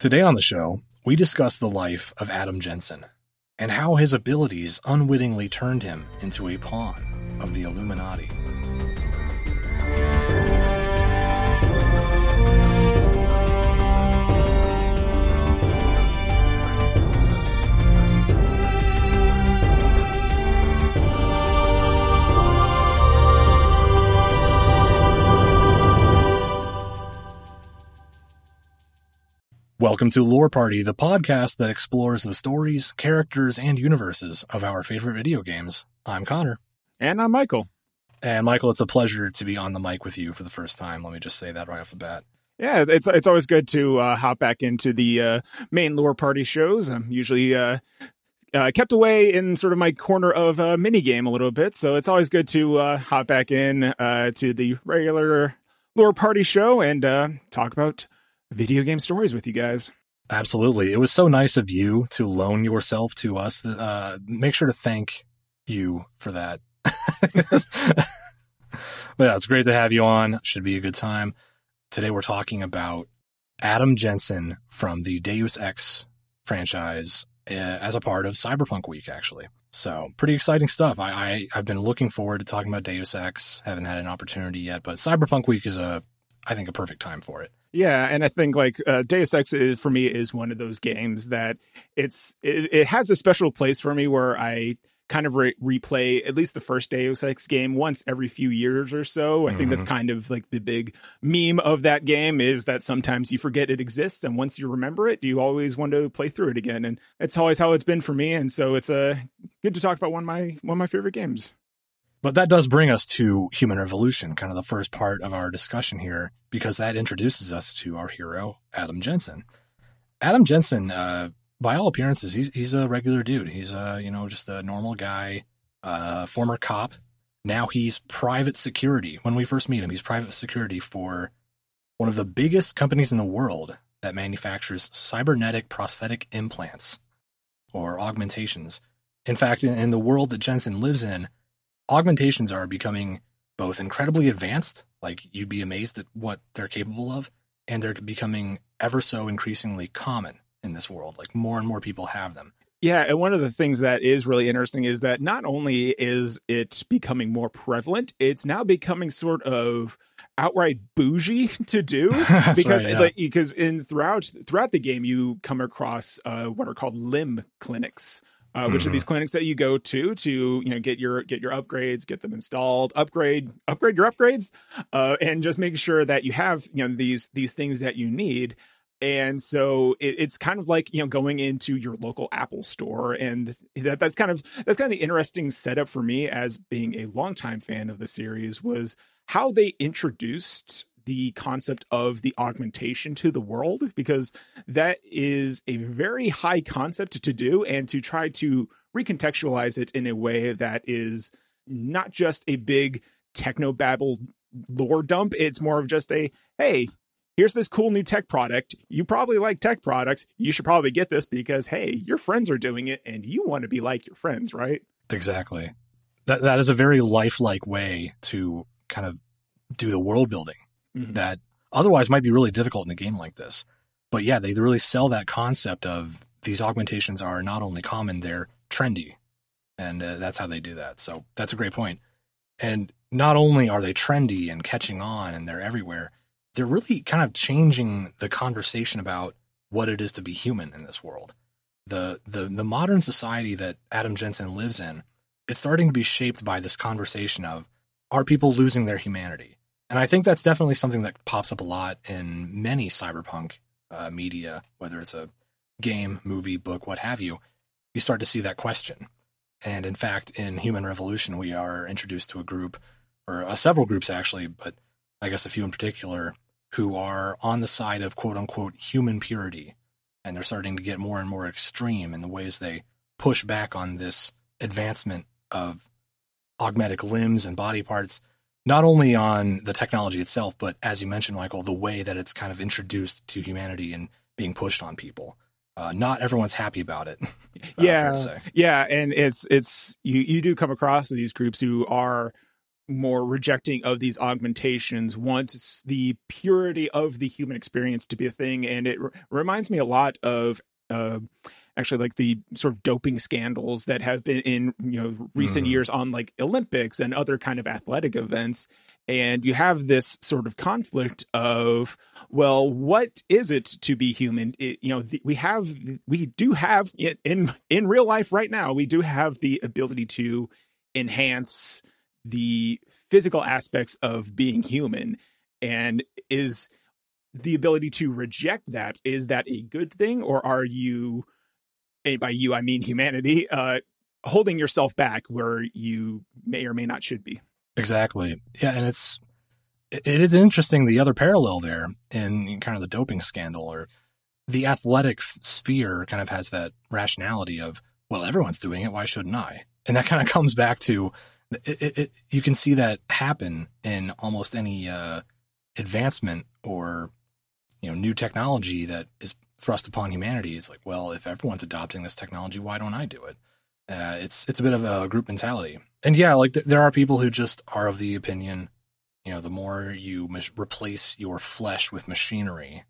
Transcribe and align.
Today 0.00 0.22
on 0.22 0.34
the 0.34 0.40
show, 0.40 0.80
we 1.04 1.14
discuss 1.14 1.58
the 1.58 1.68
life 1.68 2.14
of 2.16 2.30
Adam 2.30 2.58
Jensen 2.58 3.04
and 3.58 3.70
how 3.70 3.96
his 3.96 4.14
abilities 4.14 4.80
unwittingly 4.86 5.50
turned 5.50 5.82
him 5.82 6.06
into 6.22 6.48
a 6.48 6.56
pawn 6.56 7.38
of 7.42 7.52
the 7.52 7.64
Illuminati. 7.64 8.30
Welcome 29.80 30.10
to 30.10 30.22
Lore 30.22 30.50
Party, 30.50 30.82
the 30.82 30.92
podcast 30.92 31.56
that 31.56 31.70
explores 31.70 32.22
the 32.22 32.34
stories, 32.34 32.92
characters, 32.92 33.58
and 33.58 33.78
universes 33.78 34.44
of 34.50 34.62
our 34.62 34.82
favorite 34.82 35.14
video 35.14 35.40
games. 35.40 35.86
I'm 36.04 36.26
Connor. 36.26 36.58
And 37.00 37.18
I'm 37.18 37.30
Michael. 37.30 37.66
And 38.22 38.44
Michael, 38.44 38.68
it's 38.68 38.80
a 38.80 38.86
pleasure 38.86 39.30
to 39.30 39.44
be 39.46 39.56
on 39.56 39.72
the 39.72 39.80
mic 39.80 40.04
with 40.04 40.18
you 40.18 40.34
for 40.34 40.42
the 40.42 40.50
first 40.50 40.76
time. 40.76 41.02
Let 41.02 41.14
me 41.14 41.18
just 41.18 41.38
say 41.38 41.50
that 41.50 41.66
right 41.66 41.80
off 41.80 41.88
the 41.88 41.96
bat. 41.96 42.24
Yeah, 42.58 42.84
it's 42.86 43.06
it's 43.06 43.26
always 43.26 43.46
good 43.46 43.66
to 43.68 43.96
uh, 43.96 44.16
hop 44.16 44.38
back 44.38 44.62
into 44.62 44.92
the 44.92 45.22
uh, 45.22 45.40
main 45.70 45.96
lore 45.96 46.14
party 46.14 46.44
shows. 46.44 46.90
I'm 46.90 47.10
usually 47.10 47.54
uh, 47.54 47.78
uh, 48.52 48.72
kept 48.74 48.92
away 48.92 49.32
in 49.32 49.56
sort 49.56 49.72
of 49.72 49.78
my 49.78 49.92
corner 49.92 50.30
of 50.30 50.58
a 50.58 50.76
mini 50.76 51.00
game 51.00 51.24
a 51.24 51.30
little 51.30 51.52
bit, 51.52 51.74
so 51.74 51.94
it's 51.94 52.06
always 52.06 52.28
good 52.28 52.48
to 52.48 52.76
uh, 52.76 52.98
hop 52.98 53.28
back 53.28 53.50
in 53.50 53.84
uh, 53.84 54.32
to 54.34 54.52
the 54.52 54.76
regular 54.84 55.54
lore 55.96 56.12
party 56.12 56.42
show 56.42 56.82
and 56.82 57.02
uh, 57.02 57.28
talk 57.48 57.72
about 57.72 58.06
video 58.50 58.82
game 58.82 58.98
stories 58.98 59.34
with 59.34 59.46
you 59.46 59.52
guys. 59.52 59.90
Absolutely. 60.30 60.92
It 60.92 61.00
was 61.00 61.12
so 61.12 61.26
nice 61.26 61.56
of 61.56 61.70
you 61.70 62.06
to 62.10 62.28
loan 62.28 62.62
yourself 62.62 63.14
to 63.16 63.36
us. 63.36 63.64
Uh, 63.64 64.18
make 64.26 64.54
sure 64.54 64.68
to 64.68 64.72
thank 64.72 65.24
you 65.66 66.04
for 66.18 66.30
that. 66.32 66.60
yeah, 69.18 69.36
it's 69.36 69.46
great 69.46 69.64
to 69.64 69.72
have 69.72 69.92
you 69.92 70.04
on. 70.04 70.40
Should 70.42 70.64
be 70.64 70.76
a 70.76 70.80
good 70.80 70.94
time. 70.94 71.34
Today 71.90 72.10
we're 72.10 72.22
talking 72.22 72.62
about 72.62 73.08
Adam 73.60 73.96
Jensen 73.96 74.58
from 74.68 75.02
the 75.02 75.18
Deus 75.18 75.58
Ex 75.58 76.06
franchise 76.44 77.26
uh, 77.50 77.54
as 77.54 77.94
a 77.94 78.00
part 78.00 78.26
of 78.26 78.34
Cyberpunk 78.34 78.88
Week, 78.88 79.08
actually. 79.08 79.48
So 79.72 80.10
pretty 80.16 80.34
exciting 80.34 80.68
stuff. 80.68 80.98
I, 80.98 81.10
I 81.10 81.48
have 81.52 81.64
been 81.64 81.80
looking 81.80 82.10
forward 82.10 82.38
to 82.38 82.44
talking 82.44 82.72
about 82.72 82.84
Deus 82.84 83.14
Ex. 83.14 83.62
Haven't 83.64 83.84
had 83.84 83.98
an 83.98 84.06
opportunity 84.06 84.60
yet, 84.60 84.82
but 84.82 84.96
Cyberpunk 84.96 85.48
Week 85.48 85.66
is 85.66 85.76
a, 85.76 86.02
I 86.50 86.54
think, 86.54 86.68
a 86.68 86.72
perfect 86.72 87.00
time 87.00 87.20
for 87.20 87.42
it. 87.42 87.52
Yeah, 87.72 88.06
and 88.06 88.24
I 88.24 88.28
think 88.28 88.56
like 88.56 88.76
uh, 88.84 89.02
Deus 89.02 89.32
Ex 89.32 89.52
is, 89.52 89.78
for 89.78 89.88
me 89.88 90.06
is 90.06 90.34
one 90.34 90.50
of 90.50 90.58
those 90.58 90.80
games 90.80 91.28
that 91.28 91.58
it's 91.94 92.34
it, 92.42 92.74
it 92.74 92.86
has 92.88 93.08
a 93.08 93.16
special 93.16 93.52
place 93.52 93.78
for 93.78 93.94
me 93.94 94.08
where 94.08 94.36
I 94.36 94.76
kind 95.08 95.26
of 95.26 95.36
re- 95.36 95.54
replay 95.62 96.26
at 96.26 96.34
least 96.34 96.54
the 96.54 96.60
first 96.60 96.90
Deus 96.90 97.22
Ex 97.22 97.46
game 97.46 97.74
once 97.74 98.02
every 98.06 98.26
few 98.26 98.50
years 98.50 98.92
or 98.92 99.04
so. 99.04 99.46
I 99.46 99.50
mm-hmm. 99.50 99.58
think 99.58 99.70
that's 99.70 99.84
mm-hmm. 99.84 99.94
kind 99.94 100.10
of 100.10 100.28
like 100.28 100.50
the 100.50 100.58
big 100.58 100.96
meme 101.22 101.60
of 101.60 101.82
that 101.82 102.04
game 102.04 102.40
is 102.40 102.64
that 102.64 102.82
sometimes 102.82 103.30
you 103.30 103.38
forget 103.38 103.70
it 103.70 103.80
exists, 103.80 104.24
and 104.24 104.36
once 104.36 104.58
you 104.58 104.66
remember 104.66 105.06
it, 105.06 105.22
you 105.22 105.38
always 105.38 105.76
want 105.76 105.92
to 105.92 106.10
play 106.10 106.30
through 106.30 106.48
it 106.48 106.56
again. 106.56 106.84
And 106.84 107.00
it's 107.20 107.38
always 107.38 107.60
how 107.60 107.74
it's 107.74 107.84
been 107.84 108.00
for 108.00 108.12
me. 108.12 108.34
And 108.34 108.50
so 108.50 108.74
it's 108.74 108.90
a 108.90 109.12
uh, 109.12 109.14
good 109.62 109.74
to 109.74 109.80
talk 109.80 109.96
about 109.96 110.10
one 110.10 110.24
of 110.24 110.26
my 110.26 110.56
one 110.62 110.74
of 110.74 110.78
my 110.78 110.88
favorite 110.88 111.14
games. 111.14 111.54
But 112.22 112.34
that 112.34 112.50
does 112.50 112.68
bring 112.68 112.90
us 112.90 113.06
to 113.06 113.48
human 113.52 113.78
revolution, 113.78 114.34
kind 114.34 114.52
of 114.52 114.56
the 114.56 114.62
first 114.62 114.90
part 114.90 115.22
of 115.22 115.32
our 115.32 115.50
discussion 115.50 116.00
here, 116.00 116.32
because 116.50 116.76
that 116.76 116.96
introduces 116.96 117.52
us 117.52 117.72
to 117.74 117.96
our 117.96 118.08
hero, 118.08 118.58
Adam 118.74 119.00
Jensen. 119.00 119.44
Adam 120.20 120.44
Jensen, 120.44 120.90
uh, 120.90 121.30
by 121.60 121.76
all 121.76 121.86
appearances, 121.86 122.34
he's 122.34 122.50
he's 122.52 122.74
a 122.74 122.88
regular 122.88 123.22
dude. 123.22 123.48
He's 123.48 123.72
a 123.72 124.00
you 124.02 124.10
know 124.10 124.28
just 124.28 124.48
a 124.48 124.62
normal 124.62 124.94
guy, 124.94 125.44
uh, 125.82 126.26
former 126.26 126.58
cop. 126.58 126.94
Now 127.42 127.68
he's 127.68 128.00
private 128.00 128.56
security. 128.56 129.18
When 129.22 129.34
we 129.34 129.44
first 129.44 129.68
meet 129.68 129.82
him, 129.82 129.90
he's 129.90 130.02
private 130.02 130.32
security 130.34 130.78
for 130.78 131.30
one 131.96 132.08
of 132.08 132.16
the 132.16 132.24
biggest 132.24 132.76
companies 132.76 133.12
in 133.12 133.18
the 133.18 133.24
world 133.24 133.78
that 134.02 134.14
manufactures 134.14 134.90
cybernetic 134.92 135.68
prosthetic 135.68 136.26
implants 136.32 136.98
or 137.72 137.98
augmentations. 137.98 138.82
In 139.26 139.36
fact, 139.36 139.64
in, 139.64 139.74
in 139.74 139.90
the 139.90 139.98
world 139.98 140.30
that 140.30 140.38
Jensen 140.38 140.80
lives 140.80 141.02
in, 141.02 141.28
augmentations 141.90 142.52
are 142.52 142.66
becoming 142.66 143.20
both 143.58 143.80
incredibly 143.80 144.28
advanced, 144.28 144.84
like 145.02 145.22
you'd 145.32 145.48
be 145.48 145.60
amazed 145.60 145.98
at 145.98 146.06
what 146.14 146.40
they're 146.54 146.68
capable 146.68 147.10
of, 147.10 147.30
and 147.68 147.82
they're 147.82 147.94
becoming 147.94 148.60
ever 148.78 149.00
so 149.00 149.28
increasingly 149.28 149.88
common 149.88 150.38
in 150.62 150.72
this 150.72 150.88
world. 150.88 151.18
Like 151.18 151.34
more 151.34 151.58
and 151.58 151.66
more 151.66 151.80
people 151.80 152.06
have 152.06 152.34
them. 152.34 152.54
Yeah, 152.80 153.02
and 153.02 153.20
one 153.20 153.34
of 153.34 153.42
the 153.42 153.50
things 153.50 153.80
that 153.80 154.00
is 154.00 154.26
really 154.26 154.48
interesting 154.48 154.84
is 154.84 155.00
that 155.00 155.20
not 155.20 155.44
only 155.44 155.90
is 155.90 156.40
it 156.48 156.82
becoming 156.88 157.30
more 157.30 157.50
prevalent, 157.50 158.14
it's 158.18 158.46
now 158.46 158.64
becoming 158.64 159.10
sort 159.10 159.42
of 159.42 159.98
outright 160.38 160.78
bougie 160.96 161.48
to 161.66 161.82
do 161.82 162.08
because 162.56 162.84
right, 162.84 162.94
yeah. 162.94 163.00
like, 163.00 163.16
because 163.16 163.52
in 163.52 163.84
throughout 163.84 164.30
throughout 164.46 164.72
the 164.72 164.78
game 164.78 165.04
you 165.04 165.38
come 165.42 165.60
across 165.60 166.18
uh, 166.24 166.46
what 166.46 166.68
are 166.68 166.74
called 166.74 166.96
limb 166.96 167.44
clinics 167.58 168.22
uh, 168.54 168.68
which 168.68 168.82
mm-hmm. 168.82 168.90
are 168.90 168.92
these 168.92 169.04
clinics 169.04 169.32
that 169.32 169.44
you 169.44 169.54
go 169.54 169.78
to 169.78 170.14
to 170.14 170.62
you 170.64 170.70
know 170.70 170.80
get 170.80 170.98
your 170.98 171.22
get 171.22 171.40
your 171.40 171.52
upgrades, 171.52 172.06
get 172.06 172.20
them 172.20 172.32
installed, 172.32 172.92
upgrade 172.96 173.50
upgrade 173.68 173.96
your 173.96 174.10
upgrades, 174.10 174.50
uh, 174.92 175.16
and 175.20 175.42
just 175.42 175.58
make 175.58 175.76
sure 175.76 176.04
that 176.04 176.24
you 176.24 176.32
have 176.32 176.66
you 176.72 176.86
know 176.86 176.94
these 176.94 177.28
these 177.34 177.54
things 177.54 177.80
that 177.80 177.96
you 177.96 178.10
need. 178.10 178.56
And 179.02 179.42
so 179.42 179.96
it, 179.98 180.16
it's 180.18 180.36
kind 180.36 180.60
of 180.60 180.68
like 180.68 180.92
you 180.92 181.00
know 181.00 181.06
going 181.06 181.38
into 181.38 181.76
your 181.76 181.96
local 181.96 182.28
Apple 182.32 182.62
store, 182.62 183.14
and 183.14 183.54
that, 183.76 184.00
that's 184.00 184.14
kind 184.14 184.30
of 184.30 184.42
that's 184.64 184.78
kind 184.78 184.92
of 184.92 184.98
the 184.98 185.02
interesting 185.02 185.50
setup 185.50 185.88
for 185.88 186.02
me 186.02 186.28
as 186.28 186.58
being 186.58 186.96
a 186.96 187.06
longtime 187.06 187.60
fan 187.60 187.88
of 187.88 187.98
the 187.98 188.06
series 188.06 188.62
was 188.62 188.96
how 189.26 189.52
they 189.52 189.74
introduced 189.78 190.86
the 191.10 191.32
concept 191.32 191.84
of 191.90 192.22
the 192.22 192.32
augmentation 192.38 193.16
to 193.16 193.32
the 193.32 193.40
world 193.40 193.82
because 193.96 194.32
that 194.68 194.98
is 195.02 195.60
a 195.66 195.76
very 195.76 196.28
high 196.28 196.60
concept 196.60 197.20
to 197.20 197.32
do 197.32 197.64
and 197.64 197.88
to 197.88 198.00
try 198.00 198.28
to 198.28 198.68
recontextualize 198.96 199.76
it 199.76 199.90
in 199.90 200.06
a 200.06 200.14
way 200.14 200.52
that 200.52 200.84
is 200.86 201.32
not 201.66 202.12
just 202.12 202.44
a 202.46 202.54
big 202.54 203.02
techno 203.34 203.72
babble 203.72 204.18
lore 204.68 205.02
dump. 205.02 205.34
It's 205.36 205.60
more 205.60 205.80
of 205.80 205.88
just 205.88 206.12
a 206.12 206.30
hey 206.58 206.86
here's 207.36 207.54
this 207.54 207.66
cool 207.66 207.90
new 207.90 208.04
tech 208.04 208.28
product. 208.28 208.76
You 208.88 209.04
probably 209.04 209.38
like 209.38 209.58
tech 209.58 209.82
products. 209.82 210.28
You 210.36 210.52
should 210.52 210.64
probably 210.64 210.92
get 210.92 211.10
this 211.10 211.26
because 211.26 211.66
hey 211.66 212.00
your 212.06 212.18
friends 212.18 212.50
are 212.50 212.58
doing 212.58 212.86
it 212.86 213.02
and 213.04 213.26
you 213.26 213.42
want 213.44 213.62
to 213.62 213.68
be 213.68 213.80
like 213.80 214.06
your 214.06 214.14
friends 214.14 214.54
right? 214.54 214.82
Exactly. 215.10 215.72
That 216.26 216.42
that 216.42 216.60
is 216.60 216.68
a 216.68 216.74
very 216.74 217.00
lifelike 217.00 217.66
way 217.66 218.14
to 218.20 218.64
kind 218.88 219.08
of 219.08 219.18
do 219.76 219.90
the 219.90 219.98
world 219.98 220.30
building 220.30 220.54
mm-hmm. 220.96 221.12
that 221.12 221.38
otherwise 221.72 222.10
might 222.10 222.22
be 222.22 222.30
really 222.30 222.50
difficult 222.50 222.86
in 222.86 222.90
a 222.90 222.96
game 222.96 223.18
like 223.18 223.36
this. 223.36 223.64
But 224.10 224.24
yeah, 224.24 224.38
they 224.38 224.54
really 224.54 224.78
sell 224.78 225.08
that 225.10 225.26
concept 225.26 225.86
of 225.86 226.24
these 226.42 226.60
augmentations 226.60 227.22
are 227.22 227.42
not 227.42 227.62
only 227.62 227.82
common, 227.82 228.20
they're 228.20 228.48
trendy. 228.68 229.16
And 229.78 230.02
uh, 230.02 230.16
that's 230.16 230.38
how 230.38 230.46
they 230.46 230.60
do 230.60 230.74
that. 230.74 231.00
So 231.00 231.24
that's 231.36 231.52
a 231.52 231.56
great 231.56 231.72
point. 231.72 232.00
And 232.60 232.92
not 233.10 233.36
only 233.36 233.68
are 233.68 233.80
they 233.80 233.94
trendy 233.94 234.50
and 234.50 234.62
catching 234.62 235.00
on 235.00 235.34
and 235.34 235.48
they're 235.48 235.60
everywhere, 235.60 236.12
they're 236.54 236.66
really 236.66 237.00
kind 237.02 237.22
of 237.22 237.32
changing 237.32 238.12
the 238.18 238.28
conversation 238.28 239.00
about 239.00 239.34
what 239.70 239.88
it 239.88 240.00
is 240.00 240.12
to 240.12 240.22
be 240.22 240.32
human 240.32 240.74
in 240.74 240.84
this 240.84 241.02
world. 241.02 241.32
The, 241.86 242.20
the, 242.26 242.44
the 242.44 242.64
modern 242.64 243.00
society 243.00 243.54
that 243.54 243.76
Adam 243.90 244.16
Jensen 244.16 244.54
lives 244.54 244.80
in, 244.80 245.02
it's 245.48 245.60
starting 245.60 245.88
to 245.88 245.92
be 245.92 246.02
shaped 246.02 246.44
by 246.44 246.60
this 246.60 246.76
conversation 246.76 247.44
of 247.44 247.68
are 248.10 248.24
people 248.24 248.52
losing 248.52 248.84
their 248.84 248.98
humanity? 248.98 249.56
And 249.90 249.98
I 249.98 250.06
think 250.06 250.24
that's 250.24 250.42
definitely 250.42 250.76
something 250.76 251.02
that 251.02 251.24
pops 251.24 251.50
up 251.50 251.60
a 251.60 251.64
lot 251.64 251.98
in 252.08 252.62
many 252.62 252.88
cyberpunk 252.88 253.58
uh, 253.90 254.08
media, 254.08 254.62
whether 254.78 255.00
it's 255.00 255.14
a 255.14 255.28
game, 255.82 256.20
movie, 256.22 256.56
book, 256.56 256.86
what 256.86 257.00
have 257.00 257.20
you. 257.20 257.38
You 257.92 258.00
start 258.00 258.20
to 258.20 258.26
see 258.26 258.40
that 258.40 258.56
question. 258.56 259.08
And 259.64 259.84
in 259.84 259.96
fact, 259.96 260.30
in 260.30 260.58
Human 260.58 260.86
Revolution, 260.86 261.36
we 261.36 261.52
are 261.52 261.86
introduced 261.86 262.30
to 262.30 262.40
a 262.40 262.44
group, 262.44 262.78
or 263.26 263.44
uh, 263.44 263.56
several 263.56 263.84
groups 263.84 264.08
actually, 264.08 264.46
but 264.46 264.74
I 265.20 265.28
guess 265.28 265.44
a 265.44 265.50
few 265.50 265.64
in 265.64 265.72
particular, 265.72 266.34
who 266.74 266.94
are 266.94 267.36
on 267.42 267.58
the 267.58 267.66
side 267.66 268.00
of 268.00 268.14
quote 268.14 268.36
unquote 268.36 268.74
human 268.78 269.18
purity, 269.18 269.74
and 270.24 270.36
they're 270.36 270.44
starting 270.44 270.76
to 270.76 270.82
get 270.82 271.00
more 271.00 271.18
and 271.18 271.28
more 271.28 271.46
extreme 271.46 272.14
in 272.14 272.20
the 272.20 272.28
ways 272.28 272.58
they 272.58 272.84
push 273.18 273.42
back 273.42 273.74
on 273.74 273.96
this 273.96 274.32
advancement 274.60 275.26
of 275.50 275.88
augmetic 276.60 277.02
limbs 277.02 277.44
and 277.44 277.56
body 277.56 277.82
parts, 277.82 278.20
not 278.66 278.84
only 278.84 279.14
on 279.14 279.60
the 279.64 279.72
technology 279.72 280.20
itself, 280.20 280.56
but 280.58 280.76
as 280.82 281.00
you 281.00 281.08
mentioned, 281.08 281.36
Michael, 281.36 281.62
the 281.62 281.72
way 281.72 282.02
that 282.02 282.16
it's 282.16 282.32
kind 282.32 282.52
of 282.52 282.60
introduced 282.60 283.26
to 283.28 283.40
humanity 283.40 283.92
and 283.92 284.08
being 284.36 284.54
pushed 284.54 284.82
on 284.82 284.96
people. 284.96 285.36
Uh, 285.76 285.92
not 285.92 286.20
everyone's 286.20 286.54
happy 286.54 286.80
about 286.80 287.08
it. 287.08 287.18
uh, 287.22 287.26
yeah, 287.78 288.38
yeah, 288.52 288.86
and 288.90 289.12
it's 289.12 289.46
it's 289.50 289.96
you 290.02 290.20
you 290.20 290.42
do 290.42 290.54
come 290.54 290.70
across 290.70 291.08
these 291.08 291.32
groups 291.32 291.60
who 291.60 291.86
are 291.86 292.32
more 292.90 293.24
rejecting 293.24 293.84
of 293.84 294.00
these 294.00 294.18
augmentations 294.18 295.16
want 295.16 295.54
the 295.86 296.16
purity 296.28 296.90
of 296.90 297.18
the 297.18 297.28
human 297.28 297.56
experience 297.56 298.06
to 298.08 298.16
be 298.16 298.26
a 298.26 298.30
thing 298.30 298.66
and 298.66 298.88
it 298.88 298.98
r- 299.00 299.12
reminds 299.30 299.70
me 299.70 299.78
a 299.78 299.84
lot 299.84 300.18
of 300.24 300.60
uh, 300.90 301.20
actually 301.76 301.98
like 301.98 302.16
the 302.16 302.38
sort 302.54 302.74
of 302.74 302.82
doping 302.82 303.18
scandals 303.18 303.84
that 303.86 304.02
have 304.02 304.24
been 304.24 304.40
in 304.40 304.74
you 304.82 305.02
know 305.02 305.30
recent 305.34 305.66
mm. 305.66 305.70
years 305.70 305.88
on 305.88 306.10
like 306.10 306.32
olympics 306.40 307.00
and 307.00 307.14
other 307.14 307.38
kind 307.38 307.58
of 307.58 307.66
athletic 307.66 308.16
events. 308.16 308.68
And 309.08 309.44
you 309.44 309.54
have 309.54 309.88
this 309.88 310.18
sort 310.22 310.46
of 310.46 310.56
conflict 310.56 311.24
of 311.34 311.96
well 312.28 312.70
what 312.70 313.22
is 313.28 313.50
it 313.50 313.64
to 313.82 313.96
be 313.96 314.12
human? 314.12 314.54
It, 314.58 314.78
you 314.82 314.90
know 314.90 315.02
the, 315.02 315.20
we 315.24 315.34
have 315.36 315.74
we 316.06 316.26
do 316.26 316.52
have 316.52 316.92
in 317.24 317.50
in 317.68 317.88
real 317.88 318.04
life 318.04 318.32
right 318.32 318.50
now 318.50 318.72
we 318.72 318.86
do 318.86 319.00
have 319.00 319.38
the 319.40 319.60
ability 319.62 320.06
to 320.06 320.48
enhance 320.94 321.82
the 322.24 322.80
physical 323.10 323.44
aspects 323.44 323.96
of 324.02 324.36
being 324.36 324.62
human. 324.62 325.16
And 325.62 326.02
is 326.28 326.68
the 327.34 327.54
ability 327.54 327.90
to 327.90 328.12
reject 328.12 328.70
that 328.72 328.98
is 329.04 329.28
that 329.28 329.48
a 329.48 329.62
good 329.62 329.92
thing? 329.92 330.22
Or 330.22 330.44
are 330.44 330.64
you 330.64 331.24
by 332.16 332.30
you 332.30 332.54
i 332.54 332.60
mean 332.60 332.82
humanity 332.82 333.48
uh 333.50 333.80
holding 334.24 334.58
yourself 334.58 334.94
back 334.96 335.24
where 335.28 335.62
you 335.72 336.24
may 336.44 336.66
or 336.66 336.74
may 336.74 336.86
not 336.86 337.02
should 337.02 337.24
be. 337.24 337.40
Exactly. 337.76 338.40
Yeah 338.60 338.72
and 338.72 338.86
it's 338.86 339.18
it 339.90 340.06
is 340.06 340.34
interesting 340.34 340.86
the 340.86 341.00
other 341.00 341.14
parallel 341.14 341.60
there 341.60 341.88
in 342.10 342.60
kind 342.60 342.76
of 342.76 342.80
the 342.80 342.86
doping 342.86 343.20
scandal 343.20 343.64
or 343.64 343.88
the 344.46 344.66
athletic 344.66 345.20
sphere 345.20 346.04
kind 346.06 346.20
of 346.20 346.28
has 346.28 346.50
that 346.50 346.72
rationality 346.90 347.60
of 347.60 347.82
well 348.08 348.24
everyone's 348.24 348.58
doing 348.58 348.82
it 348.82 348.92
why 348.92 349.04
shouldn't 349.04 349.34
i? 349.34 349.64
And 349.86 349.96
that 349.96 350.06
kind 350.06 350.22
of 350.22 350.28
comes 350.32 350.54
back 350.54 350.78
to 350.80 351.12
it, 351.50 351.82
it, 351.82 351.98
it, 351.98 352.10
you 352.30 352.42
can 352.42 352.54
see 352.54 352.74
that 352.74 353.00
happen 353.08 353.68
in 353.82 354.12
almost 354.20 354.54
any 354.54 354.88
uh, 354.88 355.22
advancement 355.76 356.46
or 356.62 357.10
you 357.80 357.88
know 357.88 357.96
new 357.96 358.14
technology 358.14 358.84
that 358.86 359.06
is 359.20 359.34
thrust 359.60 359.86
upon 359.86 360.10
humanity. 360.10 360.56
It's 360.56 360.70
like, 360.70 360.80
well, 360.84 361.12
if 361.12 361.26
everyone's 361.26 361.62
adopting 361.62 362.02
this 362.02 362.14
technology, 362.14 362.58
why 362.58 362.78
don't 362.78 362.94
I 362.94 363.06
do 363.06 363.24
it? 363.24 363.36
Uh, 363.88 364.16
it's 364.18 364.48
it's 364.48 364.60
a 364.60 364.62
bit 364.62 364.72
of 364.72 364.84
a 364.84 365.08
group 365.08 365.28
mentality, 365.28 365.78
and 366.02 366.16
yeah, 366.16 366.34
like 366.34 366.52
th- 366.52 366.66
there 366.66 366.80
are 366.80 366.92
people 366.92 367.18
who 367.18 367.28
just 367.28 367.60
are 367.68 367.88
of 367.88 367.98
the 367.98 368.14
opinion, 368.14 368.68
you 369.24 369.32
know, 369.32 369.40
the 369.40 369.50
more 369.50 369.94
you 369.96 370.28
mis- 370.28 370.52
replace 370.56 371.18
your 371.18 371.40
flesh 371.40 371.90
with 371.90 372.06
machinery, 372.06 372.84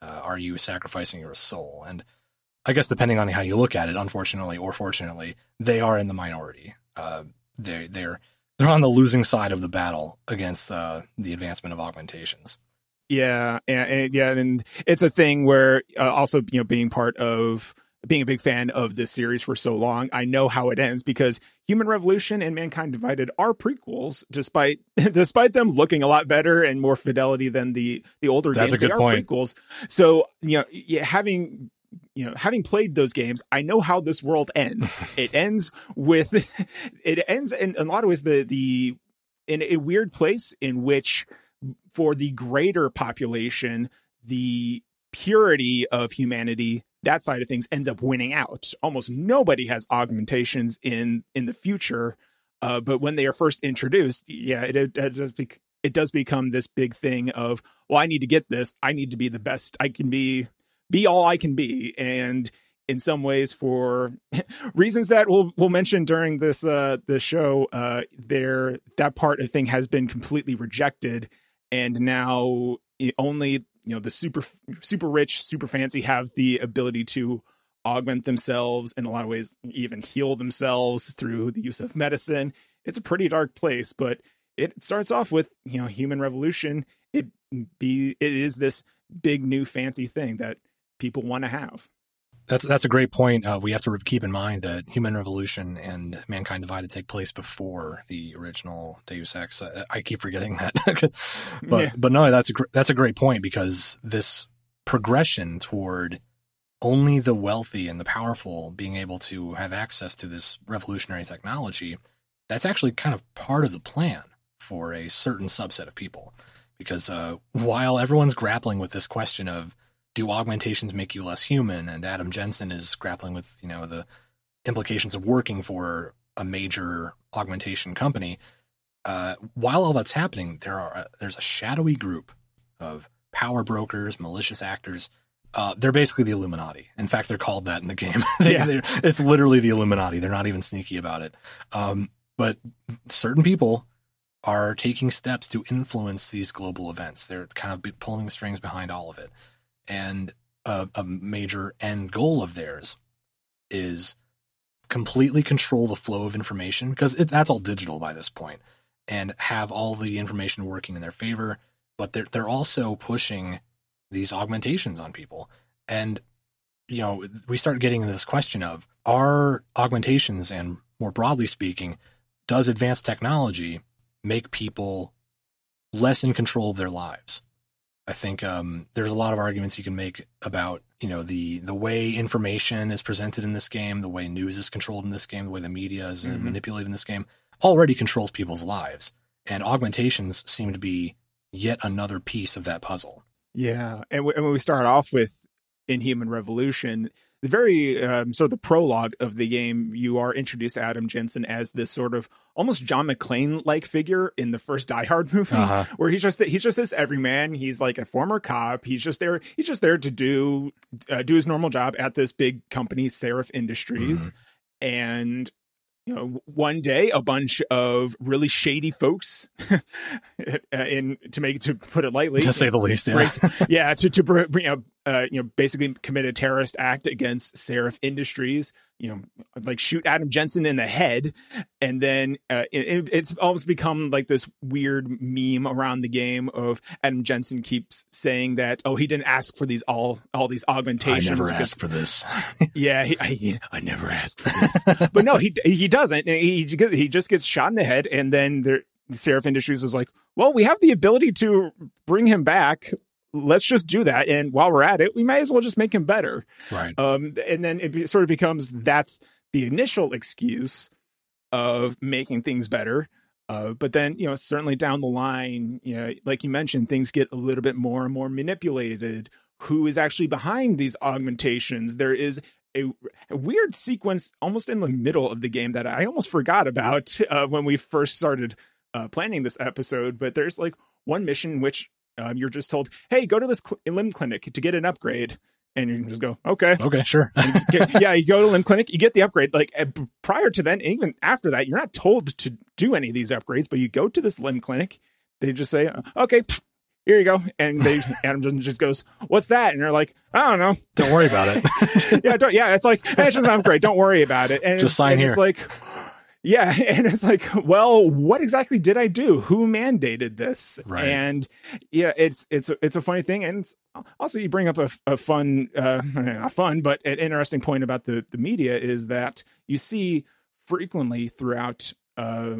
uh, 0.00 0.20
are 0.24 0.38
you 0.38 0.56
sacrificing 0.56 1.20
your 1.20 1.34
soul? 1.34 1.84
And 1.86 2.02
I 2.64 2.72
guess 2.72 2.88
depending 2.88 3.18
on 3.18 3.28
how 3.28 3.42
you 3.42 3.56
look 3.56 3.76
at 3.76 3.90
it, 3.90 3.96
unfortunately 3.96 4.56
or 4.56 4.72
fortunately, 4.72 5.36
they 5.60 5.80
are 5.80 5.98
in 5.98 6.06
the 6.06 6.14
minority. 6.14 6.74
Uh, 6.96 7.24
they 7.58 7.86
they're 7.86 8.20
they're 8.58 8.68
on 8.68 8.80
the 8.80 8.88
losing 8.88 9.24
side 9.24 9.52
of 9.52 9.60
the 9.60 9.68
battle 9.68 10.18
against 10.26 10.72
uh, 10.72 11.02
the 11.16 11.32
advancement 11.32 11.72
of 11.72 11.80
augmentations. 11.80 12.58
Yeah, 13.08 13.60
and, 13.66 14.12
yeah, 14.14 14.32
and 14.32 14.62
it's 14.86 15.02
a 15.02 15.10
thing 15.10 15.44
where 15.44 15.82
uh, 15.98 16.12
also 16.12 16.42
you 16.50 16.60
know 16.60 16.64
being 16.64 16.90
part 16.90 17.16
of 17.16 17.74
being 18.06 18.22
a 18.22 18.26
big 18.26 18.40
fan 18.40 18.70
of 18.70 18.94
this 18.94 19.10
series 19.10 19.42
for 19.42 19.56
so 19.56 19.74
long, 19.74 20.08
I 20.12 20.24
know 20.24 20.48
how 20.48 20.70
it 20.70 20.78
ends 20.78 21.02
because 21.02 21.40
Human 21.66 21.86
Revolution 21.86 22.42
and 22.42 22.54
Mankind 22.54 22.92
Divided 22.92 23.30
are 23.38 23.54
prequels, 23.54 24.24
despite 24.30 24.80
despite 24.96 25.52
them 25.52 25.70
looking 25.70 26.02
a 26.02 26.06
lot 26.06 26.28
better 26.28 26.62
and 26.62 26.80
more 26.80 26.96
fidelity 26.96 27.48
than 27.48 27.72
the 27.72 28.04
the 28.20 28.28
older 28.28 28.52
That's 28.52 28.72
games. 28.72 28.80
That's 28.80 28.82
a 28.82 28.88
good 28.88 28.98
point. 28.98 29.26
Prequels, 29.26 29.54
so 29.88 30.28
you 30.42 30.58
know, 30.58 30.64
yeah, 30.70 31.04
having 31.04 31.70
you 32.14 32.26
know, 32.26 32.34
having 32.36 32.62
played 32.62 32.94
those 32.94 33.12
games, 33.12 33.42
I 33.52 33.62
know 33.62 33.80
how 33.80 34.00
this 34.00 34.22
world 34.22 34.50
ends. 34.54 34.92
it 35.16 35.34
ends 35.34 35.70
with, 35.94 36.32
it 37.04 37.24
ends 37.28 37.52
in, 37.52 37.76
in 37.76 37.86
a 37.86 37.90
lot 37.90 38.04
of 38.04 38.08
ways 38.08 38.22
the 38.22 38.42
the 38.42 38.96
in 39.46 39.62
a 39.62 39.76
weird 39.76 40.12
place 40.12 40.54
in 40.60 40.82
which, 40.82 41.26
for 41.90 42.14
the 42.14 42.30
greater 42.32 42.90
population, 42.90 43.90
the 44.24 44.82
purity 45.12 45.86
of 45.88 46.12
humanity 46.12 46.84
that 47.02 47.22
side 47.22 47.42
of 47.42 47.48
things 47.48 47.68
ends 47.70 47.88
up 47.88 48.02
winning 48.02 48.32
out. 48.32 48.72
Almost 48.82 49.10
nobody 49.10 49.66
has 49.66 49.86
augmentations 49.90 50.78
in 50.82 51.24
in 51.34 51.46
the 51.46 51.52
future, 51.52 52.16
uh, 52.62 52.80
but 52.80 53.00
when 53.00 53.16
they 53.16 53.26
are 53.26 53.32
first 53.32 53.62
introduced, 53.62 54.24
yeah, 54.26 54.62
it, 54.62 54.76
it, 54.76 54.96
it 54.96 55.14
does 55.14 55.32
it 55.82 55.92
does 55.92 56.10
become 56.10 56.50
this 56.50 56.66
big 56.66 56.94
thing 56.94 57.30
of 57.30 57.62
well, 57.88 58.00
I 58.00 58.06
need 58.06 58.20
to 58.20 58.26
get 58.26 58.48
this. 58.48 58.74
I 58.82 58.92
need 58.92 59.12
to 59.12 59.16
be 59.16 59.28
the 59.28 59.38
best 59.38 59.76
I 59.80 59.88
can 59.88 60.10
be 60.10 60.48
be 60.90 61.06
all 61.06 61.24
I 61.24 61.36
can 61.36 61.54
be. 61.54 61.94
And 61.96 62.50
in 62.88 62.98
some 63.00 63.22
ways, 63.22 63.52
for 63.52 64.12
reasons 64.74 65.08
that 65.08 65.28
we'll 65.28 65.52
we'll 65.56 65.68
mention 65.68 66.04
during 66.04 66.38
this 66.38 66.66
uh 66.66 66.98
the 67.06 67.20
show, 67.20 67.68
uh, 67.72 68.02
there 68.18 68.78
that 68.96 69.14
part 69.14 69.40
of 69.40 69.50
thing 69.50 69.66
has 69.66 69.86
been 69.86 70.08
completely 70.08 70.56
rejected, 70.56 71.28
and 71.70 71.98
now 72.00 72.78
only 73.18 73.50
you 73.84 73.94
know 73.94 74.00
the 74.00 74.10
super 74.10 74.42
super 74.80 75.08
rich, 75.08 75.42
super 75.42 75.66
fancy 75.66 76.02
have 76.02 76.30
the 76.34 76.58
ability 76.58 77.04
to 77.04 77.42
augment 77.84 78.24
themselves 78.24 78.92
in 78.96 79.06
a 79.06 79.10
lot 79.10 79.22
of 79.22 79.30
ways, 79.30 79.56
even 79.64 80.02
heal 80.02 80.36
themselves 80.36 81.14
through 81.14 81.50
the 81.50 81.62
use 81.62 81.80
of 81.80 81.96
medicine. 81.96 82.52
It's 82.84 82.98
a 82.98 83.02
pretty 83.02 83.28
dark 83.28 83.54
place, 83.54 83.92
but 83.92 84.20
it 84.56 84.82
starts 84.82 85.10
off 85.10 85.32
with 85.32 85.52
you 85.64 85.80
know 85.80 85.86
human 85.86 86.20
revolution. 86.20 86.84
It 87.12 87.26
be 87.78 88.16
it 88.20 88.32
is 88.32 88.56
this 88.56 88.82
big 89.22 89.44
new 89.44 89.64
fancy 89.64 90.06
thing 90.06 90.36
that 90.38 90.58
people 90.98 91.22
want 91.22 91.44
to 91.44 91.48
have. 91.48 91.88
That's 92.48 92.66
that's 92.66 92.84
a 92.84 92.88
great 92.88 93.12
point. 93.12 93.46
Uh, 93.46 93.60
we 93.62 93.72
have 93.72 93.82
to 93.82 93.96
keep 94.04 94.24
in 94.24 94.32
mind 94.32 94.62
that 94.62 94.88
Human 94.88 95.16
Revolution 95.16 95.76
and 95.76 96.24
Mankind 96.28 96.62
Divided 96.62 96.90
take 96.90 97.06
place 97.06 97.30
before 97.30 98.04
the 98.08 98.34
original 98.36 99.00
Deus 99.06 99.36
Ex. 99.36 99.62
I, 99.62 99.84
I 99.90 100.02
keep 100.02 100.20
forgetting 100.20 100.56
that, 100.56 100.72
but 101.62 101.84
yeah. 101.84 101.90
but 101.96 102.10
no, 102.10 102.30
that's 102.30 102.50
a 102.50 102.54
that's 102.72 102.90
a 102.90 102.94
great 102.94 103.16
point 103.16 103.42
because 103.42 103.98
this 104.02 104.46
progression 104.86 105.58
toward 105.58 106.20
only 106.80 107.18
the 107.18 107.34
wealthy 107.34 107.88
and 107.88 108.00
the 108.00 108.04
powerful 108.04 108.70
being 108.70 108.96
able 108.96 109.18
to 109.18 109.54
have 109.54 109.72
access 109.72 110.14
to 110.16 110.26
this 110.26 110.58
revolutionary 110.66 111.24
technology, 111.24 111.98
that's 112.48 112.64
actually 112.64 112.92
kind 112.92 113.14
of 113.14 113.22
part 113.34 113.64
of 113.64 113.72
the 113.72 113.80
plan 113.80 114.22
for 114.58 114.92
a 114.92 115.08
certain 115.08 115.46
subset 115.46 115.88
of 115.88 115.94
people. 115.94 116.32
Because 116.78 117.10
uh, 117.10 117.36
while 117.52 117.98
everyone's 117.98 118.34
grappling 118.34 118.78
with 118.78 118.92
this 118.92 119.06
question 119.06 119.48
of 119.48 119.74
do 120.18 120.32
augmentations 120.32 120.92
make 120.92 121.14
you 121.14 121.22
less 121.22 121.44
human? 121.44 121.88
And 121.88 122.04
Adam 122.04 122.32
Jensen 122.32 122.72
is 122.72 122.96
grappling 122.96 123.34
with, 123.34 123.56
you 123.62 123.68
know, 123.68 123.86
the 123.86 124.04
implications 124.64 125.14
of 125.14 125.24
working 125.24 125.62
for 125.62 126.12
a 126.36 126.42
major 126.42 127.14
augmentation 127.32 127.94
company. 127.94 128.40
Uh, 129.04 129.36
while 129.54 129.84
all 129.84 129.92
that's 129.92 130.12
happening, 130.12 130.58
there 130.62 130.80
are 130.80 131.06
there's 131.20 131.36
a 131.36 131.40
shadowy 131.40 131.94
group 131.94 132.32
of 132.80 133.08
power 133.30 133.62
brokers, 133.62 134.18
malicious 134.18 134.60
actors. 134.60 135.08
Uh, 135.54 135.74
they're 135.78 135.92
basically 135.92 136.24
the 136.24 136.32
Illuminati. 136.32 136.88
In 136.98 137.06
fact, 137.06 137.28
they're 137.28 137.38
called 137.38 137.66
that 137.66 137.82
in 137.82 137.86
the 137.86 137.94
game. 137.94 138.24
they, 138.40 138.54
yeah. 138.54 138.80
it's 139.04 139.20
literally 139.20 139.60
the 139.60 139.68
Illuminati. 139.68 140.18
They're 140.18 140.30
not 140.30 140.48
even 140.48 140.62
sneaky 140.62 140.96
about 140.96 141.22
it. 141.22 141.36
Um, 141.72 142.10
but 142.36 142.58
certain 143.08 143.44
people 143.44 143.86
are 144.42 144.74
taking 144.74 145.12
steps 145.12 145.46
to 145.48 145.64
influence 145.70 146.28
these 146.28 146.50
global 146.50 146.90
events. 146.90 147.24
They're 147.24 147.46
kind 147.54 147.72
of 147.72 148.00
pulling 148.00 148.24
the 148.24 148.30
strings 148.32 148.58
behind 148.58 148.90
all 148.90 149.10
of 149.10 149.18
it 149.18 149.30
and 149.88 150.32
a, 150.64 150.88
a 150.94 151.04
major 151.04 151.74
end 151.80 152.12
goal 152.12 152.42
of 152.42 152.54
theirs 152.54 152.96
is 153.70 154.16
completely 154.88 155.42
control 155.42 155.86
the 155.86 155.96
flow 155.96 156.26
of 156.26 156.34
information 156.34 156.90
because 156.90 157.14
it, 157.14 157.28
that's 157.28 157.50
all 157.50 157.58
digital 157.58 157.98
by 157.98 158.12
this 158.12 158.28
point 158.28 158.60
and 159.06 159.34
have 159.38 159.70
all 159.70 159.94
the 159.94 160.18
information 160.18 160.64
working 160.64 160.94
in 160.94 161.02
their 161.02 161.12
favor 161.12 161.58
but 161.98 162.12
they're 162.12 162.26
they're 162.30 162.48
also 162.48 162.94
pushing 162.94 163.60
these 164.10 164.32
augmentations 164.32 164.98
on 164.98 165.12
people. 165.12 165.50
And 165.86 166.20
you 166.86 167.00
know 167.00 167.26
we 167.48 167.58
start 167.58 167.80
getting 167.80 168.06
this 168.06 168.24
question 168.24 168.62
of 168.62 168.88
are 169.04 169.64
augmentations 169.76 170.50
and 170.50 170.78
more 170.98 171.10
broadly 171.10 171.46
speaking 171.46 171.98
does 172.46 172.68
advanced 172.68 173.04
technology 173.04 173.80
make 174.24 174.50
people 174.50 175.12
less 175.92 176.24
in 176.24 176.32
control 176.32 176.70
of 176.70 176.78
their 176.78 176.88
lives 176.88 177.42
I 178.08 178.14
think 178.14 178.42
um, 178.42 178.86
there's 178.94 179.10
a 179.10 179.14
lot 179.14 179.34
of 179.34 179.38
arguments 179.38 179.76
you 179.76 179.84
can 179.84 179.94
make 179.94 180.26
about 180.40 180.82
you 180.98 181.10
know 181.10 181.22
the 181.22 181.58
the 181.58 181.74
way 181.74 182.10
information 182.10 182.90
is 182.90 183.02
presented 183.02 183.44
in 183.44 183.52
this 183.52 183.68
game, 183.68 184.00
the 184.00 184.08
way 184.08 184.28
news 184.28 184.56
is 184.56 184.70
controlled 184.70 185.04
in 185.04 185.10
this 185.10 185.26
game, 185.26 185.44
the 185.44 185.50
way 185.50 185.60
the 185.60 185.68
media 185.68 186.08
is 186.08 186.24
mm-hmm. 186.24 186.42
manipulated 186.42 186.86
in 186.86 186.92
this 186.92 187.04
game, 187.04 187.26
already 187.62 187.94
controls 187.94 188.30
people's 188.30 188.64
lives, 188.64 189.12
and 189.44 189.62
augmentations 189.62 190.42
seem 190.50 190.72
to 190.72 190.78
be 190.78 191.16
yet 191.52 191.78
another 191.82 192.18
piece 192.18 192.56
of 192.56 192.64
that 192.64 192.80
puzzle. 192.80 193.24
Yeah, 193.54 194.04
and, 194.10 194.20
w- 194.20 194.32
and 194.34 194.42
when 194.42 194.54
we 194.54 194.58
start 194.58 194.86
off 194.86 195.12
with 195.12 195.36
in 195.86 196.00
Human 196.00 196.30
Revolution, 196.30 197.10
the 197.42 197.48
very 197.48 198.02
um, 198.02 198.34
sort 198.34 198.46
of 198.46 198.50
the 198.50 198.56
prologue 198.56 199.14
of 199.20 199.36
the 199.36 199.46
game, 199.46 199.92
you 199.94 200.18
are 200.18 200.34
introduced 200.34 200.74
to 200.74 200.82
Adam 200.82 201.06
Jensen 201.06 201.44
as 201.44 201.72
this 201.72 201.90
sort 201.90 202.14
of 202.14 202.28
almost 202.54 202.84
John 202.84 203.06
McClane 203.06 203.62
like 203.64 203.84
figure 203.84 204.32
in 204.36 204.50
the 204.50 204.58
first 204.58 204.88
Die 204.88 205.04
Hard 205.04 205.32
movie, 205.32 205.54
uh-huh. 205.54 205.84
where 205.96 206.10
he's 206.10 206.22
just 206.22 206.42
he's 206.42 206.62
just 206.62 206.76
this 206.76 206.92
everyman. 206.92 207.54
He's 207.54 207.80
like 207.80 207.98
a 207.98 208.04
former 208.04 208.40
cop. 208.40 208.84
He's 208.84 209.02
just 209.02 209.20
there. 209.20 209.40
He's 209.56 209.66
just 209.66 209.82
there 209.82 209.98
to 209.98 210.10
do 210.10 210.72
uh, 211.08 211.22
do 211.22 211.34
his 211.34 211.46
normal 211.46 211.70
job 211.70 211.94
at 211.98 212.14
this 212.14 212.32
big 212.32 212.68
company, 212.70 213.08
Sarif 213.08 213.50
Industries, 213.54 214.30
mm-hmm. 214.30 214.86
and 214.86 215.50
you 216.08 216.14
know, 216.14 216.40
one 216.46 216.80
day 216.80 217.10
a 217.10 217.20
bunch 217.20 217.60
of 217.70 218.16
really 218.18 218.48
shady 218.48 218.90
folks, 218.90 219.50
in 220.72 221.18
to 221.32 221.40
make 221.42 221.60
to 221.60 221.74
put 221.74 222.06
it 222.06 222.14
lightly, 222.14 222.40
to 222.40 222.52
say 222.52 222.70
the 222.70 222.78
least, 222.78 223.08
yeah, 223.08 223.14
break, 223.14 223.30
yeah, 223.68 223.92
to 223.92 224.08
to 224.08 224.22
bring 224.22 224.46
you 224.54 224.62
know, 224.62 224.82
uh, 225.08 225.26
you 225.30 225.42
know, 225.42 225.50
basically 225.56 225.94
commit 226.02 226.26
a 226.26 226.32
terrorist 226.34 226.76
act 226.78 227.06
against 227.06 227.56
Sarif 227.56 227.98
Industries. 228.02 228.74
You 228.98 229.08
know, 229.08 229.20
like 229.62 229.78
shoot 229.78 230.04
Adam 230.04 230.28
Jensen 230.28 230.66
in 230.66 230.76
the 230.76 230.86
head, 230.86 231.32
and 231.80 232.00
then 232.00 232.36
uh, 232.50 232.64
it, 232.72 233.08
it's 233.10 233.34
almost 233.36 233.66
become 233.66 234.10
like 234.10 234.26
this 234.26 234.50
weird 234.60 235.08
meme 235.22 235.68
around 235.68 236.00
the 236.00 236.08
game 236.08 236.48
of 236.48 236.82
Adam 237.02 237.22
Jensen 237.22 237.62
keeps 237.62 238.06
saying 238.10 238.56
that 238.56 238.82
oh 238.84 238.96
he 238.96 239.06
didn't 239.06 239.26
ask 239.26 239.56
for 239.56 239.66
these 239.66 239.82
all 239.82 240.18
all 240.34 240.48
these 240.48 240.64
augmentations. 240.68 241.30
I 241.30 241.34
never 241.34 241.44
because, 241.44 241.60
asked 241.60 241.80
for 241.80 241.88
this. 241.88 242.24
yeah, 242.74 243.04
he, 243.04 243.16
I, 243.20 243.60
I 243.78 243.80
never 243.80 244.08
asked 244.08 244.40
for 244.40 244.50
this, 244.50 245.08
but 245.12 245.24
no, 245.24 245.36
he 245.36 245.54
he 245.64 245.88
doesn't. 245.88 246.26
He 246.26 246.66
he 246.66 247.08
just 247.08 247.30
gets 247.30 247.44
shot 247.44 247.68
in 247.68 247.76
the 247.76 247.84
head, 247.84 248.08
and 248.08 248.32
then 248.32 248.62
there, 248.62 248.82
Sarif 249.12 249.46
Industries 249.46 249.84
is 249.84 249.94
like, 249.94 250.08
well, 250.34 250.52
we 250.52 250.64
have 250.64 250.80
the 250.80 250.90
ability 250.90 251.32
to 251.32 251.70
bring 252.04 252.26
him 252.26 252.42
back 252.42 252.90
let's 253.32 253.64
just 253.64 253.86
do 253.86 254.04
that. 254.04 254.28
And 254.28 254.52
while 254.52 254.72
we're 254.72 254.82
at 254.82 255.00
it, 255.00 255.14
we 255.14 255.24
may 255.24 255.40
as 255.40 255.50
well 255.50 255.60
just 255.60 255.76
make 255.76 255.94
him 255.94 256.04
better. 256.04 256.44
Right. 256.70 256.98
Um, 256.98 257.34
and 257.46 257.64
then 257.64 257.80
it 257.80 258.08
sort 258.08 258.24
of 258.24 258.28
becomes 258.28 258.70
that's 258.70 259.20
the 259.52 259.66
initial 259.66 260.12
excuse 260.12 260.90
of 261.52 261.96
making 262.00 262.42
things 262.42 262.68
better. 262.68 263.08
Uh, 263.48 263.72
but 263.72 263.92
then, 263.92 264.14
you 264.18 264.26
know, 264.26 264.34
certainly 264.34 264.76
down 264.76 265.00
the 265.00 265.06
line, 265.06 265.80
you 265.82 265.96
know, 265.96 266.12
like 266.24 266.44
you 266.44 266.50
mentioned, 266.50 266.88
things 266.88 267.10
get 267.10 267.28
a 267.32 267.36
little 267.36 267.62
bit 267.62 267.76
more 267.76 268.04
and 268.04 268.12
more 268.12 268.28
manipulated. 268.28 269.30
Who 269.62 269.86
is 269.86 269.96
actually 269.96 270.26
behind 270.26 270.78
these 270.78 270.96
augmentations? 271.00 271.96
There 271.96 272.14
is 272.14 272.40
a, 272.76 272.84
a, 273.30 273.36
weird 273.36 273.74
sequence 273.74 274.32
almost 274.42 274.68
in 274.68 274.80
the 274.80 274.88
middle 274.88 275.30
of 275.30 275.40
the 275.40 275.48
game 275.48 275.72
that 275.72 275.86
I 275.86 276.04
almost 276.04 276.28
forgot 276.28 276.66
about 276.66 277.18
uh, 277.30 277.46
when 277.46 277.64
we 277.64 277.78
first 277.78 278.16
started 278.16 278.54
uh, 278.92 279.08
planning 279.08 279.42
this 279.42 279.58
episode. 279.58 280.18
But 280.18 280.34
there's 280.34 280.58
like 280.58 280.74
one 281.06 281.24
mission 281.24 281.60
which 281.60 281.90
um, 282.18 282.36
you're 282.36 282.48
just 282.48 282.70
told, 282.70 282.88
"Hey, 283.10 283.26
go 283.26 283.38
to 283.38 283.46
this 283.46 283.62
cl- 283.64 283.80
limb 283.86 284.12
clinic 284.12 284.42
to 284.52 284.60
get 284.60 284.74
an 284.74 284.84
upgrade," 284.84 285.38
and 285.76 285.90
you 285.90 286.04
just 286.04 286.20
go, 286.20 286.38
"Okay, 286.44 286.76
okay, 286.80 287.02
sure." 287.04 287.32
get, 287.70 288.00
yeah, 288.00 288.12
you 288.12 288.26
go 288.26 288.40
to 288.40 288.46
limb 288.46 288.62
clinic, 288.62 288.90
you 288.90 288.98
get 288.98 289.14
the 289.14 289.22
upgrade. 289.22 289.54
Like 289.54 289.72
uh, 289.78 289.86
prior 290.22 290.50
to 290.50 290.62
then, 290.62 290.80
even 290.80 291.14
after 291.22 291.50
that, 291.50 291.66
you're 291.66 291.78
not 291.78 291.92
told 291.92 292.36
to 292.38 292.56
do 292.76 292.94
any 292.94 293.08
of 293.08 293.14
these 293.14 293.30
upgrades, 293.30 293.68
but 293.68 293.78
you 293.78 293.88
go 293.88 294.08
to 294.08 294.20
this 294.20 294.38
limb 294.38 294.60
clinic. 294.60 294.98
They 295.40 295.52
just 295.52 295.70
say, 295.70 295.90
"Okay." 296.16 296.42
Pff, 296.42 296.60
here 297.08 297.18
you 297.18 297.24
go. 297.24 297.42
And 297.58 297.82
they 297.82 298.00
Adam 298.24 298.60
just 298.60 298.78
goes, 298.78 299.02
What's 299.28 299.48
that? 299.48 299.72
And 299.72 299.82
they're 299.82 299.90
like, 299.90 300.14
I 300.32 300.50
don't 300.50 300.58
know. 300.58 300.76
Don't 300.94 301.10
worry 301.10 301.26
about 301.26 301.48
it. 301.48 302.22
yeah, 302.24 302.36
don't, 302.36 302.52
yeah. 302.52 302.74
It's 302.74 302.84
like, 302.84 303.04
hey, 303.04 303.28
it's 303.28 303.34
just 303.34 303.48
an 303.48 303.50
upgrade. 303.50 303.80
Don't 303.80 303.96
worry 303.96 304.22
about 304.22 304.50
it. 304.50 304.62
And 304.62 304.78
just 304.78 304.94
sign 304.94 305.12
and 305.12 305.20
here. 305.22 305.30
It's 305.30 305.38
like, 305.38 305.58
yeah, 306.48 306.74
and 306.88 307.06
it's 307.06 307.22
like, 307.22 307.46
well, 307.62 308.08
what 308.08 308.40
exactly 308.40 308.78
did 308.78 308.96
I 308.96 309.06
do? 309.06 309.40
Who 309.40 309.66
mandated 309.68 310.38
this? 310.38 310.80
Right. 310.86 311.04
And 311.04 311.46
yeah, 311.90 312.12
it's 312.16 312.46
it's 312.50 312.70
it's 312.80 312.96
a 312.96 313.02
funny 313.02 313.20
thing, 313.20 313.44
and 313.44 313.70
also 314.18 314.38
you 314.38 314.48
bring 314.48 314.66
up 314.66 314.78
a, 314.78 314.88
a 315.06 315.18
fun, 315.18 315.68
uh, 315.76 316.00
not 316.14 316.54
fun, 316.54 316.80
but 316.80 317.02
an 317.04 317.18
interesting 317.18 317.60
point 317.60 317.84
about 317.84 318.04
the 318.04 318.24
the 318.30 318.38
media 318.38 318.78
is 318.78 319.08
that 319.08 319.44
you 319.66 319.76
see 319.76 320.24
frequently 320.64 321.28
throughout 321.28 321.92
uh, 322.16 322.56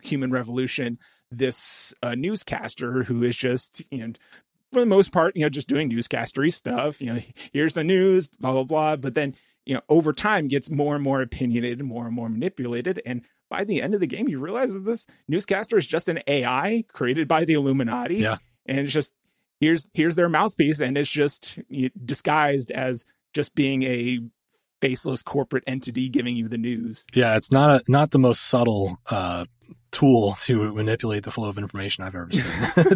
Human 0.00 0.30
Revolution 0.30 0.98
this 1.30 1.94
uh, 2.02 2.14
newscaster 2.14 3.04
who 3.04 3.22
is 3.22 3.36
just 3.36 3.82
you 3.90 3.98
know 3.98 4.12
for 4.72 4.80
the 4.80 4.86
most 4.86 5.12
part, 5.12 5.36
you 5.36 5.42
know, 5.42 5.48
just 5.48 5.68
doing 5.68 5.88
newscastery 5.88 6.50
stuff. 6.50 7.00
You 7.00 7.14
know, 7.14 7.20
here's 7.52 7.74
the 7.74 7.84
news, 7.84 8.28
blah 8.28 8.52
blah 8.52 8.64
blah. 8.64 8.96
But 8.96 9.14
then 9.14 9.34
you 9.70 9.76
know, 9.76 9.82
over 9.88 10.12
time 10.12 10.48
gets 10.48 10.68
more 10.68 10.96
and 10.96 11.04
more 11.04 11.22
opinionated, 11.22 11.80
more 11.84 12.04
and 12.04 12.12
more 12.12 12.28
manipulated. 12.28 13.00
And 13.06 13.22
by 13.48 13.62
the 13.62 13.80
end 13.80 13.94
of 13.94 14.00
the 14.00 14.08
game, 14.08 14.26
you 14.26 14.40
realize 14.40 14.72
that 14.72 14.84
this 14.84 15.06
newscaster 15.28 15.78
is 15.78 15.86
just 15.86 16.08
an 16.08 16.18
AI 16.26 16.82
created 16.88 17.28
by 17.28 17.44
the 17.44 17.52
Illuminati. 17.54 18.16
Yeah. 18.16 18.38
And 18.66 18.80
it's 18.80 18.92
just 18.92 19.14
here's 19.60 19.86
here's 19.94 20.16
their 20.16 20.28
mouthpiece, 20.28 20.80
and 20.80 20.98
it's 20.98 21.08
just 21.08 21.60
disguised 22.04 22.72
as 22.72 23.04
just 23.32 23.54
being 23.54 23.84
a 23.84 24.18
faceless 24.80 25.22
corporate 25.22 25.62
entity 25.68 26.08
giving 26.08 26.34
you 26.34 26.48
the 26.48 26.58
news. 26.58 27.06
Yeah, 27.14 27.36
it's 27.36 27.52
not 27.52 27.70
a 27.70 27.84
not 27.86 28.10
the 28.10 28.18
most 28.18 28.48
subtle 28.48 28.98
uh, 29.08 29.44
tool 29.92 30.34
to 30.40 30.74
manipulate 30.74 31.22
the 31.22 31.30
flow 31.30 31.48
of 31.48 31.58
information 31.58 32.02
I've 32.02 32.16
ever 32.16 32.32
seen. 32.32 32.94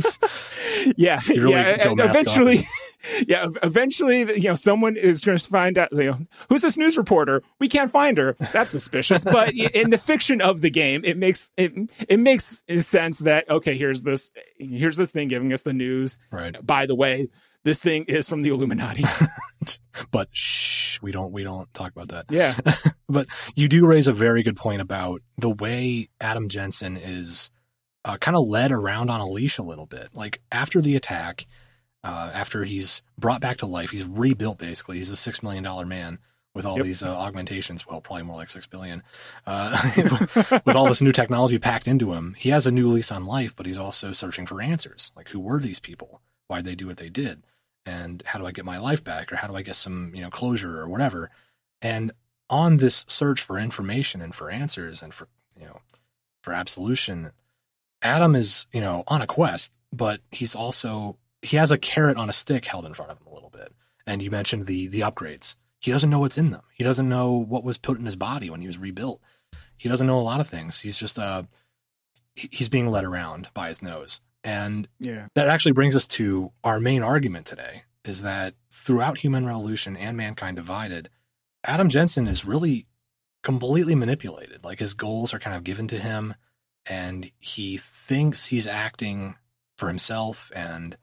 yeah, 0.97 1.21
really 1.29 1.53
yeah. 1.53 1.93
eventually, 1.93 2.67
yeah, 3.29 3.49
eventually, 3.63 4.21
you 4.21 4.49
know, 4.49 4.55
someone 4.55 4.97
is 4.97 5.21
going 5.21 5.39
to 5.39 5.49
find 5.49 5.79
out. 5.79 5.93
You 5.93 6.05
know, 6.05 6.27
who's 6.49 6.63
this 6.63 6.77
news 6.77 6.97
reporter? 6.97 7.43
We 7.59 7.69
can't 7.69 7.91
find 7.91 8.17
her. 8.19 8.37
That's 8.53 8.71
suspicious. 8.71 9.25
but 9.35 9.53
in 9.55 9.91
the 9.91 9.99
fiction 9.99 10.41
of 10.41 10.61
the 10.61 10.71
game, 10.71 11.03
it 11.05 11.17
makes 11.17 11.53
it 11.57 11.73
it 12.09 12.19
makes 12.19 12.65
sense 12.81 13.21
that 13.21 13.49
okay, 13.49 13.77
here's 13.77 14.03
this 14.03 14.31
here's 14.59 14.97
this 14.97 15.13
thing 15.13 15.29
giving 15.29 15.53
us 15.53 15.63
the 15.63 15.73
news. 15.73 16.19
Right. 16.31 16.55
By 16.65 16.87
the 16.87 16.95
way, 16.95 17.29
this 17.65 17.83
thing 17.83 18.05
is 18.05 18.29
from 18.29 18.43
the 18.43 18.51
Illuminati. 18.51 19.05
but 20.11 20.29
shh, 20.33 21.01
we 21.03 21.13
don't 21.13 21.33
we 21.33 21.45
don't 21.45 21.73
talk 21.75 21.93
about 21.93 22.09
that. 22.09 22.27
Yeah. 22.31 22.55
but 23.09 23.27
you 23.55 23.69
do 23.69 23.87
raise 23.87 24.07
a 24.07 24.13
very 24.13 24.43
good 24.43 24.57
point 24.57 24.81
about 24.81 25.21
the 25.39 25.51
way 25.51 26.09
Adam 26.21 26.49
Jensen 26.49 26.97
is 26.97 27.51
uh, 28.05 28.19
kind 28.19 28.37
of 28.37 28.47
led 28.47 28.71
around 28.71 29.11
on 29.11 29.21
a 29.21 29.27
leash 29.27 29.59
a 29.59 29.63
little 29.63 29.87
bit. 29.87 30.11
Like 30.15 30.41
after 30.53 30.81
the 30.81 30.95
attack, 30.95 31.47
uh, 32.05 32.31
after 32.33 32.65
he's 32.65 33.03
brought 33.19 33.41
back 33.41 33.57
to 33.59 33.67
life, 33.67 33.91
he's 33.91 34.07
rebuilt 34.07 34.59
basically. 34.59 34.99
He's 34.99 35.11
a 35.11 35.17
six 35.17 35.43
million 35.43 35.65
dollar 35.65 35.87
man 35.87 36.19
with 36.55 36.65
all 36.65 36.77
yep. 36.77 36.87
these 36.87 37.03
uh, 37.03 37.09
augmentations. 37.09 37.87
Well, 37.87 38.01
probably 38.01 38.23
more 38.23 38.37
like 38.37 38.51
six 38.51 38.67
billion. 38.67 39.03
Uh, 39.47 39.77
with 40.65 40.77
all 40.77 40.87
this 40.87 41.03
new 41.03 41.13
technology 41.13 41.59
packed 41.59 41.89
into 41.89 42.13
him, 42.13 42.35
he 42.39 42.51
has 42.51 42.67
a 42.67 42.71
new 42.71 42.89
lease 42.89 43.11
on 43.11 43.27
life. 43.27 43.57
But 43.57 43.67
he's 43.67 43.79
also 43.79 44.13
searching 44.13 44.47
for 44.47 44.63
answers. 44.63 45.11
Like 45.17 45.31
who 45.31 45.41
were 45.41 45.59
these 45.59 45.81
people? 45.81 46.21
Why 46.47 46.59
did 46.59 46.67
they 46.67 46.75
do 46.75 46.87
what 46.87 46.99
they 46.99 47.09
did? 47.09 47.43
and 47.87 48.23
how 48.27 48.39
do 48.39 48.47
I 48.47 48.53
get 48.53 48.65
my 48.65 48.79
life 48.79 49.05
back 49.05 49.33
or 49.33 49.37
how 49.37 49.49
do 49.49 49.57
I 49.57 49.63
get 49.63 49.77
some, 49.77 50.13
you 50.15 50.23
know, 50.23 50.31
closure 50.31 50.81
or 50.81 50.89
whatever. 50.89 51.31
And 51.83 52.13
on 52.49 52.79
this 52.79 53.05
search 53.09 53.43
for 53.43 53.59
information 53.59 54.21
and 54.21 54.35
for 54.35 54.51
answers 54.51 55.03
and 55.03 55.13
for, 55.13 55.29
you 55.59 55.67
know, 55.67 55.81
for 56.43 56.53
absolution, 56.53 57.33
Adam 58.03 58.35
is, 58.35 58.67
you 58.73 58.81
know, 58.81 59.05
on 59.07 59.23
a 59.23 59.27
quest, 59.27 59.73
but 59.93 60.21
he's 60.31 60.55
also 60.55 61.17
he 61.45 61.57
has 61.57 61.71
a 61.71 61.79
carrot 61.79 62.17
on 62.17 62.29
a 62.29 62.33
stick 62.33 62.65
held 62.65 62.87
in 62.87 62.95
front 62.95 63.11
of 63.11 63.19
him 63.19 63.27
a 63.27 63.35
little 63.35 63.51
bit. 63.51 63.73
And 64.07 64.23
you 64.23 64.31
mentioned 64.31 64.67
the 64.67 64.89
the 64.89 65.01
upgrades. 65.01 65.57
He 65.81 65.93
doesn't 65.93 66.11
know 66.11 66.21
what's 66.21 66.39
in 66.39 66.51
them. 66.51 66.63
He 66.73 66.83
doesn't 66.85 67.09
know 67.09 67.33
what 67.33 67.65
was 67.65 67.77
put 67.77 67.99
in 67.99 68.07
his 68.07 68.17
body 68.17 68.49
when 68.49 68.63
he 68.63 68.67
was 68.67 68.79
rebuilt. 68.79 69.21
He 69.77 69.89
doesn't 69.89 70.07
know 70.07 70.19
a 70.19 70.23
lot 70.23 70.41
of 70.41 70.49
things. 70.49 70.81
He's 70.81 70.99
just 70.99 71.19
uh 71.19 71.45
he's 72.35 72.69
being 72.69 72.89
led 72.89 73.05
around 73.05 73.49
by 73.55 73.69
his 73.69 73.83
nose. 73.83 74.21
And 74.43 74.89
yeah. 74.99 75.29
that 75.35 75.49
actually 75.49 75.73
brings 75.73 75.97
us 75.97 76.07
to 76.09 76.53
our 76.63 76.81
main 76.81 77.03
argument 77.03 77.47
today 77.47 77.85
is 78.05 78.23
that 78.23 78.55
throughout 78.71 79.19
Human 79.19 79.47
Revolution 79.47 79.97
and 79.97 80.17
Mankind 80.17 80.57
Divided, 80.57 81.09
Adam 81.65 81.89
Jensen 81.89 82.27
is 82.27 82.45
really 82.45 82.87
completely 83.43 83.95
manipulated. 83.95 84.65
Like 84.65 84.81
his 84.81 84.93
goals 84.93 85.33
are 85.33 85.39
kind 85.39 85.57
of 85.57 85.65
given 85.65 85.89
to 85.89 85.99
him 85.99 86.35
and 86.87 87.31
he 87.39 87.79
thinks 87.79 88.47
he's 88.47 88.67
acting 88.67 89.37
for 89.79 89.89
himself 89.89 90.53
and 90.55 90.97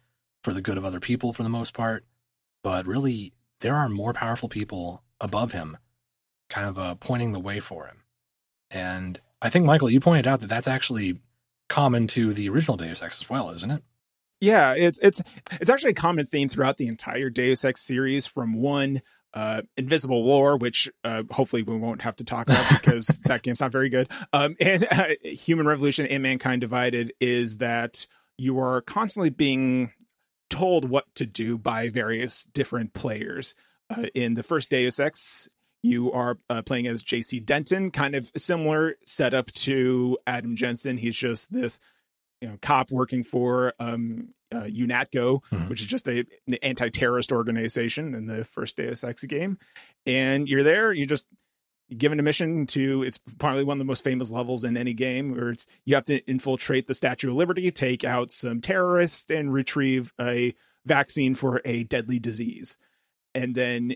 for 0.44 0.54
the 0.54 0.62
good 0.62 0.78
of 0.78 0.86
other 0.86 1.00
people 1.00 1.34
for 1.34 1.44
the 1.44 1.50
most 1.50 1.74
part. 1.74 2.06
But 2.64 2.86
really, 2.86 3.34
there 3.60 3.76
are 3.76 3.90
more 3.90 4.14
powerful 4.14 4.50
people 4.50 5.04
above 5.20 5.52
him 5.52 5.78
kind 6.50 6.68
of 6.68 6.78
uh, 6.78 6.96
pointing 6.96 7.32
the 7.32 7.40
way 7.40 7.60
for 7.60 7.88
him. 7.88 8.04
And 8.70 9.20
I 9.42 9.50
think, 9.50 9.66
Michael, 9.66 9.90
you 9.90 10.00
pointed 10.00 10.28
out 10.28 10.42
that 10.42 10.48
that's 10.50 10.68
actually 10.68 11.20
common 11.70 12.08
to 12.08 12.34
the 12.34 12.50
original 12.50 12.78
Deus 12.78 13.02
Ex 13.02 13.22
as 13.22 13.30
well, 13.30 13.50
isn't 13.52 13.72
it? 13.72 13.84
Yeah, 14.40 14.74
it's 14.74 15.00
it's 15.00 15.22
it's 15.52 15.70
actually 15.70 15.92
a 15.92 15.96
common 15.96 16.26
theme 16.26 16.50
throughout 16.50 16.78
the 16.78 16.88
entire 16.88 17.30
Deus 17.30 17.64
Ex 17.64 17.82
series 17.82 18.26
from 18.26 18.54
one 18.54 19.02
uh, 19.34 19.62
Invisible 19.78 20.24
War, 20.24 20.58
which 20.58 20.90
uh, 21.04 21.24
hopefully 21.30 21.62
we 21.62 21.78
won't 21.78 22.02
have 22.02 22.16
to 22.18 22.24
talk 22.24 22.48
about 22.48 22.66
because 22.82 23.08
that 23.26 23.44
game's 23.44 23.62
not 23.62 23.72
very 23.72 23.90
good. 23.90 24.10
Um, 24.34 24.56
and 24.60 24.86
uh, 24.92 25.10
Human 25.24 25.68
Revolution 25.68 26.06
and 26.08 26.24
Mankind 26.24 26.60
Divided 26.62 27.14
is 27.20 27.58
that 27.58 28.08
you 28.38 28.60
are 28.60 28.82
constantly 28.82 29.30
being 29.30 29.92
told 30.52 30.88
what 30.88 31.06
to 31.16 31.26
do 31.26 31.58
by 31.58 31.90
various 31.90 32.46
different 32.46 32.94
players. 32.94 33.56
Uh, 33.90 34.04
in 34.14 34.36
the 34.36 34.44
first 34.44 34.70
Deus 34.70 35.00
Ex, 35.00 35.50
you 35.82 36.12
are 36.12 36.38
uh, 36.50 36.62
playing 36.62 36.88
as 36.88 37.04
JC 37.04 37.44
Denton, 37.44 37.90
kind 37.90 38.14
of 38.14 38.32
similar 38.38 38.96
setup 39.06 39.52
to 39.54 40.18
Adam 40.28 40.56
Jensen. 40.56 40.98
He's 40.98 41.16
just 41.16 41.52
this 41.52 41.80
you 42.42 42.50
know 42.50 42.58
cop 42.62 42.92
working 42.92 43.24
for 43.24 43.74
um, 43.80 44.30
uh, 44.54 44.64
UNATCO, 44.64 45.42
mm-hmm. 45.44 45.70
which 45.70 45.82
is 45.82 45.88
just 45.88 46.08
a 46.08 46.26
an 46.48 46.54
anti-terrorist 46.62 47.32
organization 47.32 48.14
in 48.14 48.28
the 48.28 48.44
first 48.44 48.78
Deus 48.78 49.04
Ex 49.04 49.24
game, 49.24 49.58
and 50.06 50.48
you're 50.48 50.64
there. 50.64 50.94
You 50.94 51.06
just 51.06 51.28
given 51.98 52.20
a 52.20 52.24
mission 52.24 52.66
to 52.66 53.04
it's 53.04 53.20
probably 53.38 53.64
one 53.64 53.76
of 53.76 53.80
the 53.80 53.86
most 53.86 54.04
famous 54.04 54.32
levels 54.32 54.64
in 54.64 54.78
any 54.78 54.94
game 54.94 55.32
where 55.36 55.50
it's 55.50 55.68
you 55.86 55.96
have 55.96 56.06
to 56.06 56.20
infiltrate 56.30 56.88
the 56.88 56.94
statue 56.94 57.30
of 57.30 57.36
liberty 57.36 57.70
take 57.72 58.04
out 58.04 58.32
some 58.32 58.62
terrorists 58.62 59.30
and 59.30 59.54
retrieve 59.54 60.14
a 60.20 60.54
vaccine 60.86 61.36
for 61.36 61.62
a 61.64 61.84
deadly 61.84 62.18
disease. 62.18 62.78
And 63.36 63.56
then 63.56 63.94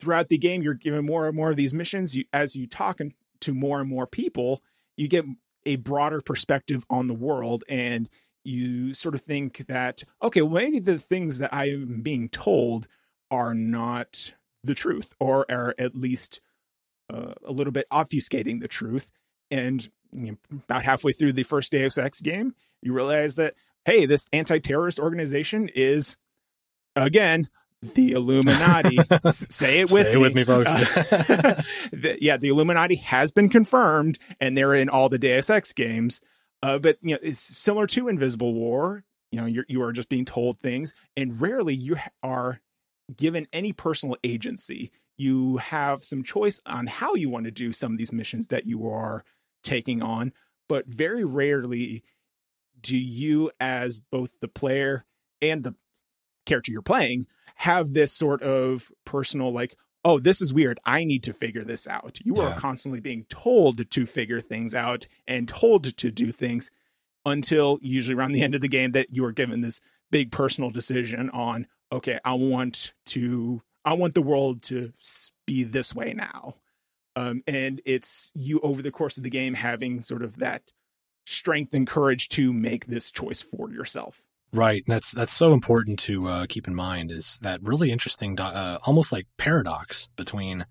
throughout 0.00 0.28
the 0.28 0.38
game 0.38 0.62
you're 0.62 0.74
given 0.74 1.06
more 1.06 1.26
and 1.26 1.36
more 1.36 1.50
of 1.50 1.56
these 1.56 1.74
missions. 1.74 2.16
You, 2.16 2.24
as 2.32 2.56
you 2.56 2.66
talk 2.66 3.00
to 3.40 3.54
more 3.54 3.80
and 3.80 3.88
more 3.88 4.06
people 4.06 4.62
you 4.96 5.08
get 5.08 5.24
a 5.64 5.76
broader 5.76 6.20
perspective 6.20 6.84
on 6.90 7.06
the 7.06 7.14
world 7.14 7.64
and 7.68 8.08
you 8.44 8.94
sort 8.94 9.14
of 9.14 9.20
think 9.20 9.58
that 9.68 10.02
okay 10.22 10.42
well 10.42 10.62
maybe 10.62 10.78
the 10.78 10.98
things 10.98 11.38
that 11.38 11.52
i 11.52 11.66
am 11.66 12.00
being 12.02 12.28
told 12.28 12.88
are 13.30 13.54
not 13.54 14.32
the 14.64 14.74
truth 14.74 15.14
or 15.20 15.46
are 15.50 15.74
at 15.78 15.94
least 15.94 16.40
uh, 17.12 17.32
a 17.44 17.52
little 17.52 17.72
bit 17.72 17.86
obfuscating 17.90 18.60
the 18.60 18.68
truth 18.68 19.10
and 19.50 19.88
you 20.12 20.32
know, 20.32 20.60
about 20.68 20.82
halfway 20.82 21.12
through 21.12 21.32
the 21.32 21.42
first 21.42 21.72
deus 21.72 21.98
ex 21.98 22.20
game 22.20 22.54
you 22.82 22.92
realize 22.92 23.36
that 23.36 23.54
hey 23.84 24.06
this 24.06 24.28
anti-terrorist 24.32 24.98
organization 24.98 25.68
is 25.74 26.16
again 26.96 27.48
the 27.80 28.12
Illuminati. 28.12 28.96
Say 29.26 29.80
it 29.80 29.90
with 29.90 30.06
Say 30.06 30.14
me. 30.14 30.20
with 30.20 30.34
me, 30.34 30.44
folks. 30.44 30.70
Uh, 30.70 30.78
the, 31.92 32.18
yeah, 32.20 32.36
the 32.36 32.48
Illuminati 32.48 32.96
has 32.96 33.30
been 33.30 33.48
confirmed, 33.48 34.18
and 34.40 34.56
they're 34.56 34.74
in 34.74 34.88
all 34.88 35.08
the 35.08 35.18
Deus 35.18 35.50
Ex 35.50 35.72
games. 35.72 36.20
Uh, 36.62 36.78
but 36.78 36.98
you 37.02 37.12
know, 37.12 37.18
it's 37.22 37.38
similar 37.38 37.86
to 37.88 38.08
Invisible 38.08 38.52
War. 38.52 39.04
You 39.30 39.40
know, 39.40 39.46
you're 39.46 39.64
you 39.68 39.82
are 39.82 39.92
just 39.92 40.08
being 40.08 40.24
told 40.24 40.58
things, 40.58 40.94
and 41.16 41.40
rarely 41.40 41.74
you 41.74 41.96
are 42.22 42.60
given 43.16 43.46
any 43.52 43.72
personal 43.72 44.16
agency. 44.24 44.90
You 45.18 45.58
have 45.58 46.02
some 46.02 46.22
choice 46.22 46.62
on 46.64 46.86
how 46.86 47.14
you 47.14 47.28
want 47.28 47.44
to 47.44 47.50
do 47.50 47.72
some 47.72 47.92
of 47.92 47.98
these 47.98 48.12
missions 48.12 48.48
that 48.48 48.66
you 48.66 48.88
are 48.88 49.24
taking 49.62 50.02
on, 50.02 50.32
but 50.68 50.86
very 50.86 51.24
rarely 51.24 52.02
do 52.80 52.96
you, 52.96 53.50
as 53.60 53.98
both 53.98 54.40
the 54.40 54.48
player 54.48 55.04
and 55.42 55.64
the 55.64 55.74
character 56.46 56.72
you're 56.72 56.82
playing, 56.82 57.26
have 57.58 57.92
this 57.92 58.12
sort 58.12 58.42
of 58.42 58.90
personal 59.04 59.52
like 59.52 59.76
oh 60.04 60.20
this 60.20 60.40
is 60.40 60.52
weird 60.52 60.78
i 60.86 61.02
need 61.02 61.24
to 61.24 61.32
figure 61.32 61.64
this 61.64 61.88
out 61.88 62.18
you 62.22 62.36
yeah. 62.36 62.44
are 62.44 62.54
constantly 62.54 63.00
being 63.00 63.24
told 63.24 63.90
to 63.90 64.06
figure 64.06 64.40
things 64.40 64.76
out 64.76 65.06
and 65.26 65.48
told 65.48 65.96
to 65.96 66.10
do 66.10 66.30
things 66.30 66.70
until 67.26 67.78
usually 67.82 68.14
around 68.14 68.30
the 68.30 68.42
end 68.42 68.54
of 68.54 68.60
the 68.60 68.68
game 68.68 68.92
that 68.92 69.10
you 69.10 69.24
are 69.24 69.32
given 69.32 69.60
this 69.60 69.80
big 70.12 70.30
personal 70.30 70.70
decision 70.70 71.28
on 71.30 71.66
okay 71.90 72.20
i 72.24 72.32
want 72.32 72.92
to 73.04 73.60
i 73.88 73.94
want 73.94 74.14
the 74.14 74.22
world 74.22 74.62
to 74.62 74.92
be 75.46 75.64
this 75.64 75.94
way 75.94 76.12
now 76.14 76.54
um, 77.16 77.42
and 77.48 77.80
it's 77.84 78.30
you 78.34 78.60
over 78.60 78.80
the 78.80 78.92
course 78.92 79.16
of 79.16 79.24
the 79.24 79.30
game 79.30 79.54
having 79.54 80.00
sort 80.00 80.22
of 80.22 80.36
that 80.36 80.62
strength 81.26 81.74
and 81.74 81.86
courage 81.86 82.28
to 82.28 82.52
make 82.52 82.86
this 82.86 83.10
choice 83.10 83.42
for 83.42 83.70
yourself 83.70 84.22
Right. 84.52 84.82
That's 84.86 85.12
that's 85.12 85.32
so 85.32 85.52
important 85.52 85.98
to 86.00 86.26
uh, 86.26 86.46
keep 86.48 86.66
in 86.66 86.74
mind 86.74 87.12
is 87.12 87.38
that 87.42 87.62
really 87.62 87.90
interesting, 87.90 88.40
uh, 88.40 88.78
almost 88.86 89.12
like 89.12 89.26
paradox 89.36 90.08
between 90.16 90.64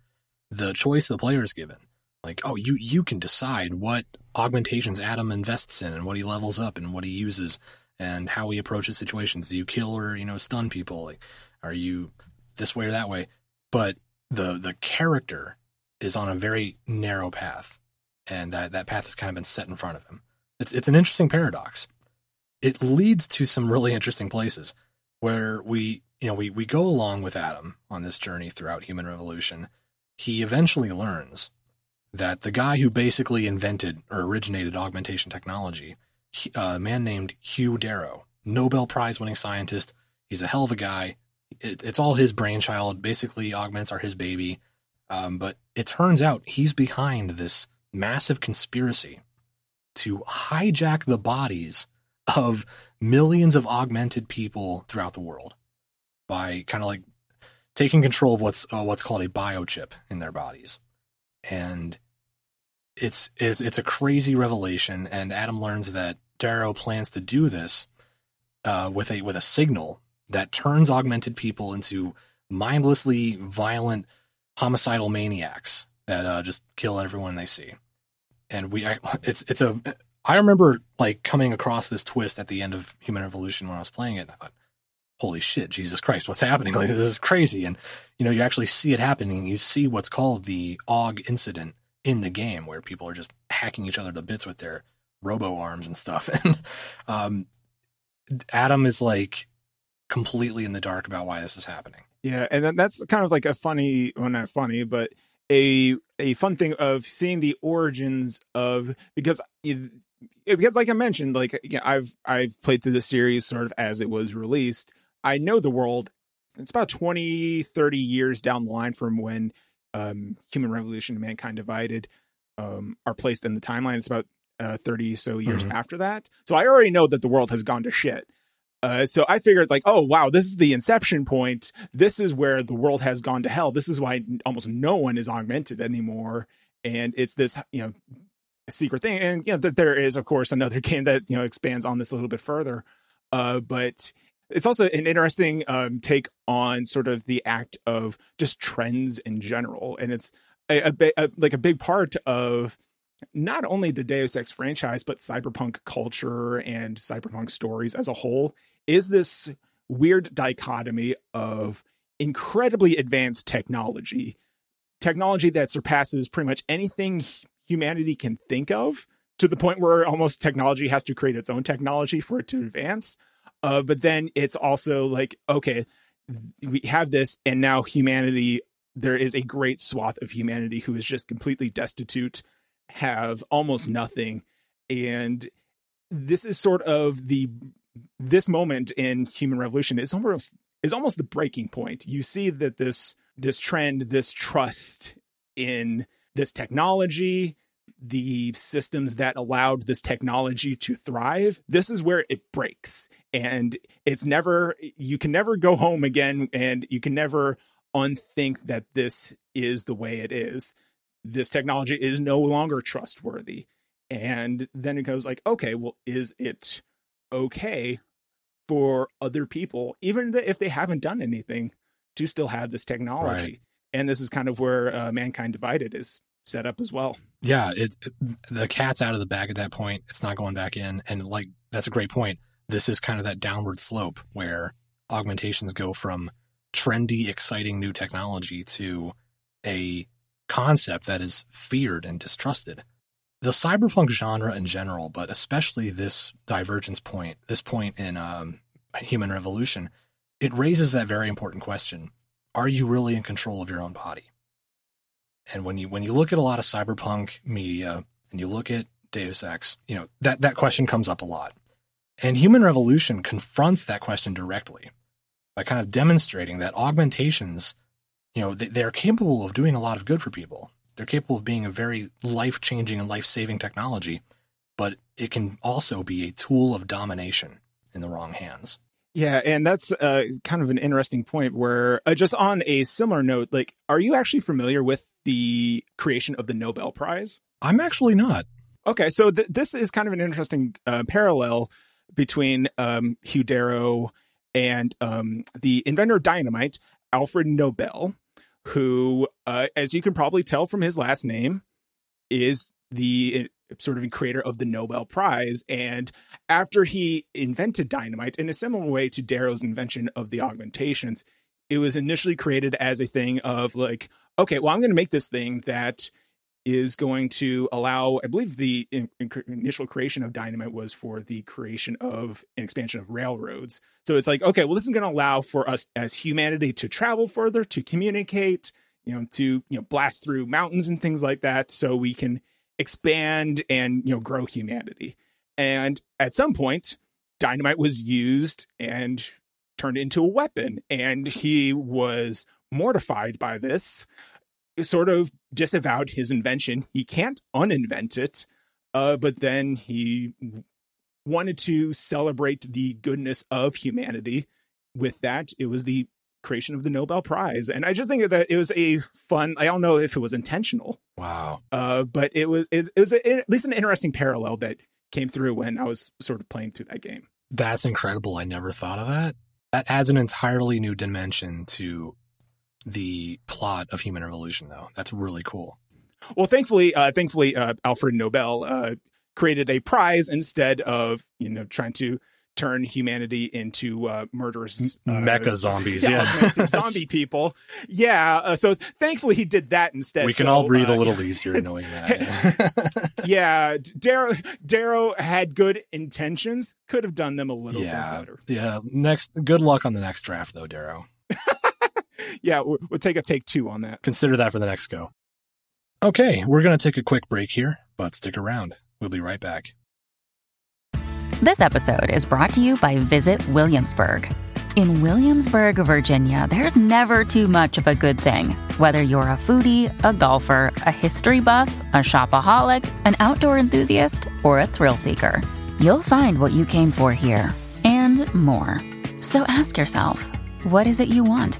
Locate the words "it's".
20.60-20.74, 20.74-20.88, 41.84-42.00, 62.96-63.30, 63.38-63.62, 63.62-63.78, 79.24-79.44, 79.48-79.62, 116.60-116.72, 123.98-124.08, 137.18-137.36, 144.50-144.66, 150.14-150.32, 174.36-174.56, 204.06-204.26, 230.10-230.24, 324.18-324.28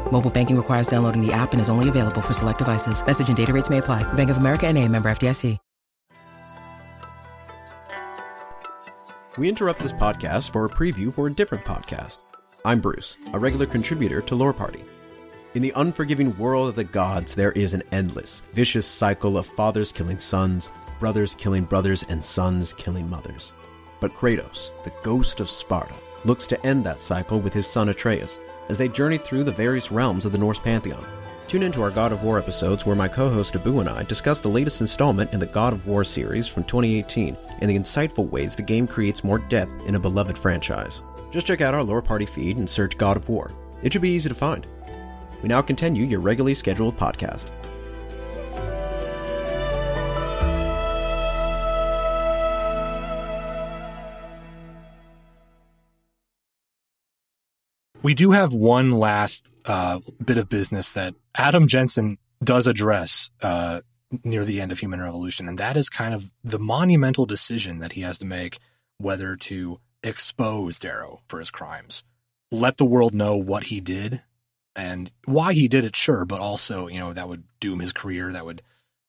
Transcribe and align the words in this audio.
Mobile 0.11 0.29
banking 0.29 0.57
requires 0.57 0.87
downloading 0.87 1.25
the 1.25 1.33
app 1.33 1.53
and 1.53 1.61
is 1.61 1.69
only 1.69 1.89
available 1.89 2.21
for 2.21 2.33
select 2.33 2.59
devices. 2.59 3.03
Message 3.03 3.29
and 3.29 3.37
data 3.37 3.51
rates 3.51 3.71
may 3.71 3.79
apply. 3.79 4.03
Bank 4.13 4.29
of 4.29 4.37
America 4.37 4.67
and 4.67 4.77
a 4.77 4.87
member 4.87 5.09
FDIC. 5.09 5.57
We 9.37 9.47
interrupt 9.47 9.79
this 9.79 9.93
podcast 9.93 10.51
for 10.51 10.65
a 10.65 10.69
preview 10.69 11.13
for 11.15 11.27
a 11.27 11.33
different 11.33 11.63
podcast. 11.63 12.19
I'm 12.65 12.81
Bruce, 12.81 13.15
a 13.31 13.39
regular 13.39 13.65
contributor 13.65 14.21
to 14.23 14.35
Lore 14.35 14.51
Party. 14.51 14.83
In 15.53 15.61
the 15.61 15.71
unforgiving 15.77 16.37
world 16.37 16.67
of 16.67 16.75
the 16.75 16.83
gods, 16.83 17.33
there 17.33 17.53
is 17.53 17.73
an 17.73 17.81
endless, 17.93 18.41
vicious 18.53 18.85
cycle 18.85 19.37
of 19.37 19.47
fathers 19.47 19.93
killing 19.93 20.19
sons, 20.19 20.67
brothers 20.99 21.33
killing 21.35 21.63
brothers, 21.63 22.03
and 22.09 22.21
sons 22.21 22.73
killing 22.73 23.09
mothers. 23.09 23.53
But 24.01 24.11
Kratos, 24.11 24.71
the 24.83 24.91
ghost 25.01 25.39
of 25.39 25.49
Sparta, 25.49 25.95
looks 26.25 26.45
to 26.47 26.65
end 26.65 26.83
that 26.83 26.99
cycle 26.99 27.39
with 27.39 27.53
his 27.53 27.67
son 27.67 27.87
Atreus 27.87 28.37
as 28.71 28.77
they 28.77 28.87
journey 28.87 29.17
through 29.17 29.43
the 29.43 29.51
various 29.51 29.91
realms 29.91 30.23
of 30.23 30.31
the 30.31 30.37
Norse 30.37 30.57
pantheon. 30.57 31.05
Tune 31.49 31.61
into 31.61 31.81
our 31.81 31.91
God 31.91 32.13
of 32.13 32.23
War 32.23 32.39
episodes 32.39 32.85
where 32.85 32.95
my 32.95 33.09
co 33.09 33.29
host 33.29 33.53
Abu 33.57 33.81
and 33.81 33.89
I 33.89 34.03
discuss 34.03 34.39
the 34.39 34.47
latest 34.47 34.79
installment 34.79 35.33
in 35.33 35.39
the 35.41 35.45
God 35.45 35.73
of 35.73 35.85
War 35.85 36.05
series 36.05 36.47
from 36.47 36.63
2018 36.63 37.37
and 37.59 37.69
the 37.69 37.77
insightful 37.77 38.29
ways 38.29 38.55
the 38.55 38.61
game 38.61 38.87
creates 38.87 39.25
more 39.25 39.39
depth 39.39 39.85
in 39.85 39.95
a 39.95 39.99
beloved 39.99 40.37
franchise. 40.37 41.03
Just 41.31 41.47
check 41.47 41.59
out 41.59 41.73
our 41.73 41.83
Lore 41.83 42.01
Party 42.01 42.25
feed 42.25 42.55
and 42.55 42.69
search 42.69 42.97
God 42.97 43.17
of 43.17 43.27
War. 43.27 43.51
It 43.83 43.91
should 43.91 44.01
be 44.01 44.15
easy 44.15 44.29
to 44.29 44.35
find. 44.35 44.65
We 45.43 45.49
now 45.49 45.61
continue 45.61 46.05
your 46.05 46.21
regularly 46.21 46.53
scheduled 46.53 46.97
podcast. 46.97 47.47
We 58.03 58.15
do 58.15 58.31
have 58.31 58.51
one 58.51 58.91
last 58.91 59.53
uh, 59.65 59.99
bit 60.25 60.37
of 60.37 60.49
business 60.49 60.89
that 60.89 61.13
Adam 61.35 61.67
Jensen 61.67 62.17
does 62.43 62.65
address 62.65 63.29
uh, 63.43 63.81
near 64.23 64.43
the 64.43 64.59
end 64.59 64.71
of 64.71 64.79
Human 64.79 64.99
Revolution, 64.99 65.47
and 65.47 65.59
that 65.59 65.77
is 65.77 65.87
kind 65.87 66.15
of 66.15 66.31
the 66.43 66.57
monumental 66.57 67.27
decision 67.27 67.77
that 67.79 67.91
he 67.93 68.01
has 68.01 68.17
to 68.19 68.25
make 68.25 68.57
whether 68.97 69.35
to 69.35 69.79
expose 70.03 70.79
Darrow 70.79 71.21
for 71.27 71.37
his 71.37 71.51
crimes, 71.51 72.03
let 72.49 72.77
the 72.77 72.85
world 72.85 73.13
know 73.13 73.35
what 73.37 73.65
he 73.65 73.79
did 73.79 74.23
and 74.75 75.11
why 75.25 75.53
he 75.53 75.67
did 75.67 75.83
it, 75.83 75.95
sure, 75.95 76.25
but 76.25 76.39
also, 76.39 76.87
you 76.87 76.97
know, 76.97 77.13
that 77.13 77.29
would 77.29 77.43
doom 77.59 77.79
his 77.79 77.93
career, 77.93 78.31
that 78.31 78.45
would 78.45 78.63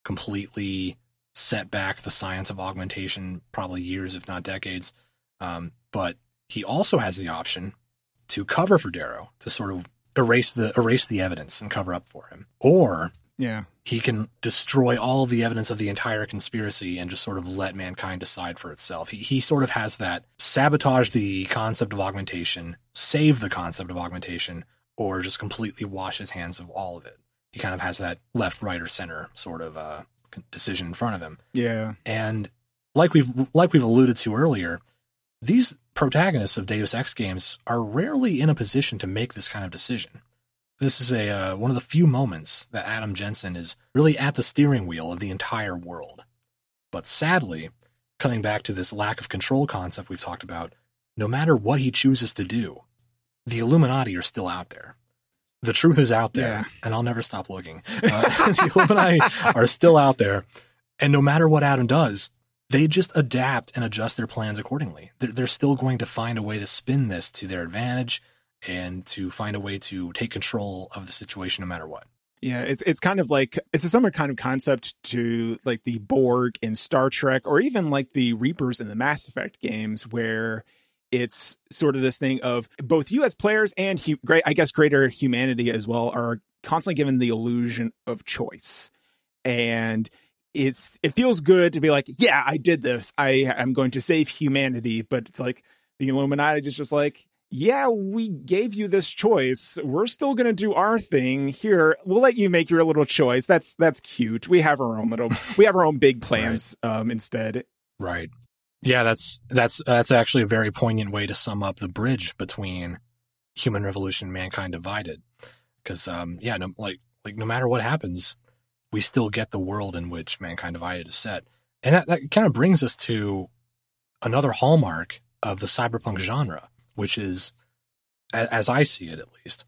completely 0.05 0.99
set 1.35 1.71
back 1.71 2.03
the 2.03 2.11
science 2.11 2.51
of 2.51 2.61
augmentation, 2.61 3.41
probably 3.53 3.81
years, 3.81 4.15
if 4.15 4.29
not 4.29 4.43
decades. 4.43 4.93
Um, 5.41 5.73
but 5.93 6.17
he 6.49 6.63
also 6.63 6.99
has 6.99 7.17
the 7.17 7.29
option 7.29 7.73
to 8.29 8.45
cover 8.45 8.79
for 8.79 8.91
Darrow 8.91 9.31
to 9.41 9.51
sort 9.51 9.73
of 9.73 9.87
erase 10.17 10.51
the 10.51 10.73
erase 10.77 11.07
the 11.07 11.21
evidence 11.21 11.61
and 11.61 11.71
cover 11.71 11.95
up 11.95 12.05
for 12.05 12.27
him, 12.27 12.47
or 12.61 13.13
yeah, 13.39 13.65
he 13.85 14.01
can 14.01 14.29
destroy 14.41 15.01
all 15.01 15.25
of 15.25 15.31
the 15.31 15.43
evidence 15.43 15.71
of 15.71 15.79
the 15.79 15.89
entire 15.89 16.27
conspiracy 16.27 16.99
and 16.99 17.11
just 17.11 17.23
sort 17.23 17.39
of 17.39 17.49
let 17.49 17.75
mankind 17.75 18.21
decide 18.21 18.59
for 18.59 18.71
itself. 18.71 19.11
He 19.11 19.19
he 19.19 19.41
sort 19.41 19.63
of 19.63 19.71
has 19.71 19.97
that 19.97 20.25
sabotage 20.39 21.11
the 21.11 21.47
concept 21.47 21.93
of 21.93 22.01
augmentation, 22.01 22.77
save 22.95 23.41
the 23.41 23.51
concept 23.51 23.91
of 23.91 23.97
augmentation, 23.97 24.65
or 24.97 25.21
just 25.21 25.39
completely 25.39 25.87
wash 25.87 26.19
his 26.19 26.31
hands 26.31 26.61
of 26.61 26.71
all 26.71 26.97
of 26.97 27.07
it. 27.07 27.19
He 27.53 27.61
kind 27.61 27.75
of 27.75 27.81
has 27.81 27.99
that 27.99 28.19
left, 28.35 28.63
right, 28.63 28.81
or 28.81 28.87
center 28.87 29.29
sort 29.35 29.61
of 29.61 29.77
uh, 29.77 30.03
decision 30.51 30.89
in 30.89 30.95
front 30.95 31.17
of 31.17 31.21
him. 31.21 31.39
Yeah, 31.53 31.95
and 32.07 32.49
like 32.95 33.15
we've 33.15 33.29
like 33.55 33.73
we've 33.73 33.83
alluded 33.83 34.17
to 34.19 34.35
earlier, 34.35 34.81
these 35.41 35.77
protagonists 35.95 36.57
of 36.57 36.67
Deus 36.67 36.95
Ex 36.95 37.15
games 37.15 37.59
are 37.67 37.83
rarely 37.83 38.41
in 38.41 38.51
a 38.51 38.55
position 38.55 38.99
to 38.99 39.07
make 39.07 39.35
this 39.35 39.49
kind 39.49 39.65
of 39.65 39.71
decision. 39.71 40.23
This 40.79 41.01
is 41.01 41.13
a 41.13 41.29
uh, 41.29 41.57
one 41.57 41.71
of 41.71 41.75
the 41.75 41.81
few 41.81 42.07
moments 42.07 42.67
that 42.73 42.87
Adam 42.87 43.15
Jensen 43.15 43.57
is 43.57 43.77
really 43.95 44.19
at 44.19 44.35
the 44.35 44.43
steering 44.43 44.87
wheel 44.87 45.13
of 45.13 45.21
the 45.21 45.31
entire 45.31 45.77
world. 45.77 46.25
But 46.91 47.07
sadly, 47.07 47.71
coming 48.19 48.43
back 48.43 48.63
to 48.65 48.73
this 48.73 48.93
lack 48.93 49.21
of 49.21 49.29
control 49.29 49.67
concept 49.67 50.09
we've 50.09 50.21
talked 50.21 50.43
about, 50.43 50.73
no 51.17 51.29
matter 51.29 51.55
what 51.55 51.81
he 51.81 51.91
chooses 51.91 52.35
to 52.35 52.45
do, 52.45 52.83
the 53.47 53.59
Illuminati 53.59 54.17
are 54.17 54.23
still 54.23 54.49
out 54.49 54.71
there. 54.71 54.97
The 55.63 55.73
truth 55.73 55.99
is 55.99 56.11
out 56.11 56.33
there, 56.33 56.49
yeah. 56.49 56.65
and 56.83 56.93
I'll 56.93 57.05
never 57.05 57.23
stop 57.23 57.49
looking. 57.49 57.83
Uh, 57.89 58.01
the 58.53 58.73
Illuminati 58.75 59.21
are 59.55 59.67
still 59.67 59.97
out 59.97 60.19
there, 60.19 60.45
and 60.99 61.13
no 61.13 61.23
matter 61.23 61.49
what 61.49 61.63
Adam 61.63 61.87
does, 61.87 62.31
they 62.73 62.89
just 62.89 63.13
adapt 63.15 63.73
and 63.77 63.85
adjust 63.85 64.17
their 64.17 64.27
plans 64.27 64.59
accordingly. 64.59 65.13
They're, 65.19 65.33
they're 65.33 65.47
still 65.47 65.77
going 65.77 65.99
to 65.99 66.07
find 66.07 66.39
a 66.39 66.43
way 66.43 66.59
to 66.59 66.67
spin 66.67 67.09
this 67.09 67.31
to 67.33 67.47
their 67.47 67.63
advantage 67.63 68.23
and 68.67 69.05
to 69.07 69.31
find 69.31 69.55
a 69.55 69.61
way 69.61 69.79
to 69.79 70.13
take 70.13 70.31
control 70.31 70.89
of 70.95 71.07
the 71.07 71.13
situation 71.13 71.63
no 71.63 71.69
matter 71.69 71.87
what. 71.87 72.05
Yeah, 72.41 72.63
it's 72.63 72.83
it's 72.83 72.99
kind 72.99 73.21
of 73.21 73.31
like 73.31 73.57
it's 73.73 73.85
a 73.85 73.89
similar 73.89 74.11
kind 74.11 74.31
of 74.31 74.37
concept 74.37 75.01
to 75.05 75.59
like 75.65 75.85
the 75.85 75.99
Borg 75.99 76.57
in 76.61 76.75
Star 76.75 77.09
Trek, 77.09 77.43
or 77.45 77.61
even 77.61 77.89
like 77.89 78.15
the 78.15 78.33
Reapers 78.33 78.81
in 78.81 78.89
the 78.89 78.97
Mass 78.97 79.29
Effect 79.29 79.61
games, 79.61 80.09
where 80.09 80.65
it's 81.13 81.57
sort 81.71 81.95
of 81.95 82.03
this 82.03 82.19
thing 82.19 82.41
of 82.43 82.69
both 82.79 83.13
you 83.13 83.23
as 83.23 83.37
players 83.37 83.73
and 83.77 84.01
hu- 84.01 84.19
great, 84.27 84.43
I 84.45 84.55
guess, 84.55 84.73
greater 84.73 85.07
humanity 85.07 85.71
as 85.71 85.87
well 85.87 86.09
are 86.09 86.41
constantly 86.65 86.95
given 86.95 87.19
the 87.19 87.29
illusion 87.29 87.93
of 88.09 88.25
choice, 88.25 88.91
and 89.45 90.11
it's 90.55 90.99
it 91.03 91.15
feels 91.15 91.41
good 91.41 91.73
to 91.75 91.81
be 91.81 91.91
like, 91.91 92.07
yeah, 92.19 92.43
I 92.45 92.57
did 92.57 92.83
this. 92.83 93.13
I 93.17 93.53
am 93.57 93.73
going 93.73 93.93
to 93.93 94.01
save 94.01 94.29
humanity, 94.29 95.03
but 95.03 95.29
it's 95.29 95.41
like 95.41 95.63
the 95.99 96.09
Illuminati 96.09 96.67
is 96.67 96.77
just 96.77 96.93
like, 96.93 97.27
yeah, 97.51 97.89
we 97.89 98.29
gave 98.29 98.73
you 98.75 98.89
this 98.89 99.11
choice. 99.11 99.79
We're 99.85 100.07
still 100.07 100.35
going 100.35 100.47
to 100.47 100.55
do 100.55 100.73
our 100.73 100.99
thing 100.99 101.49
here. 101.49 101.97
We'll 102.05 102.23
let 102.23 102.37
you 102.37 102.49
make 102.49 102.71
your 102.71 102.83
little 102.83 103.05
choice. 103.05 103.47
That's 103.47 103.75
that's 103.75 104.01
cute. 104.01 104.49
We 104.49 104.63
have 104.63 104.81
our 104.81 104.99
own 104.99 105.11
little 105.11 105.31
we 105.59 105.67
have 105.67 105.77
our 105.77 105.85
own 105.85 105.99
big 105.99 106.23
plans 106.23 106.77
right. 106.83 106.97
um 106.97 107.11
instead. 107.11 107.65
Right. 107.99 108.31
Yeah, 108.83 109.03
that's 109.03 109.41
that's 109.49 109.83
that's 109.85 110.11
actually 110.11 110.43
a 110.43 110.47
very 110.47 110.71
poignant 110.71 111.11
way 111.11 111.27
to 111.27 111.35
sum 111.35 111.63
up 111.63 111.77
the 111.77 111.89
bridge 111.89 112.37
between 112.37 112.99
human 113.55 113.85
revolution 113.85 114.29
and 114.29 114.33
mankind 114.33 114.73
divided. 114.73 115.23
Cuz 115.85 116.09
um 116.09 116.39
yeah, 116.41 116.57
no, 116.57 116.73
like 116.79 117.01
like 117.25 117.37
no 117.37 117.47
matter 117.47 117.69
what 117.69 117.83
happens, 117.83 118.35
we 118.93 119.01
still 119.01 119.31
get 119.31 119.51
the 119.51 119.59
world 119.59 119.97
in 119.97 120.11
which 120.11 120.41
Mankind 120.41 120.75
Divided 120.75 121.09
is 121.09 121.15
set. 121.15 121.45
And 121.83 121.95
that, 121.95 122.07
that 122.07 122.31
kind 122.31 122.47
of 122.47 122.53
brings 122.53 122.83
us 122.83 122.97
to 122.99 123.49
another 124.21 124.53
hallmark 124.53 125.21
of 125.43 125.61
the 125.61 125.67
cyberpunk 125.67 126.19
genre, 126.19 126.69
which 126.95 127.19
is, 127.19 127.53
as 128.33 128.69
I 128.69 128.85
see 128.85 129.09
it 129.09 129.19
at 129.19 129.33
least, 129.45 129.65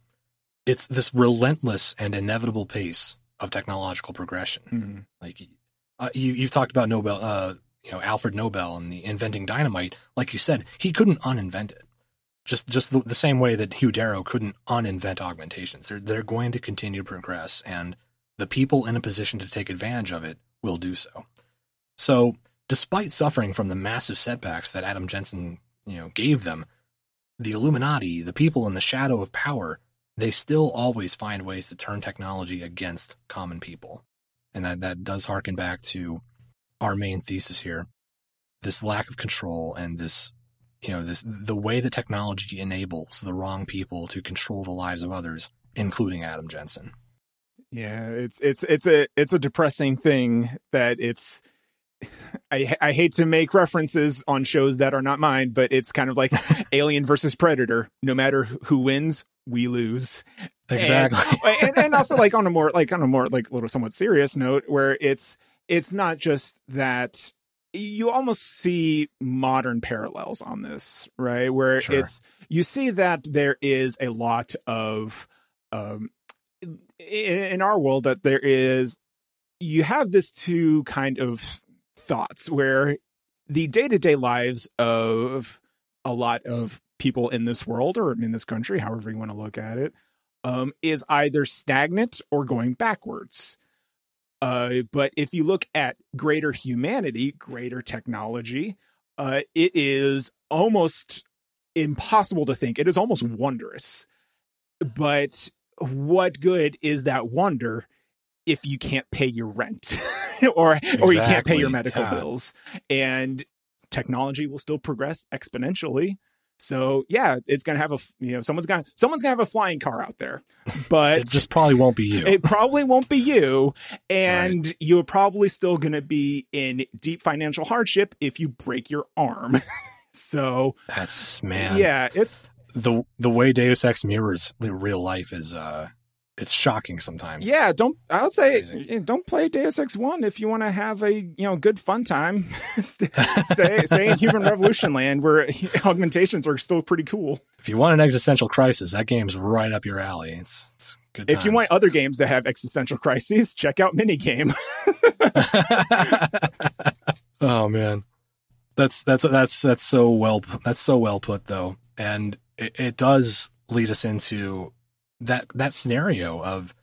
it's 0.67 0.87
this 0.87 1.13
relentless 1.13 1.95
and 1.99 2.15
inevitable 2.15 2.67
pace 2.67 3.17
of 3.41 3.51
technological 3.51 4.15
progression. 4.15 4.63
Mm-hmm. 4.71 4.99
Like 5.21 5.49
uh, 5.99 6.11
you, 6.15 6.33
you've 6.33 6.53
talked 6.53 6.71
about 6.71 6.89
Nobel, 6.89 7.19
uh, 7.21 7.55
you 7.83 7.91
know, 7.91 8.01
Alfred 8.01 8.35
Nobel 8.35 8.77
and 8.77 8.93
the 8.93 9.05
inventing 9.05 9.47
dynamite. 9.47 9.97
Like 10.17 10.33
you 10.33 10.39
said, 10.39 10.65
he 10.79 10.93
couldn't 10.93 11.21
uninvent 11.23 11.73
it. 11.73 11.83
Just, 12.45 12.69
just 12.69 12.93
the, 12.93 13.01
the 13.01 13.15
same 13.15 13.41
way 13.41 13.55
that 13.55 13.75
Hugh 13.75 13.91
Darrow 13.91 14.23
couldn't 14.23 14.55
uninvent 14.69 15.21
augmentations. 15.21 15.89
They're, 15.89 15.99
they're 15.99 16.23
going 16.23 16.53
to 16.53 16.59
continue 16.59 17.01
to 17.03 17.09
progress, 17.09 17.63
and 17.65 17.97
the 18.39 18.47
people 18.47 18.87
in 18.87 18.97
a 18.97 19.01
position 19.01 19.39
to 19.39 19.49
take 19.49 19.71
advantage 19.71 20.13
of 20.13 20.25
it 20.25 20.39
will 20.63 20.77
do 20.77 20.95
so. 20.95 21.27
So, 21.97 22.35
despite 22.69 23.13
suffering 23.13 23.53
from 23.53 23.69
the 23.69 23.75
massive 23.75 24.19
setbacks 24.19 24.71
that 24.73 24.85
Adam 24.85 25.07
Jensen, 25.07 25.59
you 25.87 25.99
know, 25.99 26.11
gave 26.15 26.45
them, 26.45 26.65
the 27.39 27.53
Illuminati, 27.53 28.23
the 28.23 28.33
people 28.33 28.67
in 28.67 28.75
the 28.75 28.81
shadow 28.81 29.21
of 29.21 29.33
power, 29.33 29.81
they 30.17 30.31
still 30.31 30.71
always 30.71 31.15
find 31.15 31.43
ways 31.43 31.69
to 31.69 31.77
turn 31.77 32.01
technology 32.01 32.63
against 32.63 33.17
common 33.29 33.61
people. 33.61 34.05
And 34.53 34.65
that, 34.65 34.81
that 34.81 35.03
does 35.03 35.27
harken 35.27 35.57
back 35.57 35.81
to 35.83 36.21
our 36.81 36.95
main 36.95 37.21
thesis 37.21 37.61
here. 37.61 37.87
This 38.63 38.83
lack 38.83 39.09
of 39.09 39.17
control 39.17 39.75
and 39.75 39.99
this, 39.99 40.33
you 40.81 40.91
know, 40.91 41.03
this, 41.03 41.25
the 41.27 41.57
way 41.57 41.81
that 41.81 41.93
technology 41.93 42.61
enables 42.61 43.21
the 43.21 43.35
wrong 43.35 43.67
people 43.67 44.07
to 44.09 44.23
control 44.23 44.63
the 44.63 44.71
lives 44.71 45.03
of 45.03 45.11
others, 45.11 45.51
including 45.75 46.23
Adam 46.23 46.47
Jensen. 46.47 46.93
Yeah, 47.75 48.11
it's 48.11 48.39
it's 48.41 48.63
it's 48.63 48.87
a 48.87 49.09
it's 49.17 49.33
a 49.33 49.39
depressing 49.39 49.97
thing 49.97 50.49
that 50.71 51.01
it's 51.01 51.43
I 52.53 52.77
I 52.81 52.93
hate 52.93 53.15
to 53.15 53.27
make 53.27 53.53
references 53.53 54.23
on 54.29 54.45
shows 54.45 54.77
that 54.77 54.95
are 54.95 55.03
not 55.03 55.19
mine, 55.19 55.51
but 55.51 55.73
it's 55.73 55.91
kind 55.91 56.09
of 56.09 56.17
like 56.17 56.33
Alien 56.73 57.05
versus 57.05 57.35
Predator. 57.35 57.89
No 58.01 58.15
matter 58.15 58.45
who 58.45 58.79
wins, 58.79 59.25
we 59.45 59.67
lose. 59.67 60.23
Exactly. 60.71 61.19
And, 61.45 61.71
and, 61.71 61.87
and 61.87 61.95
also 61.95 62.17
like 62.17 62.33
on 62.33 62.47
a 62.47 62.51
more 62.51 62.71
like 62.71 62.93
on 62.93 63.03
a 63.03 63.09
more 63.09 63.27
like 63.27 63.51
little 63.51 63.69
somewhat 63.69 63.93
serious 63.93 64.37
note 64.37 64.65
where 64.69 64.97
it's 65.01 65.37
it's 65.67 65.93
not 65.93 66.19
just 66.19 66.57
that 66.69 67.33
you 67.73 68.09
almost 68.09 68.43
see 68.43 69.09
modern 69.21 69.81
parallels 69.81 70.43
on 70.43 70.63
this, 70.63 71.09
right? 71.19 71.53
Where 71.53 71.81
sure. 71.81 71.99
it's 71.99 72.23
you 72.49 72.63
see 72.63 72.91
that 72.91 73.25
there 73.25 73.57
is 73.61 73.99
a 74.01 74.11
lot 74.11 74.55
of 74.65 75.27
um, 75.73 76.11
in 77.09 77.63
our 77.63 77.79
world 77.79 78.05
that 78.05 78.23
there 78.23 78.39
is 78.39 78.99
you 79.61 79.83
have 79.83 80.11
this 80.11 80.31
two 80.31 80.83
kind 80.85 81.19
of 81.19 81.63
thoughts 81.97 82.51
where 82.51 82.97
the 83.49 83.67
day-to-day 83.67 84.17
lives 84.17 84.69
of 84.79 85.61
a 86.05 86.13
lot 86.13 86.45
of 86.45 86.81
people 86.99 87.29
in 87.29 87.45
this 87.45 87.67
world 87.67 87.99
or 87.99 88.13
in 88.13 88.33
this 88.33 88.45
country 88.45 88.79
however 88.79 89.11
you 89.11 89.19
want 89.19 89.31
to 89.31 89.37
look 89.37 89.59
at 89.59 89.79
it 89.79 89.93
um, 90.45 90.73
is 90.83 91.05
either 91.09 91.47
stagnant 91.47 92.21
or 92.31 92.45
going 92.45 92.75
backwards. 92.75 93.57
Uh, 94.43 94.83
but 94.93 95.11
if 95.17 95.33
you 95.33 95.43
look 95.43 95.67
at 95.75 95.97
greater 96.17 96.53
humanity 96.53 97.33
greater 97.33 97.81
technology 97.81 98.77
uh, 99.17 99.41
it 99.55 99.71
is 99.75 100.33
almost 100.51 101.25
impossible 101.75 102.47
to 102.47 102.55
think. 102.55 102.79
It 102.79 102.89
is 102.89 102.97
almost 102.97 103.23
wondrous. 103.23 104.07
But 104.81 105.51
what 105.79 106.41
good 106.41 106.77
is 106.83 107.05
that 107.05 107.29
wonder 107.29 107.87
if 108.47 108.67
you 108.67 108.79
can't 108.79 109.11
pay 109.11 109.27
your 109.27 109.47
rent 109.47 109.99
or 110.57 110.77
exactly. 110.77 111.01
or 111.01 111.13
you 111.13 111.21
can't 111.21 111.47
pay 111.47 111.57
your 111.57 111.71
medical 111.71 112.03
yeah. 112.03 112.15
bills 112.15 112.53
and 112.91 113.45
technology 113.91 114.47
will 114.47 114.59
still 114.59 114.79
progress 114.79 115.27
exponentially. 115.33 116.17
So 116.57 117.05
yeah, 117.09 117.39
it's 117.47 117.63
gonna 117.63 117.79
have 117.79 117.93
a 117.93 117.99
you 118.21 118.33
know 118.33 118.41
someone's 118.41 118.67
gonna 118.67 118.85
someone's 118.97 119.23
gonna 119.23 119.33
have 119.33 119.41
a 119.41 119.47
flying 119.47 119.81
car 119.81 120.03
out 120.03 120.19
there, 120.19 120.43
but 120.89 121.19
it 121.19 121.29
just 121.29 121.51
probably 121.51 121.75
won't 121.75 121.97
be 121.97 122.07
you. 122.07 122.25
It 122.25 122.43
probably 122.43 122.85
won't 122.85 123.09
be 123.09 123.19
you, 123.19 123.75
and 124.09 124.67
right. 124.67 124.77
you're 124.79 125.05
probably 125.05 125.49
still 125.49 125.77
gonna 125.77 126.03
be 126.03 126.47
in 126.53 126.87
deep 126.99 127.23
financial 127.23 127.65
hardship 127.65 128.15
if 128.21 128.39
you 128.39 128.49
break 128.49 128.89
your 128.89 129.07
arm. 129.17 129.57
so 130.13 130.77
that's 130.87 131.43
man, 131.43 131.77
yeah, 131.77 132.09
it's 132.15 132.47
the 132.75 133.05
the 133.19 133.31
way 133.31 133.53
Deus 133.53 133.85
Ex 133.85 134.05
mirrors 134.05 134.53
real 134.61 135.01
life 135.01 135.33
is 135.33 135.55
uh 135.55 135.89
it's 136.37 136.51
shocking 136.51 136.99
sometimes. 136.99 137.47
Yeah, 137.47 137.73
don't 137.73 137.97
I 138.11 138.25
would 138.25 138.33
say 138.33 139.01
don't 139.05 139.27
play 139.27 139.49
Deus 139.49 139.79
Ex 139.79 139.97
One 139.97 140.25
if 140.25 140.41
you 140.41 140.49
want 140.49 140.65
to 140.65 140.71
have 140.71 141.03
a 141.03 141.13
you 141.13 141.35
know 141.39 141.57
good 141.57 141.79
fun 141.79 142.03
time. 142.05 142.45
stay, 142.77 143.09
stay 143.85 144.09
in 144.09 144.19
Human 144.19 144.43
Revolution 144.43 144.93
land 144.93 145.23
where 145.23 145.49
augmentations 145.85 146.47
are 146.47 146.59
still 146.59 146.83
pretty 146.83 147.05
cool. 147.05 147.41
If 147.61 147.69
you 147.69 147.79
want 147.79 147.95
an 147.95 148.01
existential 148.01 148.49
crisis, 148.49 148.93
that 148.93 149.07
game's 149.07 149.37
right 149.37 149.73
up 149.73 149.85
your 149.85 150.01
alley. 150.01 150.33
It's, 150.33 150.73
it's 150.75 150.97
good. 151.13 151.29
Times. 151.29 151.39
If 151.39 151.45
you 151.45 151.53
want 151.53 151.69
other 151.71 151.89
games 151.89 152.19
that 152.19 152.27
have 152.27 152.47
existential 152.47 152.99
crises, 152.99 153.55
check 153.55 153.79
out 153.79 153.95
Minigame. 153.95 154.55
oh 157.41 157.69
man, 157.69 158.03
that's 158.75 159.05
that's 159.05 159.23
that's 159.23 159.63
that's 159.63 159.83
so 159.85 160.11
well 160.11 160.43
that's 160.65 160.81
so 160.81 160.99
well 160.99 161.21
put 161.21 161.45
though, 161.45 161.77
and 161.97 162.37
it, 162.59 162.79
it 162.79 162.97
does 162.97 163.51
lead 163.69 163.91
us 163.91 164.05
into 164.05 164.73
that 165.21 165.47
that 165.55 165.73
scenario 165.73 166.43
of 166.43 166.75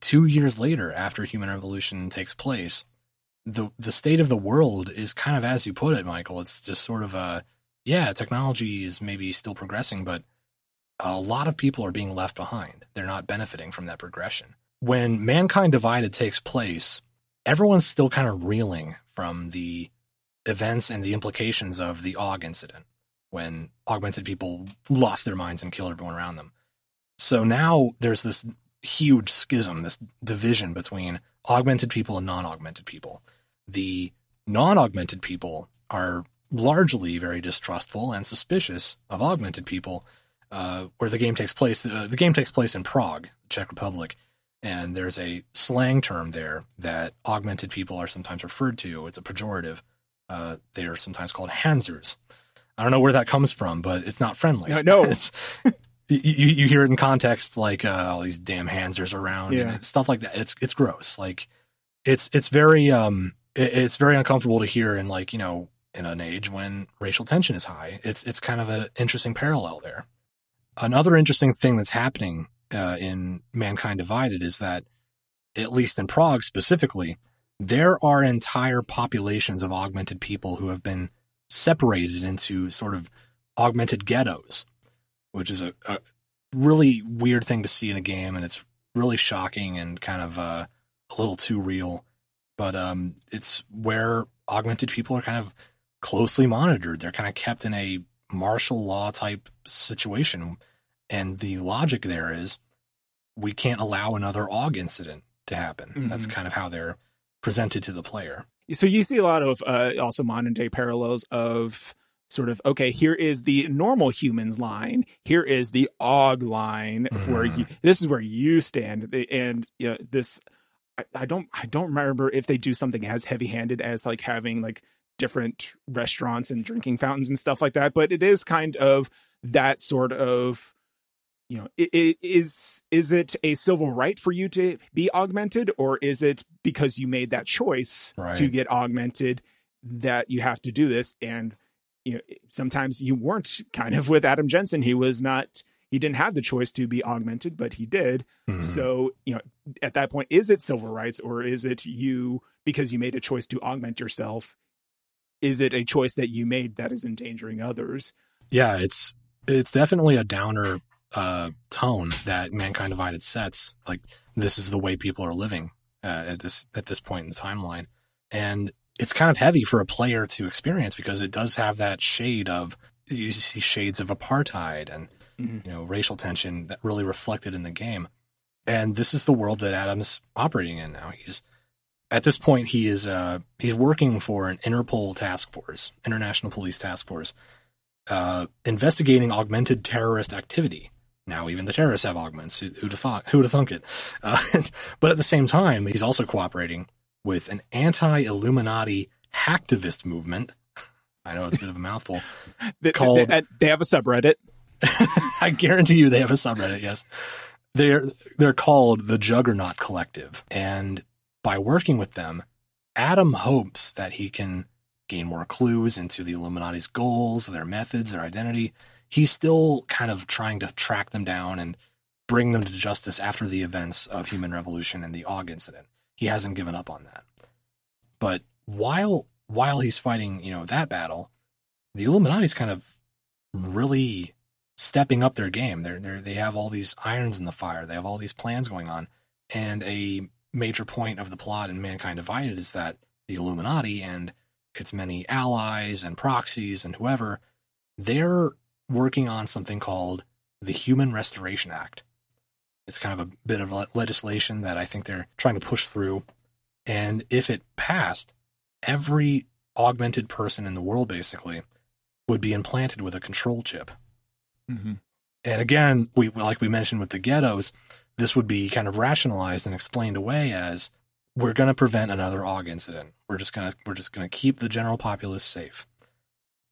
two 0.00 0.26
years 0.26 0.58
later 0.58 0.92
after 0.92 1.24
human 1.24 1.48
revolution 1.48 2.08
takes 2.08 2.34
place 2.34 2.84
the 3.46 3.70
the 3.78 3.92
state 3.92 4.20
of 4.20 4.28
the 4.28 4.36
world 4.36 4.90
is 4.90 5.12
kind 5.12 5.36
of 5.36 5.44
as 5.44 5.66
you 5.66 5.72
put 5.72 5.96
it 5.96 6.06
michael. 6.06 6.40
It's 6.40 6.60
just 6.60 6.82
sort 6.82 7.02
of 7.02 7.14
a 7.14 7.44
yeah 7.84 8.12
technology 8.12 8.84
is 8.84 9.00
maybe 9.00 9.32
still 9.32 9.54
progressing 9.54 10.04
but 10.04 10.22
a 11.02 11.18
lot 11.18 11.48
of 11.48 11.56
people 11.56 11.84
are 11.84 11.92
being 11.92 12.14
left 12.14 12.36
behind. 12.36 12.84
They're 12.92 13.06
not 13.06 13.26
benefiting 13.26 13.72
from 13.72 13.86
that 13.86 13.98
progression. 13.98 14.54
When 14.80 15.24
mankind 15.24 15.72
divided 15.72 16.12
takes 16.12 16.40
place 16.40 17.00
everyone's 17.46 17.86
still 17.86 18.10
kind 18.10 18.28
of 18.28 18.44
reeling 18.44 18.96
from 19.14 19.48
the 19.48 19.90
events 20.46 20.90
and 20.90 21.02
the 21.02 21.14
implications 21.14 21.80
of 21.80 22.02
the 22.02 22.14
aug 22.14 22.44
incident 22.44 22.84
when 23.30 23.70
augmented 23.86 24.24
people 24.24 24.68
lost 24.88 25.24
their 25.24 25.36
minds 25.36 25.62
and 25.62 25.72
killed 25.72 25.92
everyone 25.92 26.14
around 26.14 26.36
them 26.36 26.52
so 27.20 27.44
now 27.44 27.90
there's 28.00 28.22
this 28.22 28.46
huge 28.80 29.28
schism, 29.28 29.82
this 29.82 29.98
division 30.24 30.72
between 30.72 31.20
augmented 31.46 31.90
people 31.90 32.16
and 32.16 32.26
non 32.26 32.46
augmented 32.46 32.86
people. 32.86 33.22
The 33.68 34.12
non 34.46 34.78
augmented 34.78 35.20
people 35.20 35.68
are 35.90 36.24
largely 36.50 37.18
very 37.18 37.42
distrustful 37.42 38.12
and 38.12 38.24
suspicious 38.26 38.96
of 39.10 39.20
augmented 39.20 39.66
people. 39.66 40.06
Uh, 40.50 40.86
where 40.98 41.10
the 41.10 41.18
game 41.18 41.36
takes 41.36 41.52
place, 41.52 41.86
uh, 41.86 42.08
the 42.10 42.16
game 42.16 42.32
takes 42.32 42.50
place 42.50 42.74
in 42.74 42.82
Prague, 42.82 43.28
Czech 43.48 43.68
Republic, 43.68 44.16
and 44.64 44.96
there's 44.96 45.16
a 45.16 45.44
slang 45.54 46.00
term 46.00 46.32
there 46.32 46.64
that 46.76 47.12
augmented 47.24 47.70
people 47.70 47.96
are 47.98 48.08
sometimes 48.08 48.42
referred 48.42 48.76
to. 48.78 49.06
It's 49.06 49.18
a 49.18 49.22
pejorative. 49.22 49.82
Uh, 50.28 50.56
they 50.74 50.86
are 50.86 50.96
sometimes 50.96 51.32
called 51.32 51.50
Hanzers. 51.50 52.16
I 52.80 52.82
don't 52.82 52.92
know 52.92 53.00
where 53.00 53.12
that 53.12 53.26
comes 53.26 53.52
from, 53.52 53.82
but 53.82 54.04
it's 54.04 54.20
not 54.20 54.38
friendly. 54.38 54.70
No, 54.70 54.80
no. 54.80 55.04
it's 55.04 55.32
you, 56.08 56.46
you 56.46 56.66
hear 56.66 56.82
it 56.82 56.90
in 56.90 56.96
context 56.96 57.58
like 57.58 57.84
uh, 57.84 58.08
all 58.10 58.22
these 58.22 58.38
damn 58.38 58.68
Hanzers 58.68 59.14
around 59.14 59.52
yeah. 59.52 59.74
and 59.74 59.84
stuff 59.84 60.08
like 60.08 60.20
that. 60.20 60.34
It's 60.34 60.54
it's 60.62 60.72
gross. 60.72 61.18
Like 61.18 61.46
it's 62.06 62.30
it's 62.32 62.48
very 62.48 62.90
um 62.90 63.34
it, 63.54 63.74
it's 63.74 63.98
very 63.98 64.16
uncomfortable 64.16 64.60
to 64.60 64.64
hear 64.66 64.96
in 64.96 65.08
like 65.08 65.34
you 65.34 65.38
know 65.38 65.68
in 65.92 66.06
an 66.06 66.22
age 66.22 66.50
when 66.50 66.86
racial 67.00 67.26
tension 67.26 67.54
is 67.54 67.66
high. 67.66 68.00
It's 68.02 68.24
it's 68.24 68.40
kind 68.40 68.62
of 68.62 68.70
an 68.70 68.86
interesting 68.98 69.34
parallel 69.34 69.80
there. 69.80 70.06
Another 70.80 71.16
interesting 71.16 71.52
thing 71.52 71.76
that's 71.76 71.90
happening 71.90 72.48
uh, 72.72 72.96
in 72.98 73.42
Mankind 73.52 73.98
Divided 73.98 74.42
is 74.42 74.56
that 74.56 74.84
at 75.54 75.70
least 75.70 75.98
in 75.98 76.06
Prague 76.06 76.42
specifically, 76.42 77.18
there 77.58 78.02
are 78.02 78.24
entire 78.24 78.80
populations 78.80 79.62
of 79.62 79.70
augmented 79.70 80.20
people 80.20 80.56
who 80.56 80.68
have 80.68 80.82
been 80.82 81.10
separated 81.50 82.22
into 82.22 82.70
sort 82.70 82.94
of 82.94 83.10
augmented 83.58 84.06
ghettos 84.06 84.64
which 85.32 85.50
is 85.50 85.62
a, 85.62 85.74
a 85.86 85.98
really 86.54 87.02
weird 87.02 87.44
thing 87.44 87.62
to 87.62 87.68
see 87.68 87.90
in 87.90 87.96
a 87.96 88.00
game, 88.00 88.36
and 88.36 88.44
it's 88.44 88.64
really 88.94 89.16
shocking 89.16 89.78
and 89.78 90.00
kind 90.00 90.22
of 90.22 90.38
uh, 90.38 90.66
a 91.10 91.14
little 91.20 91.36
too 91.36 91.60
real. 91.60 92.04
But 92.56 92.74
um, 92.74 93.16
it's 93.32 93.62
where 93.70 94.24
augmented 94.48 94.90
people 94.90 95.16
are 95.16 95.22
kind 95.22 95.38
of 95.38 95.54
closely 96.00 96.46
monitored. 96.46 97.00
They're 97.00 97.12
kind 97.12 97.28
of 97.28 97.34
kept 97.34 97.64
in 97.64 97.74
a 97.74 98.00
martial 98.32 98.84
law 98.84 99.10
type 99.10 99.48
situation. 99.66 100.56
And 101.08 101.38
the 101.38 101.58
logic 101.58 102.02
there 102.02 102.32
is 102.32 102.58
we 103.36 103.52
can't 103.52 103.80
allow 103.80 104.14
another 104.14 104.46
AUG 104.46 104.76
incident 104.76 105.24
to 105.46 105.56
happen. 105.56 105.90
Mm-hmm. 105.90 106.08
That's 106.08 106.26
kind 106.26 106.46
of 106.46 106.52
how 106.52 106.68
they're 106.68 106.96
presented 107.40 107.82
to 107.84 107.92
the 107.92 108.02
player. 108.02 108.44
So 108.72 108.86
you 108.86 109.02
see 109.02 109.16
a 109.16 109.22
lot 109.22 109.42
of 109.42 109.62
uh, 109.66 109.92
also 110.00 110.22
modern 110.22 110.52
day 110.52 110.68
parallels 110.68 111.24
of 111.30 111.94
sort 112.30 112.48
of 112.48 112.60
okay 112.64 112.92
here 112.92 113.12
is 113.12 113.42
the 113.42 113.66
normal 113.68 114.08
humans 114.08 114.58
line 114.58 115.04
here 115.24 115.42
is 115.42 115.72
the 115.72 115.90
aug 116.00 116.42
line 116.42 117.08
mm-hmm. 117.10 117.32
where 117.32 117.44
you, 117.44 117.66
this 117.82 118.00
is 118.00 118.06
where 118.06 118.20
you 118.20 118.60
stand 118.60 119.12
and 119.30 119.66
you 119.78 119.90
know, 119.90 119.96
this 120.10 120.40
I, 120.96 121.04
I, 121.14 121.26
don't 121.26 121.48
i 121.52 121.66
don't 121.66 121.88
remember 121.88 122.30
if 122.30 122.46
they 122.46 122.56
do 122.56 122.72
something 122.72 123.04
as 123.04 123.24
heavy 123.24 123.48
handed 123.48 123.80
as 123.80 124.06
like 124.06 124.20
having 124.20 124.62
like 124.62 124.82
different 125.18 125.74
restaurants 125.88 126.50
and 126.50 126.64
drinking 126.64 126.98
fountains 126.98 127.28
and 127.28 127.38
stuff 127.38 127.60
like 127.60 127.72
that 127.72 127.94
but 127.94 128.12
it 128.12 128.22
is 128.22 128.44
kind 128.44 128.76
of 128.76 129.10
that 129.42 129.80
sort 129.80 130.12
of 130.12 130.74
you 131.50 131.58
know 131.58 131.68
is 131.76 132.82
is 132.90 133.12
it 133.12 133.36
a 133.42 133.54
civil 133.54 133.90
right 133.90 134.18
for 134.18 134.32
you 134.32 134.48
to 134.48 134.78
be 134.94 135.10
augmented 135.12 135.70
or 135.76 135.98
is 135.98 136.22
it 136.22 136.44
because 136.62 136.98
you 136.98 137.06
made 137.06 137.30
that 137.30 137.44
choice 137.44 138.14
right. 138.16 138.36
to 138.36 138.48
get 138.48 138.70
augmented 138.70 139.42
that 139.82 140.30
you 140.30 140.40
have 140.40 140.62
to 140.62 140.72
do 140.72 140.88
this 140.88 141.14
and 141.20 141.54
you 142.04 142.14
know, 142.14 142.20
sometimes 142.48 143.00
you 143.00 143.14
weren't 143.14 143.60
kind 143.72 143.94
of 143.94 144.08
with 144.08 144.24
Adam 144.24 144.48
Jensen. 144.48 144.82
He 144.82 144.94
was 144.94 145.20
not, 145.20 145.62
he 145.90 145.98
didn't 145.98 146.16
have 146.16 146.34
the 146.34 146.40
choice 146.40 146.70
to 146.72 146.86
be 146.86 147.04
augmented, 147.04 147.56
but 147.56 147.74
he 147.74 147.86
did. 147.86 148.24
Mm-hmm. 148.48 148.62
So, 148.62 149.12
you 149.24 149.34
know, 149.34 149.40
at 149.82 149.94
that 149.94 150.10
point, 150.10 150.28
is 150.30 150.50
it 150.50 150.62
civil 150.62 150.88
rights 150.88 151.20
or 151.20 151.42
is 151.42 151.64
it 151.64 151.84
you 151.84 152.42
because 152.64 152.92
you 152.92 152.98
made 152.98 153.14
a 153.14 153.20
choice 153.20 153.46
to 153.48 153.60
augment 153.60 154.00
yourself? 154.00 154.56
Is 155.42 155.60
it 155.60 155.74
a 155.74 155.84
choice 155.84 156.14
that 156.14 156.30
you 156.30 156.46
made 156.46 156.76
that 156.76 156.92
is 156.92 157.04
endangering 157.04 157.60
others? 157.60 158.12
Yeah, 158.50 158.76
it's 158.76 159.14
it's 159.48 159.72
definitely 159.72 160.16
a 160.16 160.24
downer 160.24 160.80
uh, 161.14 161.50
tone 161.70 162.10
that 162.24 162.52
mankind 162.52 162.90
divided 162.90 163.22
sets. 163.22 163.74
Like 163.86 164.00
this 164.36 164.58
is 164.58 164.70
the 164.70 164.78
way 164.78 164.96
people 164.96 165.24
are 165.24 165.34
living 165.34 165.70
uh, 166.02 166.24
at 166.28 166.38
this 166.40 166.66
at 166.74 166.86
this 166.86 167.00
point 167.00 167.24
in 167.24 167.30
the 167.30 167.36
timeline, 167.36 167.86
and 168.30 168.70
it's 168.98 169.12
kind 169.12 169.30
of 169.30 169.36
heavy 169.36 169.64
for 169.64 169.80
a 169.80 169.86
player 169.86 170.26
to 170.26 170.46
experience 170.46 170.94
because 170.94 171.20
it 171.20 171.30
does 171.30 171.56
have 171.56 171.78
that 171.78 172.00
shade 172.00 172.48
of 172.48 172.76
you 173.08 173.30
see 173.32 173.60
shades 173.60 174.00
of 174.00 174.08
apartheid 174.08 174.94
and 174.94 175.08
mm-hmm. 175.38 175.68
you 175.68 175.72
know 175.72 175.82
racial 175.82 176.16
tension 176.16 176.66
that 176.68 176.78
really 176.82 177.04
reflected 177.04 177.54
in 177.54 177.62
the 177.62 177.70
game. 177.70 178.08
And 178.66 178.94
this 178.94 179.14
is 179.14 179.24
the 179.24 179.32
world 179.32 179.60
that 179.60 179.74
Adam's 179.74 180.20
operating 180.36 180.78
in 180.78 180.92
now. 180.92 181.12
He's 181.16 181.42
at 182.10 182.24
this 182.24 182.38
point 182.38 182.68
he 182.68 182.88
is 182.88 183.06
uh, 183.06 183.40
he's 183.58 183.74
working 183.74 184.20
for 184.20 184.48
an 184.48 184.58
Interpol 184.58 185.14
task 185.16 185.52
force, 185.52 185.92
International 186.04 186.52
Police 186.52 186.78
Task 186.78 187.06
Force, 187.06 187.32
uh, 188.08 188.46
investigating 188.64 189.32
augmented 189.32 189.84
terrorist 189.84 190.32
activity. 190.32 190.90
Now 191.26 191.48
even 191.48 191.64
the 191.64 191.72
terrorists 191.72 192.06
have 192.06 192.16
augments. 192.16 192.58
Who, 192.58 192.70
who'd 192.70 192.92
have 192.92 193.00
thought? 193.00 193.28
Who'd 193.28 193.44
have 193.44 193.52
thunk 193.52 193.72
it? 193.72 193.84
Uh, 194.22 194.42
but 195.00 195.10
at 195.10 195.16
the 195.16 195.22
same 195.22 195.46
time, 195.46 195.86
he's 195.86 196.02
also 196.02 196.24
cooperating 196.24 196.88
with 197.24 197.48
an 197.48 197.62
anti-Illuminati 197.72 199.10
hacktivist 199.34 200.04
movement. 200.04 200.52
I 201.24 201.34
know 201.34 201.46
it's 201.46 201.56
a 201.56 201.60
bit 201.60 201.68
of 201.68 201.76
a 201.76 201.80
mouthful. 201.80 202.22
they, 202.80 202.92
called, 202.92 203.28
they, 203.28 203.42
they 203.60 203.66
have 203.66 203.80
a 203.80 203.84
subreddit. 203.84 204.34
I 205.40 205.50
guarantee 205.56 205.98
you 205.98 206.08
they 206.08 206.20
have 206.20 206.30
a 206.30 206.34
subreddit. 206.34 206.82
Yes, 206.82 207.04
they're 207.74 208.04
they're 208.38 208.54
called 208.54 209.06
the 209.06 209.18
Juggernaut 209.18 209.76
Collective, 209.76 210.42
and 210.50 211.04
by 211.42 211.58
working 211.58 211.98
with 211.98 212.14
them, 212.14 212.42
Adam 212.96 213.34
hopes 213.34 213.90
that 213.92 214.14
he 214.14 214.30
can 214.30 214.64
gain 215.08 215.26
more 215.26 215.44
clues 215.44 215.98
into 215.98 216.24
the 216.24 216.32
Illuminati's 216.32 216.86
goals, 216.86 217.46
their 217.46 217.64
methods, 217.64 218.12
their 218.12 218.22
identity. 218.22 218.72
He's 219.10 219.30
still 219.30 219.84
kind 219.88 220.10
of 220.10 220.26
trying 220.26 220.60
to 220.60 220.72
track 220.72 221.10
them 221.10 221.24
down 221.24 221.58
and 221.58 221.76
bring 222.26 222.52
them 222.52 222.64
to 222.64 222.72
justice 222.72 223.20
after 223.20 223.46
the 223.46 223.62
events 223.62 224.06
of 224.06 224.30
Human 224.30 224.52
Revolution 224.52 225.04
and 225.04 225.12
the 225.12 225.24
AUG 225.24 225.50
incident 225.50 225.86
he 226.20 226.26
hasn't 226.26 226.54
given 226.54 226.74
up 226.74 226.90
on 226.90 227.04
that. 227.04 227.24
But 228.20 228.42
while 228.66 229.26
while 229.46 229.80
he's 229.80 229.98
fighting, 229.98 230.44
you 230.44 230.52
know, 230.52 230.66
that 230.66 230.88
battle, 230.88 231.30
the 231.94 232.04
Illuminati's 232.04 232.54
kind 232.54 232.70
of 232.70 232.86
really 233.54 234.34
stepping 234.76 235.22
up 235.22 235.34
their 235.34 235.50
game. 235.50 235.82
They're 235.82 235.98
they 235.98 236.20
they 236.20 236.34
have 236.34 236.54
all 236.54 236.68
these 236.68 236.94
irons 237.02 237.38
in 237.38 237.46
the 237.46 237.52
fire. 237.52 237.86
They 237.86 237.94
have 237.94 238.04
all 238.04 238.18
these 238.18 238.34
plans 238.34 238.68
going 238.68 238.88
on, 238.88 239.08
and 239.52 239.82
a 239.82 240.28
major 240.52 240.84
point 240.84 241.18
of 241.18 241.30
the 241.30 241.38
plot 241.38 241.70
in 241.70 241.80
Mankind 241.80 242.16
Divided 242.16 242.58
is 242.58 242.72
that 242.72 242.98
the 243.26 243.36
Illuminati 243.36 244.02
and 244.02 244.34
its 244.74 244.92
many 244.92 245.26
allies 245.28 246.04
and 246.04 246.18
proxies 246.18 246.84
and 246.84 246.96
whoever, 246.96 247.40
they're 247.96 248.50
working 248.90 249.28
on 249.28 249.46
something 249.46 249.80
called 249.80 250.24
the 250.60 250.72
Human 250.72 251.12
Restoration 251.12 251.70
Act. 251.70 252.02
It's 252.86 252.98
kind 252.98 253.18
of 253.18 253.28
a 253.28 253.30
bit 253.46 253.60
of 253.60 253.72
legislation 253.94 254.62
that 254.62 254.76
I 254.76 254.84
think 254.84 255.04
they're 255.04 255.28
trying 255.36 255.58
to 255.58 255.66
push 255.66 255.86
through. 255.86 256.24
And 256.86 257.24
if 257.30 257.48
it 257.48 257.62
passed, 257.76 258.32
every 258.82 259.46
augmented 259.76 260.28
person 260.28 260.66
in 260.66 260.74
the 260.74 260.80
world 260.80 261.08
basically 261.08 261.62
would 262.28 262.40
be 262.40 262.52
implanted 262.52 263.00
with 263.00 263.14
a 263.14 263.20
control 263.20 263.62
chip. 263.62 263.90
Mm-hmm. 264.70 264.94
And 265.44 265.62
again, 265.62 266.10
we 266.16 266.28
like 266.30 266.60
we 266.60 266.68
mentioned 266.68 267.00
with 267.00 267.10
the 267.10 267.18
ghettos, 267.18 267.72
this 268.18 268.36
would 268.36 268.46
be 268.46 268.68
kind 268.68 268.88
of 268.88 268.98
rationalized 268.98 269.66
and 269.66 269.74
explained 269.74 270.16
away 270.16 270.52
as 270.52 270.90
we're 271.36 271.54
going 271.54 271.68
to 271.68 271.74
prevent 271.74 272.10
another 272.10 272.40
AUG 272.40 272.68
incident. 272.68 273.10
We're 273.28 273.38
just 273.38 273.52
going 273.52 273.70
to 273.70 273.76
we're 273.86 273.94
just 273.94 274.12
going 274.12 274.28
to 274.28 274.36
keep 274.36 274.58
the 274.58 274.68
general 274.68 274.98
populace 274.98 275.44
safe. 275.44 275.86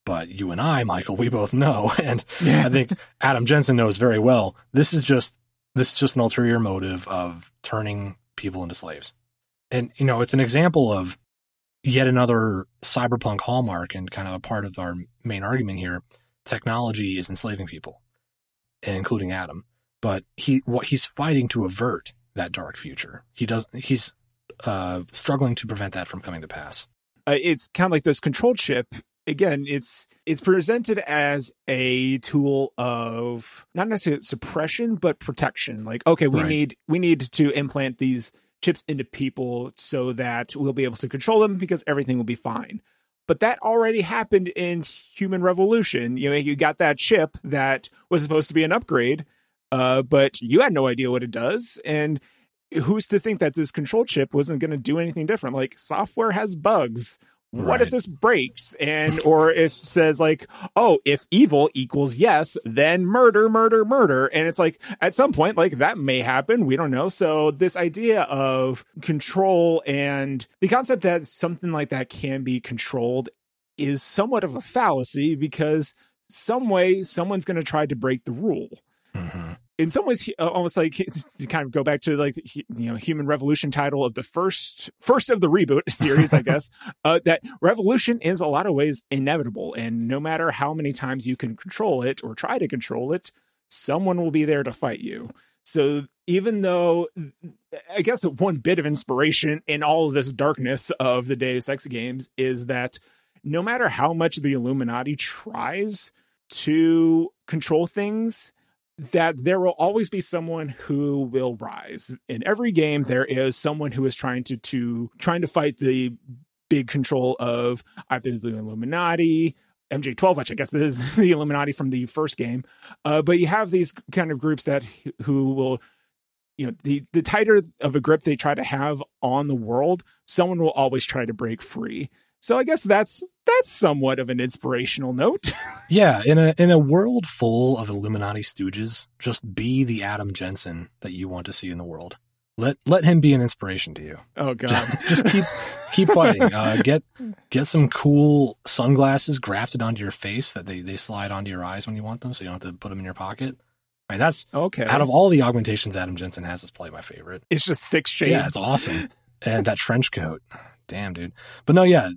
But 0.09 0.31
you 0.31 0.51
and 0.53 0.59
I, 0.59 0.85
Michael, 0.85 1.17
we 1.17 1.29
both 1.29 1.53
know, 1.53 1.93
and 2.03 2.25
yeah. 2.43 2.65
I 2.65 2.71
think 2.71 2.93
Adam 3.21 3.45
Jensen 3.45 3.77
knows 3.77 3.99
very 3.99 4.19
well. 4.19 4.57
This 4.73 4.95
is 4.95 5.03
just 5.03 5.39
this 5.75 5.93
is 5.93 5.99
just 5.99 6.17
an 6.17 6.23
ulterior 6.23 6.59
motive 6.59 7.07
of 7.09 7.53
turning 7.63 8.17
people 8.35 8.63
into 8.63 8.75
slaves. 8.75 9.13
And 9.71 9.93
you 9.97 10.07
know, 10.07 10.23
it's 10.23 10.33
an 10.33 10.41
example 10.41 10.91
of 10.91 11.19
yet 11.83 12.07
another 12.07 12.65
cyberpunk 12.81 13.43
hallmark 13.43 13.95
and 13.95 14.11
kind 14.11 14.27
of 14.27 14.33
a 14.33 14.41
part 14.41 14.65
of 14.65 14.79
our 14.79 14.95
main 15.25 15.43
argument 15.43 15.79
here. 15.79 16.03
Technology 16.47 17.19
is 17.19 17.29
enslaving 17.29 17.67
people, 17.67 18.01
including 18.83 19.31
Adam. 19.31 19.67
But 20.01 20.25
he 20.39 20.63
what 20.65 20.87
he's 20.87 21.05
fighting 21.05 21.49
to 21.49 21.67
avert 21.67 22.15
that 22.35 22.51
dark 22.51 22.79
future. 22.79 23.25
He 23.35 23.45
does 23.45 23.67
he's 23.75 24.15
uh, 24.65 25.03
struggling 25.13 25.55
to 25.57 25.67
prevent 25.67 25.93
that 25.93 26.09
from 26.09 26.21
coming 26.21 26.41
to 26.41 26.49
pass. 26.49 26.89
Uh, 27.27 27.37
it's 27.39 27.69
kind 27.75 27.85
of 27.85 27.93
like 27.93 28.05
this 28.05 28.21
control 28.21 28.55
chip. 28.55 28.87
Again, 29.29 29.65
it's 29.69 30.07
it's 30.27 30.41
presented 30.41 30.99
as 30.99 31.53
a 31.69 32.19
tool 32.19 32.73
of 32.77 33.67
not 33.75 33.89
necessarily 33.89 34.23
suppression 34.23 34.95
but 34.97 35.19
protection. 35.19 35.85
Like, 35.85 36.07
okay, 36.07 36.27
we 36.27 36.41
right. 36.41 36.49
need 36.49 36.77
we 36.89 36.99
need 36.99 37.21
to 37.33 37.51
implant 37.51 37.99
these 37.99 38.33
chips 38.63 38.83
into 38.89 39.05
people 39.05 39.73
so 39.77 40.13
that 40.15 40.57
we'll 40.57 40.73
be 40.73 40.85
able 40.85 40.97
to 40.97 41.09
control 41.09 41.41
them 41.41 41.57
because 41.57 41.85
everything 41.87 42.17
will 42.17 42.25
be 42.25 42.35
fine. 42.35 42.81
But 43.27 43.41
that 43.41 43.59
already 43.61 44.01
happened 44.01 44.49
in 44.49 44.83
Human 45.15 45.43
Revolution. 45.43 46.17
You 46.17 46.31
know, 46.31 46.37
you 46.37 46.57
got 46.57 46.79
that 46.79 46.99
chip 46.99 47.37
that 47.45 47.89
was 48.09 48.23
supposed 48.23 48.49
to 48.49 48.55
be 48.55 48.65
an 48.65 48.73
upgrade, 48.73 49.27
uh, 49.71 50.03
but 50.03 50.41
you 50.41 50.61
had 50.61 50.73
no 50.73 50.89
idea 50.89 51.11
what 51.11 51.23
it 51.23 51.31
does. 51.31 51.79
And 51.85 52.21
who's 52.85 53.07
to 53.09 53.21
think 53.21 53.41
that 53.41 53.55
this 53.55 53.71
control 53.71 54.05
chip 54.05 54.33
wasn't 54.33 54.61
going 54.61 54.71
to 54.71 54.79
do 54.79 54.99
anything 54.99 55.27
different? 55.27 55.55
Like 55.55 55.79
software 55.79 56.33
has 56.33 56.57
bugs. 56.57 57.19
Right. 57.51 57.67
What 57.67 57.81
if 57.81 57.91
this 57.91 58.07
breaks 58.07 58.75
and 58.75 59.21
or 59.21 59.51
if 59.51 59.73
says 59.73 60.21
like, 60.21 60.47
oh, 60.77 60.99
if 61.07 61.27
evil 61.31 61.71
equals 61.73 62.17
yes, 62.17 62.59
then 62.65 63.07
murder, 63.07 63.49
murder, 63.49 63.87
murder. 63.87 64.27
And 64.27 64.47
it's 64.47 64.59
like 64.59 64.83
at 65.01 65.15
some 65.15 65.33
point, 65.33 65.57
like 65.57 65.79
that 65.79 65.97
may 65.97 66.21
happen. 66.21 66.67
We 66.67 66.77
don't 66.77 66.91
know. 66.91 67.09
So 67.09 67.51
this 67.51 67.75
idea 67.75 68.23
of 68.23 68.85
control 69.01 69.83
and 69.87 70.47
the 70.61 70.69
concept 70.69 71.03
that 71.03 71.27
something 71.27 71.73
like 71.73 71.89
that 71.89 72.11
can 72.11 72.43
be 72.43 72.61
controlled 72.61 73.31
is 73.79 74.03
somewhat 74.03 74.45
of 74.45 74.55
a 74.55 74.61
fallacy 74.61 75.35
because 75.35 75.95
some 76.29 76.69
way 76.69 77.03
someone's 77.03 77.47
going 77.47 77.57
to 77.57 77.63
try 77.63 77.87
to 77.87 77.97
break 77.97 78.25
the 78.25 78.33
rule. 78.33 78.69
Mm-hmm 79.15 79.48
in 79.79 79.91
some 79.91 80.05
ways 80.05 80.29
uh, 80.39 80.47
almost 80.47 80.77
like 80.77 80.93
to 81.39 81.47
kind 81.47 81.65
of 81.65 81.71
go 81.71 81.83
back 81.83 82.01
to 82.03 82.17
like 82.17 82.35
you 82.55 82.65
know 82.69 82.97
human 82.97 83.27
revolution 83.27 83.71
title 83.71 84.05
of 84.05 84.15
the 84.15 84.23
first 84.23 84.91
first 85.01 85.31
of 85.31 85.41
the 85.41 85.49
reboot 85.49 85.83
series 85.89 86.33
i 86.33 86.43
guess 86.43 86.71
uh, 87.05 87.21
that 87.25 87.41
revolution 87.61 88.21
is 88.21 88.41
a 88.41 88.47
lot 88.47 88.67
of 88.67 88.75
ways 88.75 89.05
inevitable 89.11 89.75
and 89.75 90.09
no 90.09 90.21
matter 90.21 90.51
how 90.51 90.75
many 90.75 90.93
times 90.93 91.27
you 91.27 91.37
can 91.37 91.57
control 91.57 92.03
it 92.03 92.23
or 92.23 92.35
try 92.35 92.59
to 92.59 92.69
control 92.69 93.13
it 93.13 93.31
someone 93.69 94.21
will 94.21 94.31
be 94.31 94.45
there 94.45 94.63
to 94.63 94.73
fight 94.73 95.01
you. 95.01 95.31
So 95.63 96.07
even 96.27 96.61
though 96.61 97.09
i 97.95 98.03
guess 98.03 98.23
one 98.23 98.57
bit 98.57 98.79
of 98.79 98.87
inspiration 98.87 99.63
in 99.67 99.83
all 99.83 100.07
of 100.07 100.15
this 100.15 100.31
darkness 100.31 100.91
of 101.01 101.27
the 101.27 101.37
deus 101.37 101.69
ex 101.69 101.87
games 101.87 102.29
is 102.37 102.67
that 102.67 102.99
no 103.43 103.63
matter 103.63 103.89
how 103.89 104.13
much 104.13 104.37
the 104.37 104.53
illuminati 104.53 105.17
tries 105.17 106.13
to 106.51 107.33
control 107.47 107.87
things 107.87 108.53
that 108.99 109.43
there 109.43 109.61
will 109.61 109.75
always 109.79 110.11
be 110.11 110.21
someone 110.21 110.69
who 110.69 111.23
will 111.23 111.55
rise. 111.57 112.15
In 112.29 112.47
every 112.47 112.73
game, 112.73 113.05
there 113.05 113.25
is 113.25 113.57
someone 113.57 113.93
who 113.93 114.05
is 114.07 114.15
trying 114.15 114.45
to 114.45 114.57
to 114.57 115.11
trying 115.19 115.43
to 115.43 115.49
fight 115.49 115.79
the 115.79 116.13
big 116.69 116.89
control 116.89 117.37
of 117.39 117.85
either 118.11 118.37
the 118.37 118.59
Illuminati, 118.59 119.57
MJ12, 119.93 120.37
which 120.37 120.51
I 120.51 120.55
guess 120.55 120.75
is 120.75 121.15
the 121.17 121.31
Illuminati 121.31 121.73
from 121.73 121.91
the 121.91 122.07
first 122.07 122.37
game. 122.37 122.65
Uh, 123.05 123.23
but 123.23 123.39
you 123.39 123.47
have 123.47 123.71
these 123.71 123.93
kind 124.13 124.33
of 124.33 124.39
groups 124.39 124.65
that 124.65 124.83
who 125.23 125.55
will, 125.55 125.81
you 126.57 126.67
know, 126.67 126.73
the 126.83 127.05
the 127.13 127.23
tighter 127.23 127.63
of 127.81 127.95
a 127.95 128.01
grip 128.01 128.25
they 128.25 128.37
try 128.37 128.55
to 128.55 128.65
have 128.65 129.03
on 129.23 129.47
the 129.47 129.55
world, 129.55 130.03
someone 130.27 130.61
will 130.61 130.73
always 130.73 131.05
try 131.05 131.25
to 131.25 131.33
break 131.33 131.63
free. 131.63 132.11
So 132.41 132.59
I 132.59 132.65
guess 132.65 132.83
that's 132.83 133.23
that's 133.47 133.71
somewhat 133.71 134.19
of 134.19 134.29
an 134.29 134.41
inspirational 134.41 135.13
note. 135.13 135.53
yeah, 135.91 136.23
in 136.25 136.39
a 136.39 136.55
in 136.59 136.71
a 136.71 136.79
world 136.79 137.27
full 137.27 137.77
of 137.77 137.89
Illuminati 137.89 138.43
stooges, 138.43 139.07
just 139.19 139.55
be 139.55 139.85
the 139.85 140.03
Adam 140.03 140.33
Jensen 140.33 140.89
that 141.01 141.13
you 141.13 141.29
want 141.29 141.47
to 141.47 141.53
see 141.53 141.71
in 141.71 141.79
the 141.79 141.85
world. 141.85 142.19
Let 142.57 142.77
let 142.87 143.05
him 143.05 143.21
be 143.21 143.35
an 143.35 143.41
inspiration 143.41 143.95
to 143.95 144.03
you. 144.03 144.19
Oh 144.37 144.55
god. 144.55 144.87
just 145.07 145.27
keep 145.27 145.45
keep 145.93 146.09
fighting. 146.09 146.43
Uh, 146.59 146.77
get 146.83 147.03
get 147.51 147.67
some 147.67 147.89
cool 147.89 148.59
sunglasses 148.67 149.39
grafted 149.39 149.83
onto 149.83 150.03
your 150.03 150.11
face 150.11 150.53
that 150.53 150.67
they, 150.67 150.81
they 150.81 150.97
slide 150.97 151.31
onto 151.31 151.51
your 151.51 151.65
eyes 151.65 151.87
when 151.87 151.95
you 151.95 152.03
want 152.03 152.21
them, 152.21 152.35
so 152.35 152.43
you 152.43 152.51
don't 152.51 152.63
have 152.63 152.73
to 152.73 152.77
put 152.79 152.89
them 152.89 152.99
in 152.99 153.05
your 153.05 153.15
pocket. 153.15 153.57
Right, 154.11 154.19
that's 154.19 154.47
okay. 154.53 154.87
Out 154.87 155.01
of 155.01 155.11
all 155.11 155.29
the 155.29 155.43
augmentations 155.43 155.97
Adam 155.97 156.17
Jensen 156.17 156.45
has, 156.45 156.63
it's 156.63 156.71
probably 156.71 156.93
my 156.93 157.03
favorite. 157.03 157.43
It's 157.51 157.65
just 157.65 157.83
six 157.83 158.11
shades. 158.11 158.31
Yeah, 158.31 158.47
it's 158.47 158.57
awesome. 158.57 159.09
and 159.43 159.67
that 159.67 159.77
trench 159.77 160.11
coat 160.11 160.43
damn, 160.89 161.13
dude. 161.13 161.33
But 161.65 161.77
no, 161.77 161.85
yeah, 161.85 162.11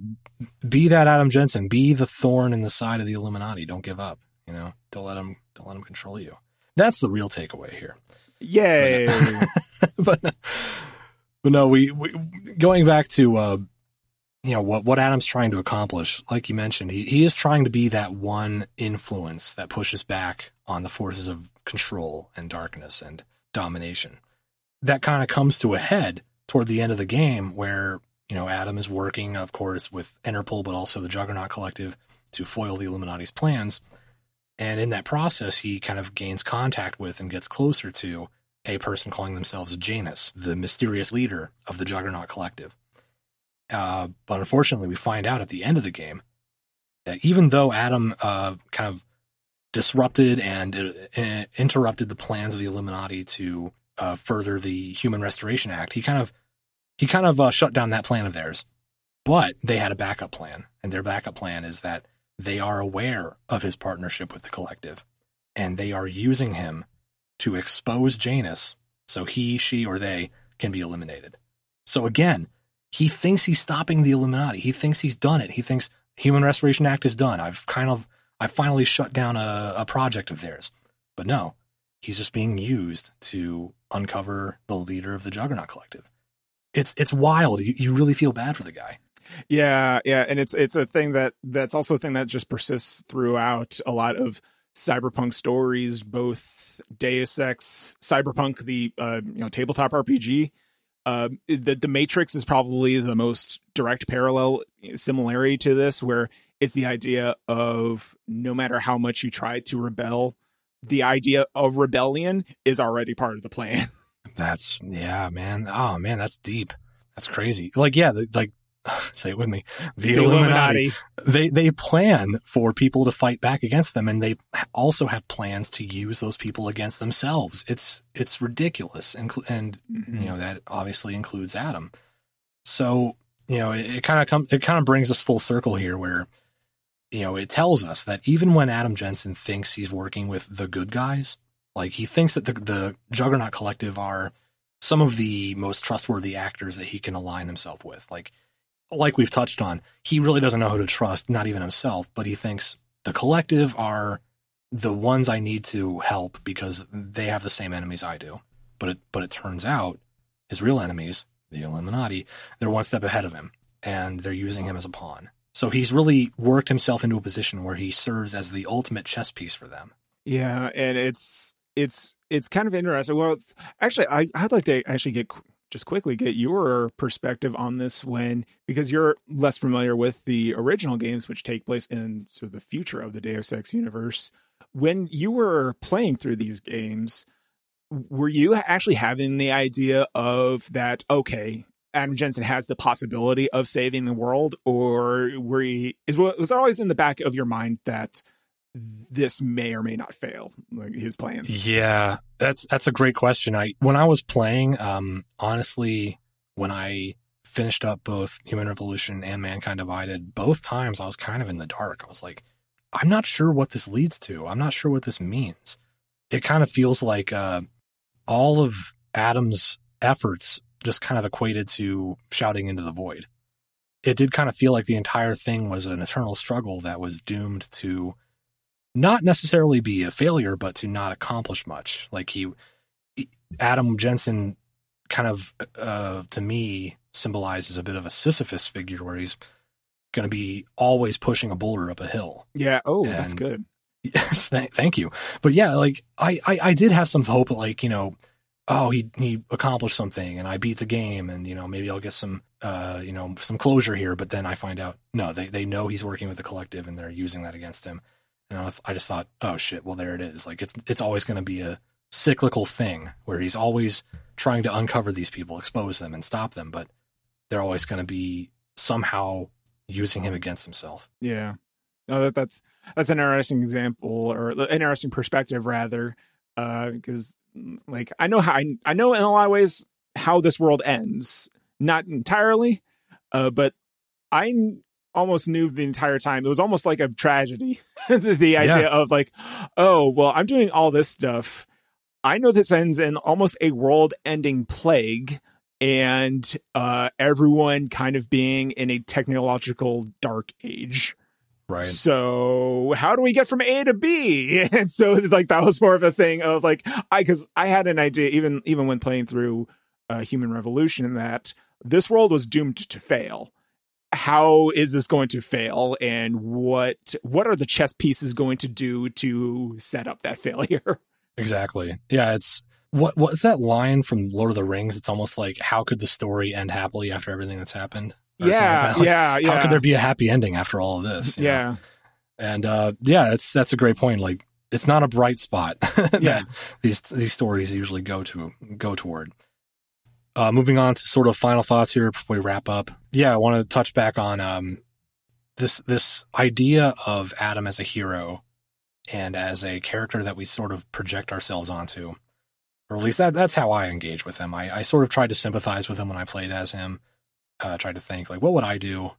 be 0.67 0.87
that 0.87 1.07
Adam 1.07 1.29
Jensen. 1.29 1.67
Be 1.67 1.93
the 1.93 2.07
thorn 2.07 2.53
in 2.53 2.61
the 2.61 2.69
side 2.69 2.99
of 2.99 3.05
the 3.05 3.13
Illuminati. 3.13 3.65
Don't 3.65 3.83
give 3.83 3.99
up. 3.99 4.19
You 4.47 4.53
know, 4.53 4.73
don't 4.91 5.05
let 5.05 5.15
them 5.15 5.35
don't 5.53 5.67
let 5.67 5.73
them 5.73 5.83
control 5.83 6.19
you. 6.19 6.37
That's 6.75 6.99
the 6.99 7.09
real 7.09 7.29
takeaway 7.29 7.71
here. 7.71 7.97
Yay! 8.39 9.05
But, 9.05 9.91
but, 10.23 10.35
but 11.43 11.51
no, 11.51 11.67
we, 11.67 11.91
we 11.91 12.11
going 12.57 12.85
back 12.85 13.07
to 13.09 13.37
uh, 13.37 13.57
you 14.43 14.53
know 14.53 14.61
what 14.61 14.83
what 14.83 14.99
Adam's 14.99 15.25
trying 15.25 15.51
to 15.51 15.59
accomplish. 15.59 16.23
Like 16.31 16.49
you 16.49 16.55
mentioned, 16.55 16.91
he 16.91 17.03
he 17.03 17.23
is 17.23 17.35
trying 17.35 17.65
to 17.65 17.69
be 17.69 17.87
that 17.89 18.13
one 18.13 18.65
influence 18.77 19.53
that 19.53 19.69
pushes 19.69 20.03
back 20.03 20.51
on 20.65 20.83
the 20.83 20.89
forces 20.89 21.27
of 21.27 21.51
control 21.65 22.31
and 22.35 22.49
darkness 22.49 23.01
and 23.01 23.23
domination. 23.53 24.17
That 24.81 25.01
kind 25.01 25.21
of 25.21 25.29
comes 25.29 25.59
to 25.59 25.75
a 25.75 25.79
head 25.79 26.23
toward 26.47 26.67
the 26.67 26.81
end 26.81 26.91
of 26.91 26.97
the 26.97 27.05
game 27.05 27.55
where 27.55 27.99
you 28.31 28.35
know, 28.37 28.47
Adam 28.47 28.77
is 28.77 28.89
working, 28.89 29.35
of 29.35 29.51
course, 29.51 29.91
with 29.91 30.17
Interpol, 30.23 30.63
but 30.63 30.73
also 30.73 31.01
the 31.01 31.09
Juggernaut 31.09 31.49
Collective 31.49 31.97
to 32.31 32.45
foil 32.45 32.77
the 32.77 32.85
Illuminati's 32.85 33.29
plans. 33.29 33.81
And 34.57 34.79
in 34.79 34.89
that 34.91 35.03
process, 35.03 35.57
he 35.57 35.81
kind 35.81 35.99
of 35.99 36.15
gains 36.15 36.41
contact 36.41 36.97
with 36.97 37.19
and 37.19 37.29
gets 37.29 37.49
closer 37.49 37.91
to 37.91 38.29
a 38.65 38.77
person 38.77 39.11
calling 39.11 39.35
themselves 39.35 39.75
Janus, 39.75 40.31
the 40.33 40.55
mysterious 40.55 41.11
leader 41.11 41.51
of 41.67 41.77
the 41.77 41.83
Juggernaut 41.83 42.29
Collective. 42.29 42.73
Uh, 43.69 44.07
but 44.27 44.39
unfortunately, 44.39 44.87
we 44.87 44.95
find 44.95 45.27
out 45.27 45.41
at 45.41 45.49
the 45.49 45.65
end 45.65 45.75
of 45.75 45.83
the 45.83 45.91
game 45.91 46.21
that 47.03 47.25
even 47.25 47.49
though 47.49 47.73
Adam 47.73 48.15
uh, 48.21 48.55
kind 48.71 48.95
of 48.95 49.03
disrupted 49.73 50.39
and 50.39 50.73
uh, 51.17 51.45
interrupted 51.57 52.07
the 52.07 52.15
plans 52.15 52.53
of 52.53 52.61
the 52.61 52.65
Illuminati 52.65 53.25
to 53.25 53.73
uh, 53.97 54.15
further 54.15 54.57
the 54.57 54.93
Human 54.93 55.21
Restoration 55.21 55.69
Act, 55.69 55.91
he 55.91 56.01
kind 56.01 56.21
of 56.21 56.31
he 57.01 57.07
kind 57.07 57.25
of 57.25 57.39
uh, 57.39 57.49
shut 57.49 57.73
down 57.73 57.89
that 57.89 58.05
plan 58.05 58.27
of 58.27 58.33
theirs. 58.33 58.63
But 59.25 59.55
they 59.63 59.77
had 59.77 59.91
a 59.91 59.95
backup 59.95 60.29
plan, 60.29 60.65
and 60.83 60.93
their 60.93 61.01
backup 61.01 61.33
plan 61.33 61.65
is 61.65 61.79
that 61.79 62.05
they 62.37 62.59
are 62.59 62.79
aware 62.79 63.37
of 63.49 63.63
his 63.63 63.75
partnership 63.75 64.31
with 64.31 64.43
the 64.43 64.51
collective, 64.51 65.03
and 65.55 65.77
they 65.77 65.91
are 65.91 66.05
using 66.05 66.53
him 66.53 66.85
to 67.39 67.55
expose 67.55 68.17
Janus 68.17 68.75
so 69.07 69.25
he, 69.25 69.57
she, 69.57 69.83
or 69.83 69.97
they 69.97 70.29
can 70.59 70.71
be 70.71 70.79
eliminated. 70.79 71.37
So 71.87 72.05
again, 72.05 72.47
he 72.91 73.07
thinks 73.07 73.45
he's 73.45 73.59
stopping 73.59 74.03
the 74.03 74.11
Illuminati. 74.11 74.59
He 74.59 74.71
thinks 74.71 74.99
he's 74.99 75.15
done 75.15 75.41
it. 75.41 75.51
He 75.51 75.63
thinks 75.63 75.89
Human 76.17 76.43
Restoration 76.43 76.85
Act 76.85 77.03
is 77.03 77.15
done. 77.15 77.39
I've 77.39 77.65
kind 77.65 77.89
of, 77.89 78.07
I 78.39 78.45
finally 78.45 78.85
shut 78.85 79.11
down 79.11 79.37
a, 79.37 79.73
a 79.75 79.85
project 79.85 80.29
of 80.29 80.41
theirs. 80.41 80.71
But 81.17 81.25
no, 81.25 81.55
he's 82.03 82.19
just 82.19 82.31
being 82.31 82.59
used 82.59 83.09
to 83.21 83.73
uncover 83.89 84.59
the 84.67 84.77
leader 84.77 85.15
of 85.15 85.23
the 85.23 85.31
Juggernaut 85.31 85.67
Collective 85.67 86.10
it's 86.73 86.93
it's 86.97 87.13
wild. 87.13 87.61
You, 87.61 87.73
you 87.77 87.93
really 87.93 88.13
feel 88.13 88.33
bad 88.33 88.55
for 88.55 88.63
the 88.63 88.71
guy. 88.71 88.99
Yeah, 89.47 89.99
yeah, 90.05 90.25
and 90.27 90.39
it's 90.39 90.53
it's 90.53 90.75
a 90.75 90.85
thing 90.85 91.13
that 91.13 91.33
that's 91.43 91.73
also 91.73 91.95
a 91.95 91.99
thing 91.99 92.13
that 92.13 92.27
just 92.27 92.49
persists 92.49 93.03
throughout 93.07 93.79
a 93.85 93.91
lot 93.91 94.15
of 94.15 94.41
cyberpunk 94.75 95.33
stories, 95.33 96.03
both 96.03 96.81
Deus 96.97 97.37
Ex, 97.39 97.95
Cyberpunk, 98.01 98.59
the 98.65 98.93
uh, 98.97 99.21
you 99.23 99.39
know 99.39 99.49
tabletop 99.49 99.91
RPG. 99.91 100.51
Uh, 101.05 101.29
the 101.47 101.75
the 101.75 101.87
Matrix 101.87 102.35
is 102.35 102.45
probably 102.45 102.99
the 102.99 103.15
most 103.15 103.59
direct 103.73 104.07
parallel 104.07 104.61
similarity 104.95 105.57
to 105.59 105.73
this 105.73 106.03
where 106.03 106.29
it's 106.59 106.73
the 106.73 106.85
idea 106.85 107.35
of 107.47 108.15
no 108.27 108.53
matter 108.53 108.79
how 108.79 108.97
much 108.97 109.23
you 109.23 109.31
try 109.31 109.59
to 109.61 109.81
rebel, 109.81 110.35
the 110.83 111.03
idea 111.03 111.45
of 111.55 111.77
rebellion 111.77 112.45
is 112.65 112.79
already 112.79 113.15
part 113.15 113.35
of 113.35 113.41
the 113.41 113.49
plan. 113.49 113.87
That's 114.35 114.79
yeah, 114.83 115.29
man. 115.29 115.67
Oh 115.71 115.97
man, 115.97 116.17
that's 116.17 116.37
deep. 116.37 116.73
That's 117.15 117.27
crazy. 117.27 117.71
Like 117.75 117.95
yeah, 117.95 118.11
like 118.33 118.51
say 119.13 119.31
it 119.31 119.37
with 119.37 119.49
me. 119.49 119.63
The, 119.95 120.13
the 120.15 120.23
Illuminati, 120.23 120.85
Illuminati, 120.85 120.91
They 121.25 121.49
they 121.49 121.71
plan 121.71 122.39
for 122.43 122.73
people 122.73 123.05
to 123.05 123.11
fight 123.11 123.41
back 123.41 123.63
against 123.63 123.93
them, 123.93 124.07
and 124.07 124.21
they 124.21 124.37
also 124.73 125.07
have 125.07 125.27
plans 125.27 125.69
to 125.71 125.85
use 125.85 126.19
those 126.19 126.37
people 126.37 126.67
against 126.67 126.99
themselves. 126.99 127.63
It's 127.67 128.01
it's 128.13 128.41
ridiculous, 128.41 129.15
and 129.15 129.31
and 129.47 129.79
mm-hmm. 129.91 130.17
you 130.17 130.25
know 130.25 130.37
that 130.37 130.61
obviously 130.67 131.15
includes 131.15 131.55
Adam. 131.55 131.91
So 132.65 133.17
you 133.47 133.57
know 133.57 133.71
it 133.71 134.03
kind 134.03 134.19
of 134.19 134.27
come 134.27 134.47
it 134.51 134.61
kind 134.61 134.79
of 134.79 134.85
brings 134.85 135.11
us 135.11 135.21
full 135.21 135.39
circle 135.39 135.75
here, 135.75 135.97
where 135.97 136.27
you 137.11 137.21
know 137.21 137.35
it 137.35 137.49
tells 137.49 137.83
us 137.83 138.03
that 138.03 138.21
even 138.27 138.53
when 138.53 138.69
Adam 138.69 138.95
Jensen 138.95 139.35
thinks 139.35 139.73
he's 139.73 139.91
working 139.91 140.27
with 140.27 140.47
the 140.49 140.67
good 140.67 140.91
guys, 140.91 141.37
like 141.75 141.93
he 141.93 142.05
thinks 142.05 142.33
that 142.35 142.45
the 142.45 142.53
the 142.53 142.95
Juggernaut 143.11 143.51
Collective 143.51 143.97
are 143.97 144.31
some 144.81 145.01
of 145.01 145.17
the 145.17 145.55
most 145.55 145.83
trustworthy 145.83 146.35
actors 146.35 146.77
that 146.77 146.87
he 146.87 146.99
can 146.99 147.13
align 147.13 147.47
himself 147.47 147.85
with, 147.85 148.09
like 148.09 148.31
like 148.91 149.17
we've 149.17 149.29
touched 149.29 149.61
on, 149.61 149.81
he 150.03 150.19
really 150.19 150.41
doesn't 150.41 150.59
know 150.59 150.69
who 150.69 150.77
to 150.77 150.85
trust, 150.85 151.29
not 151.29 151.47
even 151.47 151.61
himself, 151.61 152.09
but 152.13 152.25
he 152.25 152.35
thinks 152.35 152.75
the 153.05 153.13
collective 153.13 153.73
are 153.77 154.19
the 154.71 154.93
ones 154.93 155.29
I 155.29 155.39
need 155.39 155.63
to 155.65 155.99
help 155.99 156.39
because 156.43 156.85
they 156.91 157.25
have 157.25 157.43
the 157.43 157.49
same 157.49 157.73
enemies 157.73 158.03
I 158.03 158.17
do. 158.17 158.41
But 158.79 158.89
it, 158.89 158.97
but 159.11 159.23
it 159.23 159.29
turns 159.29 159.65
out 159.65 159.99
his 160.49 160.61
real 160.61 160.79
enemies, 160.79 161.25
the 161.51 161.61
Illuminati, 161.61 162.25
they're 162.59 162.69
one 162.69 162.83
step 162.83 163.03
ahead 163.03 163.25
of 163.25 163.33
him 163.33 163.51
and 163.83 164.21
they're 164.21 164.33
using 164.33 164.65
him 164.65 164.77
as 164.77 164.85
a 164.85 164.89
pawn. 164.89 165.29
So 165.53 165.69
he's 165.69 165.91
really 165.91 166.31
worked 166.37 166.69
himself 166.69 167.03
into 167.03 167.17
a 167.17 167.21
position 167.21 167.63
where 167.63 167.75
he 167.75 167.91
serves 167.91 168.33
as 168.33 168.51
the 168.51 168.65
ultimate 168.65 169.05
chess 169.05 169.31
piece 169.31 169.55
for 169.55 169.67
them. 169.67 169.91
Yeah, 170.23 170.69
and 170.73 170.97
it's 170.97 171.55
it's 171.75 172.15
it's 172.29 172.47
kind 172.47 172.67
of 172.67 172.75
interesting. 172.75 173.15
Well, 173.15 173.33
it's 173.33 173.53
actually 173.79 174.07
I 174.07 174.27
I'd 174.35 174.51
like 174.51 174.65
to 174.65 174.83
actually 174.85 175.13
get 175.13 175.27
just 175.69 175.85
quickly 175.85 176.15
get 176.15 176.35
your 176.35 176.89
perspective 176.97 177.55
on 177.55 177.77
this 177.77 178.03
when 178.03 178.45
because 178.67 178.91
you're 178.91 179.15
less 179.29 179.57
familiar 179.57 179.95
with 179.95 180.23
the 180.25 180.53
original 180.53 180.97
games 180.97 181.27
which 181.27 181.43
take 181.43 181.65
place 181.65 181.85
in 181.87 182.27
sort 182.29 182.47
of 182.47 182.51
the 182.51 182.59
future 182.59 182.99
of 182.99 183.13
the 183.13 183.21
Deus 183.21 183.51
Ex 183.53 183.73
universe. 183.73 184.31
When 184.73 185.07
you 185.09 185.31
were 185.31 185.75
playing 185.81 186.17
through 186.17 186.35
these 186.35 186.59
games, 186.59 187.25
were 187.89 188.29
you 188.29 188.53
actually 188.53 188.95
having 188.95 189.37
the 189.37 189.51
idea 189.51 190.07
of 190.13 190.71
that 190.71 191.03
okay, 191.09 191.65
Adam 191.93 192.15
Jensen 192.15 192.43
has 192.43 192.67
the 192.67 192.75
possibility 192.75 193.49
of 193.51 193.67
saving 193.67 194.05
the 194.05 194.13
world 194.13 194.55
or 194.65 195.31
were 195.37 195.61
you, 195.61 195.93
is 196.07 196.17
was 196.17 196.49
that 196.49 196.57
always 196.57 196.79
in 196.79 196.89
the 196.89 196.95
back 196.95 197.19
of 197.21 197.35
your 197.35 197.45
mind 197.45 197.79
that 197.85 198.23
this 198.73 199.41
may 199.41 199.73
or 199.73 199.83
may 199.83 199.95
not 199.95 200.13
fail 200.13 200.51
like 200.71 200.93
his 200.93 201.15
plans. 201.15 201.67
Yeah 201.67 202.17
that's 202.37 202.65
that's 202.67 202.87
a 202.87 202.91
great 202.91 203.15
question. 203.15 203.55
I 203.55 203.73
when 203.79 203.95
i 203.95 204.05
was 204.05 204.21
playing 204.21 204.79
um 204.79 205.25
honestly 205.39 206.19
when 206.55 206.71
i 206.71 207.13
finished 207.43 207.83
up 207.83 208.01
both 208.03 208.37
human 208.45 208.67
revolution 208.67 209.23
and 209.23 209.41
mankind 209.41 209.79
divided 209.79 210.33
both 210.33 210.61
times 210.61 211.01
i 211.01 211.05
was 211.05 211.17
kind 211.17 211.41
of 211.41 211.49
in 211.49 211.57
the 211.57 211.67
dark. 211.67 212.01
I 212.03 212.07
was 212.07 212.23
like 212.23 212.43
i'm 212.93 213.09
not 213.09 213.25
sure 213.25 213.51
what 213.51 213.71
this 213.71 213.87
leads 213.87 214.19
to. 214.19 214.47
I'm 214.47 214.59
not 214.59 214.73
sure 214.73 214.91
what 214.91 215.03
this 215.03 215.19
means. 215.19 215.77
It 216.29 216.43
kind 216.43 216.63
of 216.63 216.69
feels 216.69 217.03
like 217.03 217.33
uh 217.33 217.61
all 218.27 218.61
of 218.61 218.93
adam's 219.13 219.79
efforts 220.01 220.61
just 220.83 221.01
kind 221.01 221.19
of 221.19 221.25
equated 221.25 221.67
to 221.67 222.15
shouting 222.31 222.67
into 222.67 222.81
the 222.81 222.91
void. 222.91 223.27
It 224.03 224.17
did 224.17 224.31
kind 224.31 224.49
of 224.49 224.55
feel 224.55 224.71
like 224.71 224.85
the 224.85 224.95
entire 224.95 225.35
thing 225.35 225.69
was 225.69 225.85
an 225.85 226.01
eternal 226.01 226.33
struggle 226.33 226.81
that 226.81 226.99
was 226.99 227.21
doomed 227.21 227.69
to 227.73 228.15
not 228.93 229.23
necessarily 229.23 229.79
be 229.79 230.03
a 230.03 230.11
failure, 230.11 230.55
but 230.55 230.75
to 230.75 230.87
not 230.87 231.11
accomplish 231.11 231.65
much. 231.65 232.07
Like 232.11 232.29
he, 232.29 232.47
Adam 233.59 233.97
Jensen 233.97 234.57
kind 235.09 235.27
of, 235.27 235.53
uh, 235.77 236.23
to 236.31 236.41
me, 236.41 236.97
symbolizes 237.13 237.77
a 237.77 237.83
bit 237.83 237.95
of 237.95 238.05
a 238.05 238.09
Sisyphus 238.09 238.67
figure 238.67 239.03
where 239.03 239.15
he's 239.15 239.37
going 240.13 240.23
to 240.23 240.29
be 240.29 240.65
always 240.75 241.17
pushing 241.17 241.51
a 241.51 241.55
boulder 241.55 241.89
up 241.91 241.99
a 241.99 242.07
hill. 242.07 242.47
Yeah. 242.55 242.81
Oh, 242.85 243.05
and, 243.05 243.13
that's 243.13 243.33
good. 243.33 243.65
Yes. 244.03 244.49
thank 244.49 244.97
you. 244.97 245.11
But 245.43 245.53
yeah, 245.53 245.75
like 245.75 246.03
I, 246.17 246.39
I, 246.47 246.59
I 246.63 246.73
did 246.73 246.91
have 246.91 247.07
some 247.07 247.23
hope, 247.23 247.51
like, 247.51 247.83
you 247.83 247.89
know, 247.89 248.15
oh, 248.67 248.89
he, 248.89 249.11
he 249.15 249.43
accomplished 249.51 249.95
something 249.95 250.39
and 250.39 250.47
I 250.47 250.57
beat 250.57 250.79
the 250.79 250.87
game 250.87 251.29
and, 251.29 251.45
you 251.45 251.53
know, 251.53 251.67
maybe 251.67 251.87
I'll 251.87 251.99
get 251.99 252.13
some, 252.13 252.41
uh, 252.63 252.99
you 253.03 253.11
know, 253.11 253.35
some 253.39 253.59
closure 253.59 253.95
here. 253.95 254.15
But 254.15 254.29
then 254.29 254.47
I 254.47 254.55
find 254.55 254.79
out, 254.79 254.97
no, 255.13 255.33
they, 255.33 255.45
they 255.45 255.65
know 255.65 255.87
he's 255.87 256.03
working 256.03 256.29
with 256.29 256.37
the 256.37 256.43
collective 256.43 256.87
and 256.87 256.97
they're 256.97 257.11
using 257.11 257.43
that 257.43 257.53
against 257.53 257.85
him. 257.85 258.01
And 258.51 258.71
I 258.85 258.93
just 258.93 259.07
thought, 259.07 259.27
oh 259.41 259.57
shit, 259.57 259.85
well 259.85 259.95
there 259.95 260.13
it 260.13 260.21
is. 260.21 260.45
Like 260.45 260.61
it's 260.61 260.73
it's 260.85 261.01
always 261.01 261.23
going 261.23 261.37
to 261.37 261.41
be 261.41 261.61
a 261.61 261.79
cyclical 262.11 262.65
thing 262.65 263.11
where 263.23 263.39
he's 263.39 263.55
always 263.55 264.03
trying 264.35 264.63
to 264.63 264.75
uncover 264.75 265.11
these 265.11 265.29
people, 265.29 265.57
expose 265.57 265.99
them, 265.99 266.13
and 266.13 266.23
stop 266.23 266.53
them, 266.53 266.69
but 266.69 266.87
they're 267.49 267.61
always 267.61 267.85
going 267.85 267.99
to 267.99 268.05
be 268.05 268.51
somehow 268.75 269.47
using 269.87 270.23
him 270.23 270.33
against 270.33 270.65
himself. 270.65 271.09
Yeah, 271.21 271.55
no, 272.07 272.21
that, 272.23 272.35
that's 272.35 272.61
that's 272.95 273.09
an 273.09 273.19
interesting 273.19 273.63
example 273.63 274.09
or 274.09 274.51
interesting 274.69 275.11
perspective 275.11 275.65
rather, 275.65 276.15
because 276.55 277.37
uh, 277.57 277.77
like 277.87 278.11
I 278.19 278.27
know 278.27 278.41
how 278.41 278.53
I, 278.53 278.77
I 278.85 278.93
know 278.93 279.13
in 279.13 279.21
a 279.21 279.31
lot 279.31 279.45
of 279.45 279.51
ways 279.51 279.85
how 280.15 280.41
this 280.41 280.59
world 280.59 280.81
ends, 280.83 281.49
not 281.79 282.05
entirely, 282.05 282.81
uh, 283.31 283.49
but 283.49 283.73
I 284.31 284.53
almost 285.13 285.47
knew 285.47 285.69
the 285.69 285.83
entire 285.83 286.19
time. 286.19 286.45
It 286.45 286.49
was 286.49 286.59
almost 286.59 286.85
like 286.85 286.99
a 286.99 287.07
tragedy. 287.07 287.79
the, 288.09 288.35
the 288.35 288.57
idea 288.57 288.81
yeah. 288.81 288.87
of 288.89 289.11
like, 289.11 289.31
oh, 289.77 290.09
well, 290.09 290.31
I'm 290.33 290.45
doing 290.45 290.69
all 290.69 290.91
this 290.91 291.09
stuff. 291.09 291.67
I 292.23 292.37
know 292.37 292.51
this 292.51 292.71
ends 292.71 292.99
in 292.99 293.17
almost 293.17 293.57
a 293.61 293.71
world 293.71 294.13
ending 294.25 294.65
plague 294.65 295.39
and 295.79 296.57
uh, 296.75 297.09
everyone 297.17 297.89
kind 297.89 298.15
of 298.15 298.29
being 298.29 298.71
in 298.71 298.91
a 298.91 298.99
technological 298.99 300.07
dark 300.21 300.51
age. 300.63 301.15
Right. 301.67 301.85
So 301.85 302.93
how 302.97 303.15
do 303.15 303.21
we 303.21 303.33
get 303.33 303.47
from 303.47 303.61
A 303.61 303.83
to 303.85 303.93
B? 303.93 304.67
And 304.71 304.89
so 304.89 305.13
like 305.13 305.47
that 305.47 305.63
was 305.63 305.81
more 305.81 305.95
of 305.95 306.03
a 306.03 306.11
thing 306.11 306.41
of 306.41 306.63
like 306.63 306.85
I 307.09 307.21
because 307.21 307.47
I 307.55 307.67
had 307.67 307.87
an 307.87 307.97
idea 307.97 308.29
even 308.29 308.61
even 308.65 308.87
when 308.87 308.99
playing 308.99 309.25
through 309.25 309.67
uh, 310.09 310.19
Human 310.19 310.51
Revolution 310.51 311.13
that 311.15 311.53
this 311.83 312.09
world 312.09 312.31
was 312.31 312.45
doomed 312.45 312.77
to 312.77 312.99
fail 312.99 313.51
how 314.13 314.69
is 314.69 314.91
this 314.91 315.07
going 315.07 315.29
to 315.29 315.41
fail 315.41 315.95
and 316.01 316.41
what 316.41 317.15
what 317.23 317.47
are 317.47 317.55
the 317.55 317.65
chess 317.65 317.93
pieces 317.93 318.33
going 318.33 318.57
to 318.57 318.67
do 318.67 319.09
to 319.09 319.75
set 319.79 320.07
up 320.07 320.21
that 320.23 320.39
failure? 320.39 320.99
Exactly. 321.37 321.97
Yeah 322.09 322.33
it's 322.33 322.61
what 322.91 323.15
what's 323.17 323.41
that 323.41 323.59
line 323.59 324.03
from 324.03 324.29
lord 324.29 324.51
of 324.51 324.55
the 324.55 324.65
rings? 324.65 324.97
It's 324.97 325.07
almost 325.07 325.37
like 325.37 325.57
how 325.59 325.83
could 325.83 325.99
the 325.99 326.07
story 326.07 326.53
end 326.53 326.71
happily 326.71 327.09
after 327.09 327.31
everything 327.31 327.57
that's 327.57 327.71
happened? 327.71 328.13
Yeah, 328.37 328.87
like 328.89 328.97
like, 328.97 329.05
yeah 329.05 329.31
how 329.31 329.37
yeah. 329.39 329.61
could 329.61 329.71
there 329.71 329.79
be 329.79 329.93
a 329.93 329.97
happy 329.97 330.29
ending 330.29 330.57
after 330.57 330.81
all 330.81 330.97
of 330.97 331.03
this 331.03 331.37
yeah 331.37 331.71
know? 331.71 331.77
and 332.37 332.65
uh 332.65 332.91
yeah 333.01 333.29
that's 333.29 333.53
that's 333.53 333.71
a 333.71 333.77
great 333.77 333.95
point. 333.95 334.19
Like 334.19 334.45
it's 334.71 334.87
not 334.87 335.03
a 335.03 335.07
bright 335.07 335.39
spot 335.39 335.79
that 335.79 336.19
yeah. 336.21 336.43
these 336.81 337.01
these 337.01 337.33
stories 337.33 337.73
usually 337.73 338.01
go 338.01 338.23
to 338.23 338.51
go 338.77 338.93
toward 338.93 339.33
uh, 340.35 340.51
moving 340.51 340.77
on 340.77 340.95
to 340.95 341.01
sort 341.01 341.27
of 341.27 341.37
final 341.37 341.63
thoughts 341.63 341.93
here 341.93 342.11
before 342.11 342.37
we 342.37 342.41
wrap 342.41 342.69
up. 342.69 342.91
Yeah, 343.11 343.33
I 343.33 343.37
want 343.37 343.61
to 343.61 343.67
touch 343.67 343.93
back 343.93 344.17
on 344.17 344.39
um, 344.39 344.79
this 345.57 345.81
this 345.85 346.25
idea 346.37 346.93
of 347.05 347.33
Adam 347.39 347.67
as 347.67 347.79
a 347.79 347.83
hero 347.83 348.43
and 349.11 349.35
as 349.35 349.63
a 349.63 349.79
character 349.79 350.23
that 350.23 350.37
we 350.37 350.45
sort 350.45 350.71
of 350.71 350.89
project 350.91 351.31
ourselves 351.31 351.69
onto, 351.69 352.15
or 352.89 352.97
at 352.97 353.03
least 353.03 353.17
that 353.17 353.33
that's 353.33 353.55
how 353.55 353.71
I 353.71 353.89
engage 353.89 354.25
with 354.25 354.37
him. 354.37 354.53
I, 354.53 354.77
I 354.77 354.81
sort 354.81 355.03
of 355.03 355.09
tried 355.09 355.29
to 355.29 355.35
sympathize 355.35 355.89
with 355.89 355.99
him 355.99 356.07
when 356.07 356.17
I 356.17 356.25
played 356.25 356.51
as 356.51 356.71
him. 356.71 356.99
Uh, 357.59 357.77
tried 357.77 357.95
to 357.95 358.01
think 358.01 358.29
like, 358.29 358.41
what 358.41 358.53
would 358.53 358.63
I 358.63 358.77
do, 358.77 359.11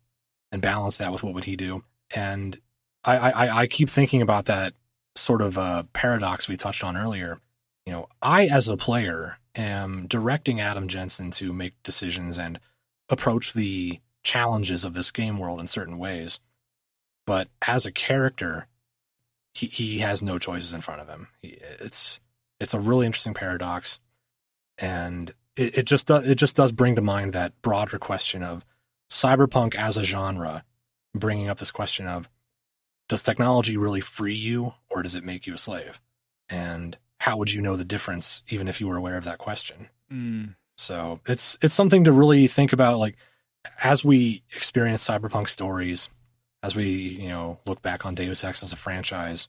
and 0.50 0.60
balance 0.60 0.98
that 0.98 1.12
with 1.12 1.22
what 1.22 1.34
would 1.34 1.44
he 1.44 1.56
do. 1.56 1.84
And 2.14 2.58
I 3.04 3.16
I, 3.16 3.58
I 3.60 3.66
keep 3.66 3.90
thinking 3.90 4.22
about 4.22 4.46
that 4.46 4.74
sort 5.14 5.42
of 5.42 5.58
uh, 5.58 5.84
paradox 5.92 6.48
we 6.48 6.56
touched 6.56 6.82
on 6.82 6.96
earlier. 6.96 7.38
You 7.86 7.92
know, 7.92 8.08
I 8.20 8.46
as 8.46 8.68
a 8.68 8.76
player 8.76 9.38
am 9.54 10.06
directing 10.06 10.60
Adam 10.60 10.88
Jensen 10.88 11.30
to 11.32 11.52
make 11.52 11.74
decisions 11.82 12.38
and 12.38 12.60
approach 13.08 13.52
the 13.52 14.00
challenges 14.22 14.84
of 14.84 14.94
this 14.94 15.10
game 15.10 15.38
world 15.38 15.60
in 15.60 15.66
certain 15.66 15.98
ways. 15.98 16.40
But 17.26 17.48
as 17.66 17.86
a 17.86 17.92
character, 17.92 18.66
he, 19.54 19.66
he 19.66 19.98
has 19.98 20.22
no 20.22 20.38
choices 20.38 20.72
in 20.72 20.80
front 20.80 21.00
of 21.00 21.08
him. 21.08 21.28
He, 21.40 21.58
it's 21.80 22.20
it's 22.60 22.74
a 22.74 22.80
really 22.80 23.06
interesting 23.06 23.34
paradox, 23.34 23.98
and 24.78 25.34
it, 25.56 25.78
it 25.78 25.86
just 25.86 26.06
does, 26.06 26.26
it 26.26 26.36
just 26.36 26.56
does 26.56 26.72
bring 26.72 26.94
to 26.94 27.02
mind 27.02 27.32
that 27.32 27.60
broader 27.60 27.98
question 27.98 28.42
of 28.42 28.64
cyberpunk 29.10 29.74
as 29.74 29.98
a 29.98 30.04
genre, 30.04 30.64
bringing 31.14 31.48
up 31.48 31.58
this 31.58 31.72
question 31.72 32.06
of 32.06 32.28
does 33.08 33.22
technology 33.22 33.76
really 33.76 34.00
free 34.00 34.34
you 34.34 34.74
or 34.88 35.02
does 35.02 35.14
it 35.14 35.24
make 35.24 35.46
you 35.46 35.54
a 35.54 35.58
slave? 35.58 36.00
And 36.48 36.96
how 37.22 37.36
would 37.36 37.52
you 37.52 37.62
know 37.62 37.76
the 37.76 37.84
difference 37.84 38.42
even 38.48 38.66
if 38.66 38.80
you 38.80 38.88
were 38.88 38.96
aware 38.96 39.16
of 39.16 39.22
that 39.22 39.38
question? 39.38 39.88
Mm. 40.12 40.56
So 40.76 41.20
it's 41.26 41.56
it's 41.62 41.72
something 41.72 42.02
to 42.04 42.10
really 42.10 42.48
think 42.48 42.72
about. 42.72 42.98
Like 42.98 43.16
as 43.84 44.04
we 44.04 44.42
experience 44.56 45.06
cyberpunk 45.06 45.48
stories, 45.48 46.10
as 46.64 46.74
we, 46.74 46.90
you 46.90 47.28
know, 47.28 47.60
look 47.64 47.80
back 47.80 48.04
on 48.04 48.16
Deus 48.16 48.42
Ex 48.42 48.64
as 48.64 48.72
a 48.72 48.76
franchise, 48.76 49.48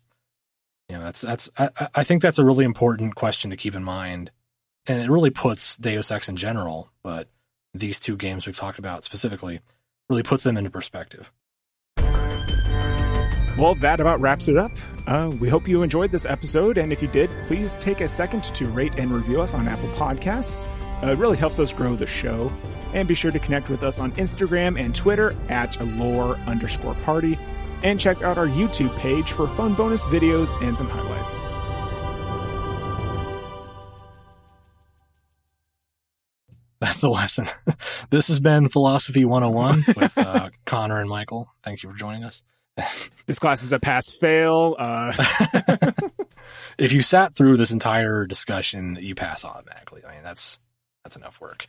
you 0.87 0.97
know, 0.97 1.03
that's, 1.03 1.21
that's, 1.21 1.49
I, 1.57 1.69
I 1.95 2.03
think 2.03 2.21
that's 2.21 2.37
a 2.37 2.45
really 2.45 2.63
important 2.63 3.15
question 3.15 3.49
to 3.49 3.57
keep 3.57 3.73
in 3.73 3.83
mind. 3.83 4.29
And 4.85 5.01
it 5.01 5.09
really 5.09 5.31
puts 5.31 5.75
Deus 5.75 6.11
Ex 6.11 6.29
in 6.29 6.35
general, 6.35 6.91
but 7.01 7.27
these 7.73 7.99
two 7.99 8.17
games 8.17 8.45
we've 8.45 8.55
talked 8.55 8.77
about 8.77 9.03
specifically 9.03 9.61
really 10.09 10.23
puts 10.23 10.43
them 10.43 10.57
into 10.57 10.69
perspective. 10.69 11.31
Well, 13.57 13.75
that 13.75 13.99
about 13.99 14.19
wraps 14.19 14.47
it 14.47 14.57
up. 14.57 14.71
Uh, 15.05 15.31
we 15.39 15.47
hope 15.47 15.67
you 15.67 15.83
enjoyed 15.83 16.11
this 16.11 16.25
episode, 16.25 16.77
and 16.79 16.91
if 16.91 17.01
you 17.01 17.07
did, 17.07 17.29
please 17.45 17.75
take 17.77 18.01
a 18.01 18.07
second 18.07 18.43
to 18.45 18.67
rate 18.67 18.93
and 18.97 19.11
review 19.11 19.41
us 19.41 19.53
on 19.53 19.67
Apple 19.67 19.89
Podcasts. 19.89 20.65
Uh, 21.03 21.11
it 21.11 21.17
really 21.19 21.37
helps 21.37 21.59
us 21.59 21.71
grow 21.71 21.95
the 21.95 22.07
show. 22.07 22.51
And 22.93 23.07
be 23.07 23.15
sure 23.15 23.31
to 23.31 23.39
connect 23.39 23.69
with 23.69 23.83
us 23.83 23.99
on 23.99 24.11
Instagram 24.13 24.79
and 24.79 24.93
Twitter 24.93 25.35
at 25.49 25.79
lore 25.97 26.35
underscore 26.47 26.95
party. 26.95 27.37
And 27.83 27.99
check 27.99 28.21
out 28.21 28.37
our 28.37 28.47
YouTube 28.47 28.95
page 28.97 29.31
for 29.31 29.47
fun 29.47 29.73
bonus 29.73 30.05
videos 30.07 30.51
and 30.63 30.77
some 30.77 30.87
highlights. 30.87 31.43
That's 36.79 37.01
the 37.01 37.09
lesson. 37.09 37.47
this 38.09 38.27
has 38.27 38.39
been 38.39 38.69
Philosophy 38.69 39.25
101 39.25 39.83
with 39.95 40.17
uh, 40.17 40.49
Connor 40.65 40.99
and 40.99 41.09
Michael. 41.09 41.51
Thank 41.63 41.83
you 41.83 41.89
for 41.89 41.95
joining 41.95 42.23
us. 42.23 42.43
this 43.25 43.39
class 43.39 43.63
is 43.63 43.73
a 43.73 43.79
pass 43.79 44.11
fail. 44.11 44.75
Uh... 44.77 45.13
if 46.77 46.91
you 46.91 47.01
sat 47.01 47.35
through 47.35 47.57
this 47.57 47.71
entire 47.71 48.25
discussion, 48.25 48.97
you 48.99 49.15
pass 49.15 49.45
automatically. 49.45 50.01
I 50.07 50.15
mean, 50.15 50.23
that's 50.23 50.59
that's 51.03 51.15
enough 51.17 51.41
work. 51.41 51.67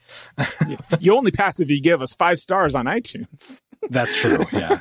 you 1.01 1.17
only 1.17 1.31
pass 1.31 1.61
if 1.61 1.71
you 1.71 1.81
give 1.81 2.03
us 2.03 2.15
five 2.15 2.39
stars 2.39 2.75
on 2.75 2.87
iTunes. 2.87 3.63
That's 3.91 4.21
true. 4.21 4.45
Yeah. 4.53 4.81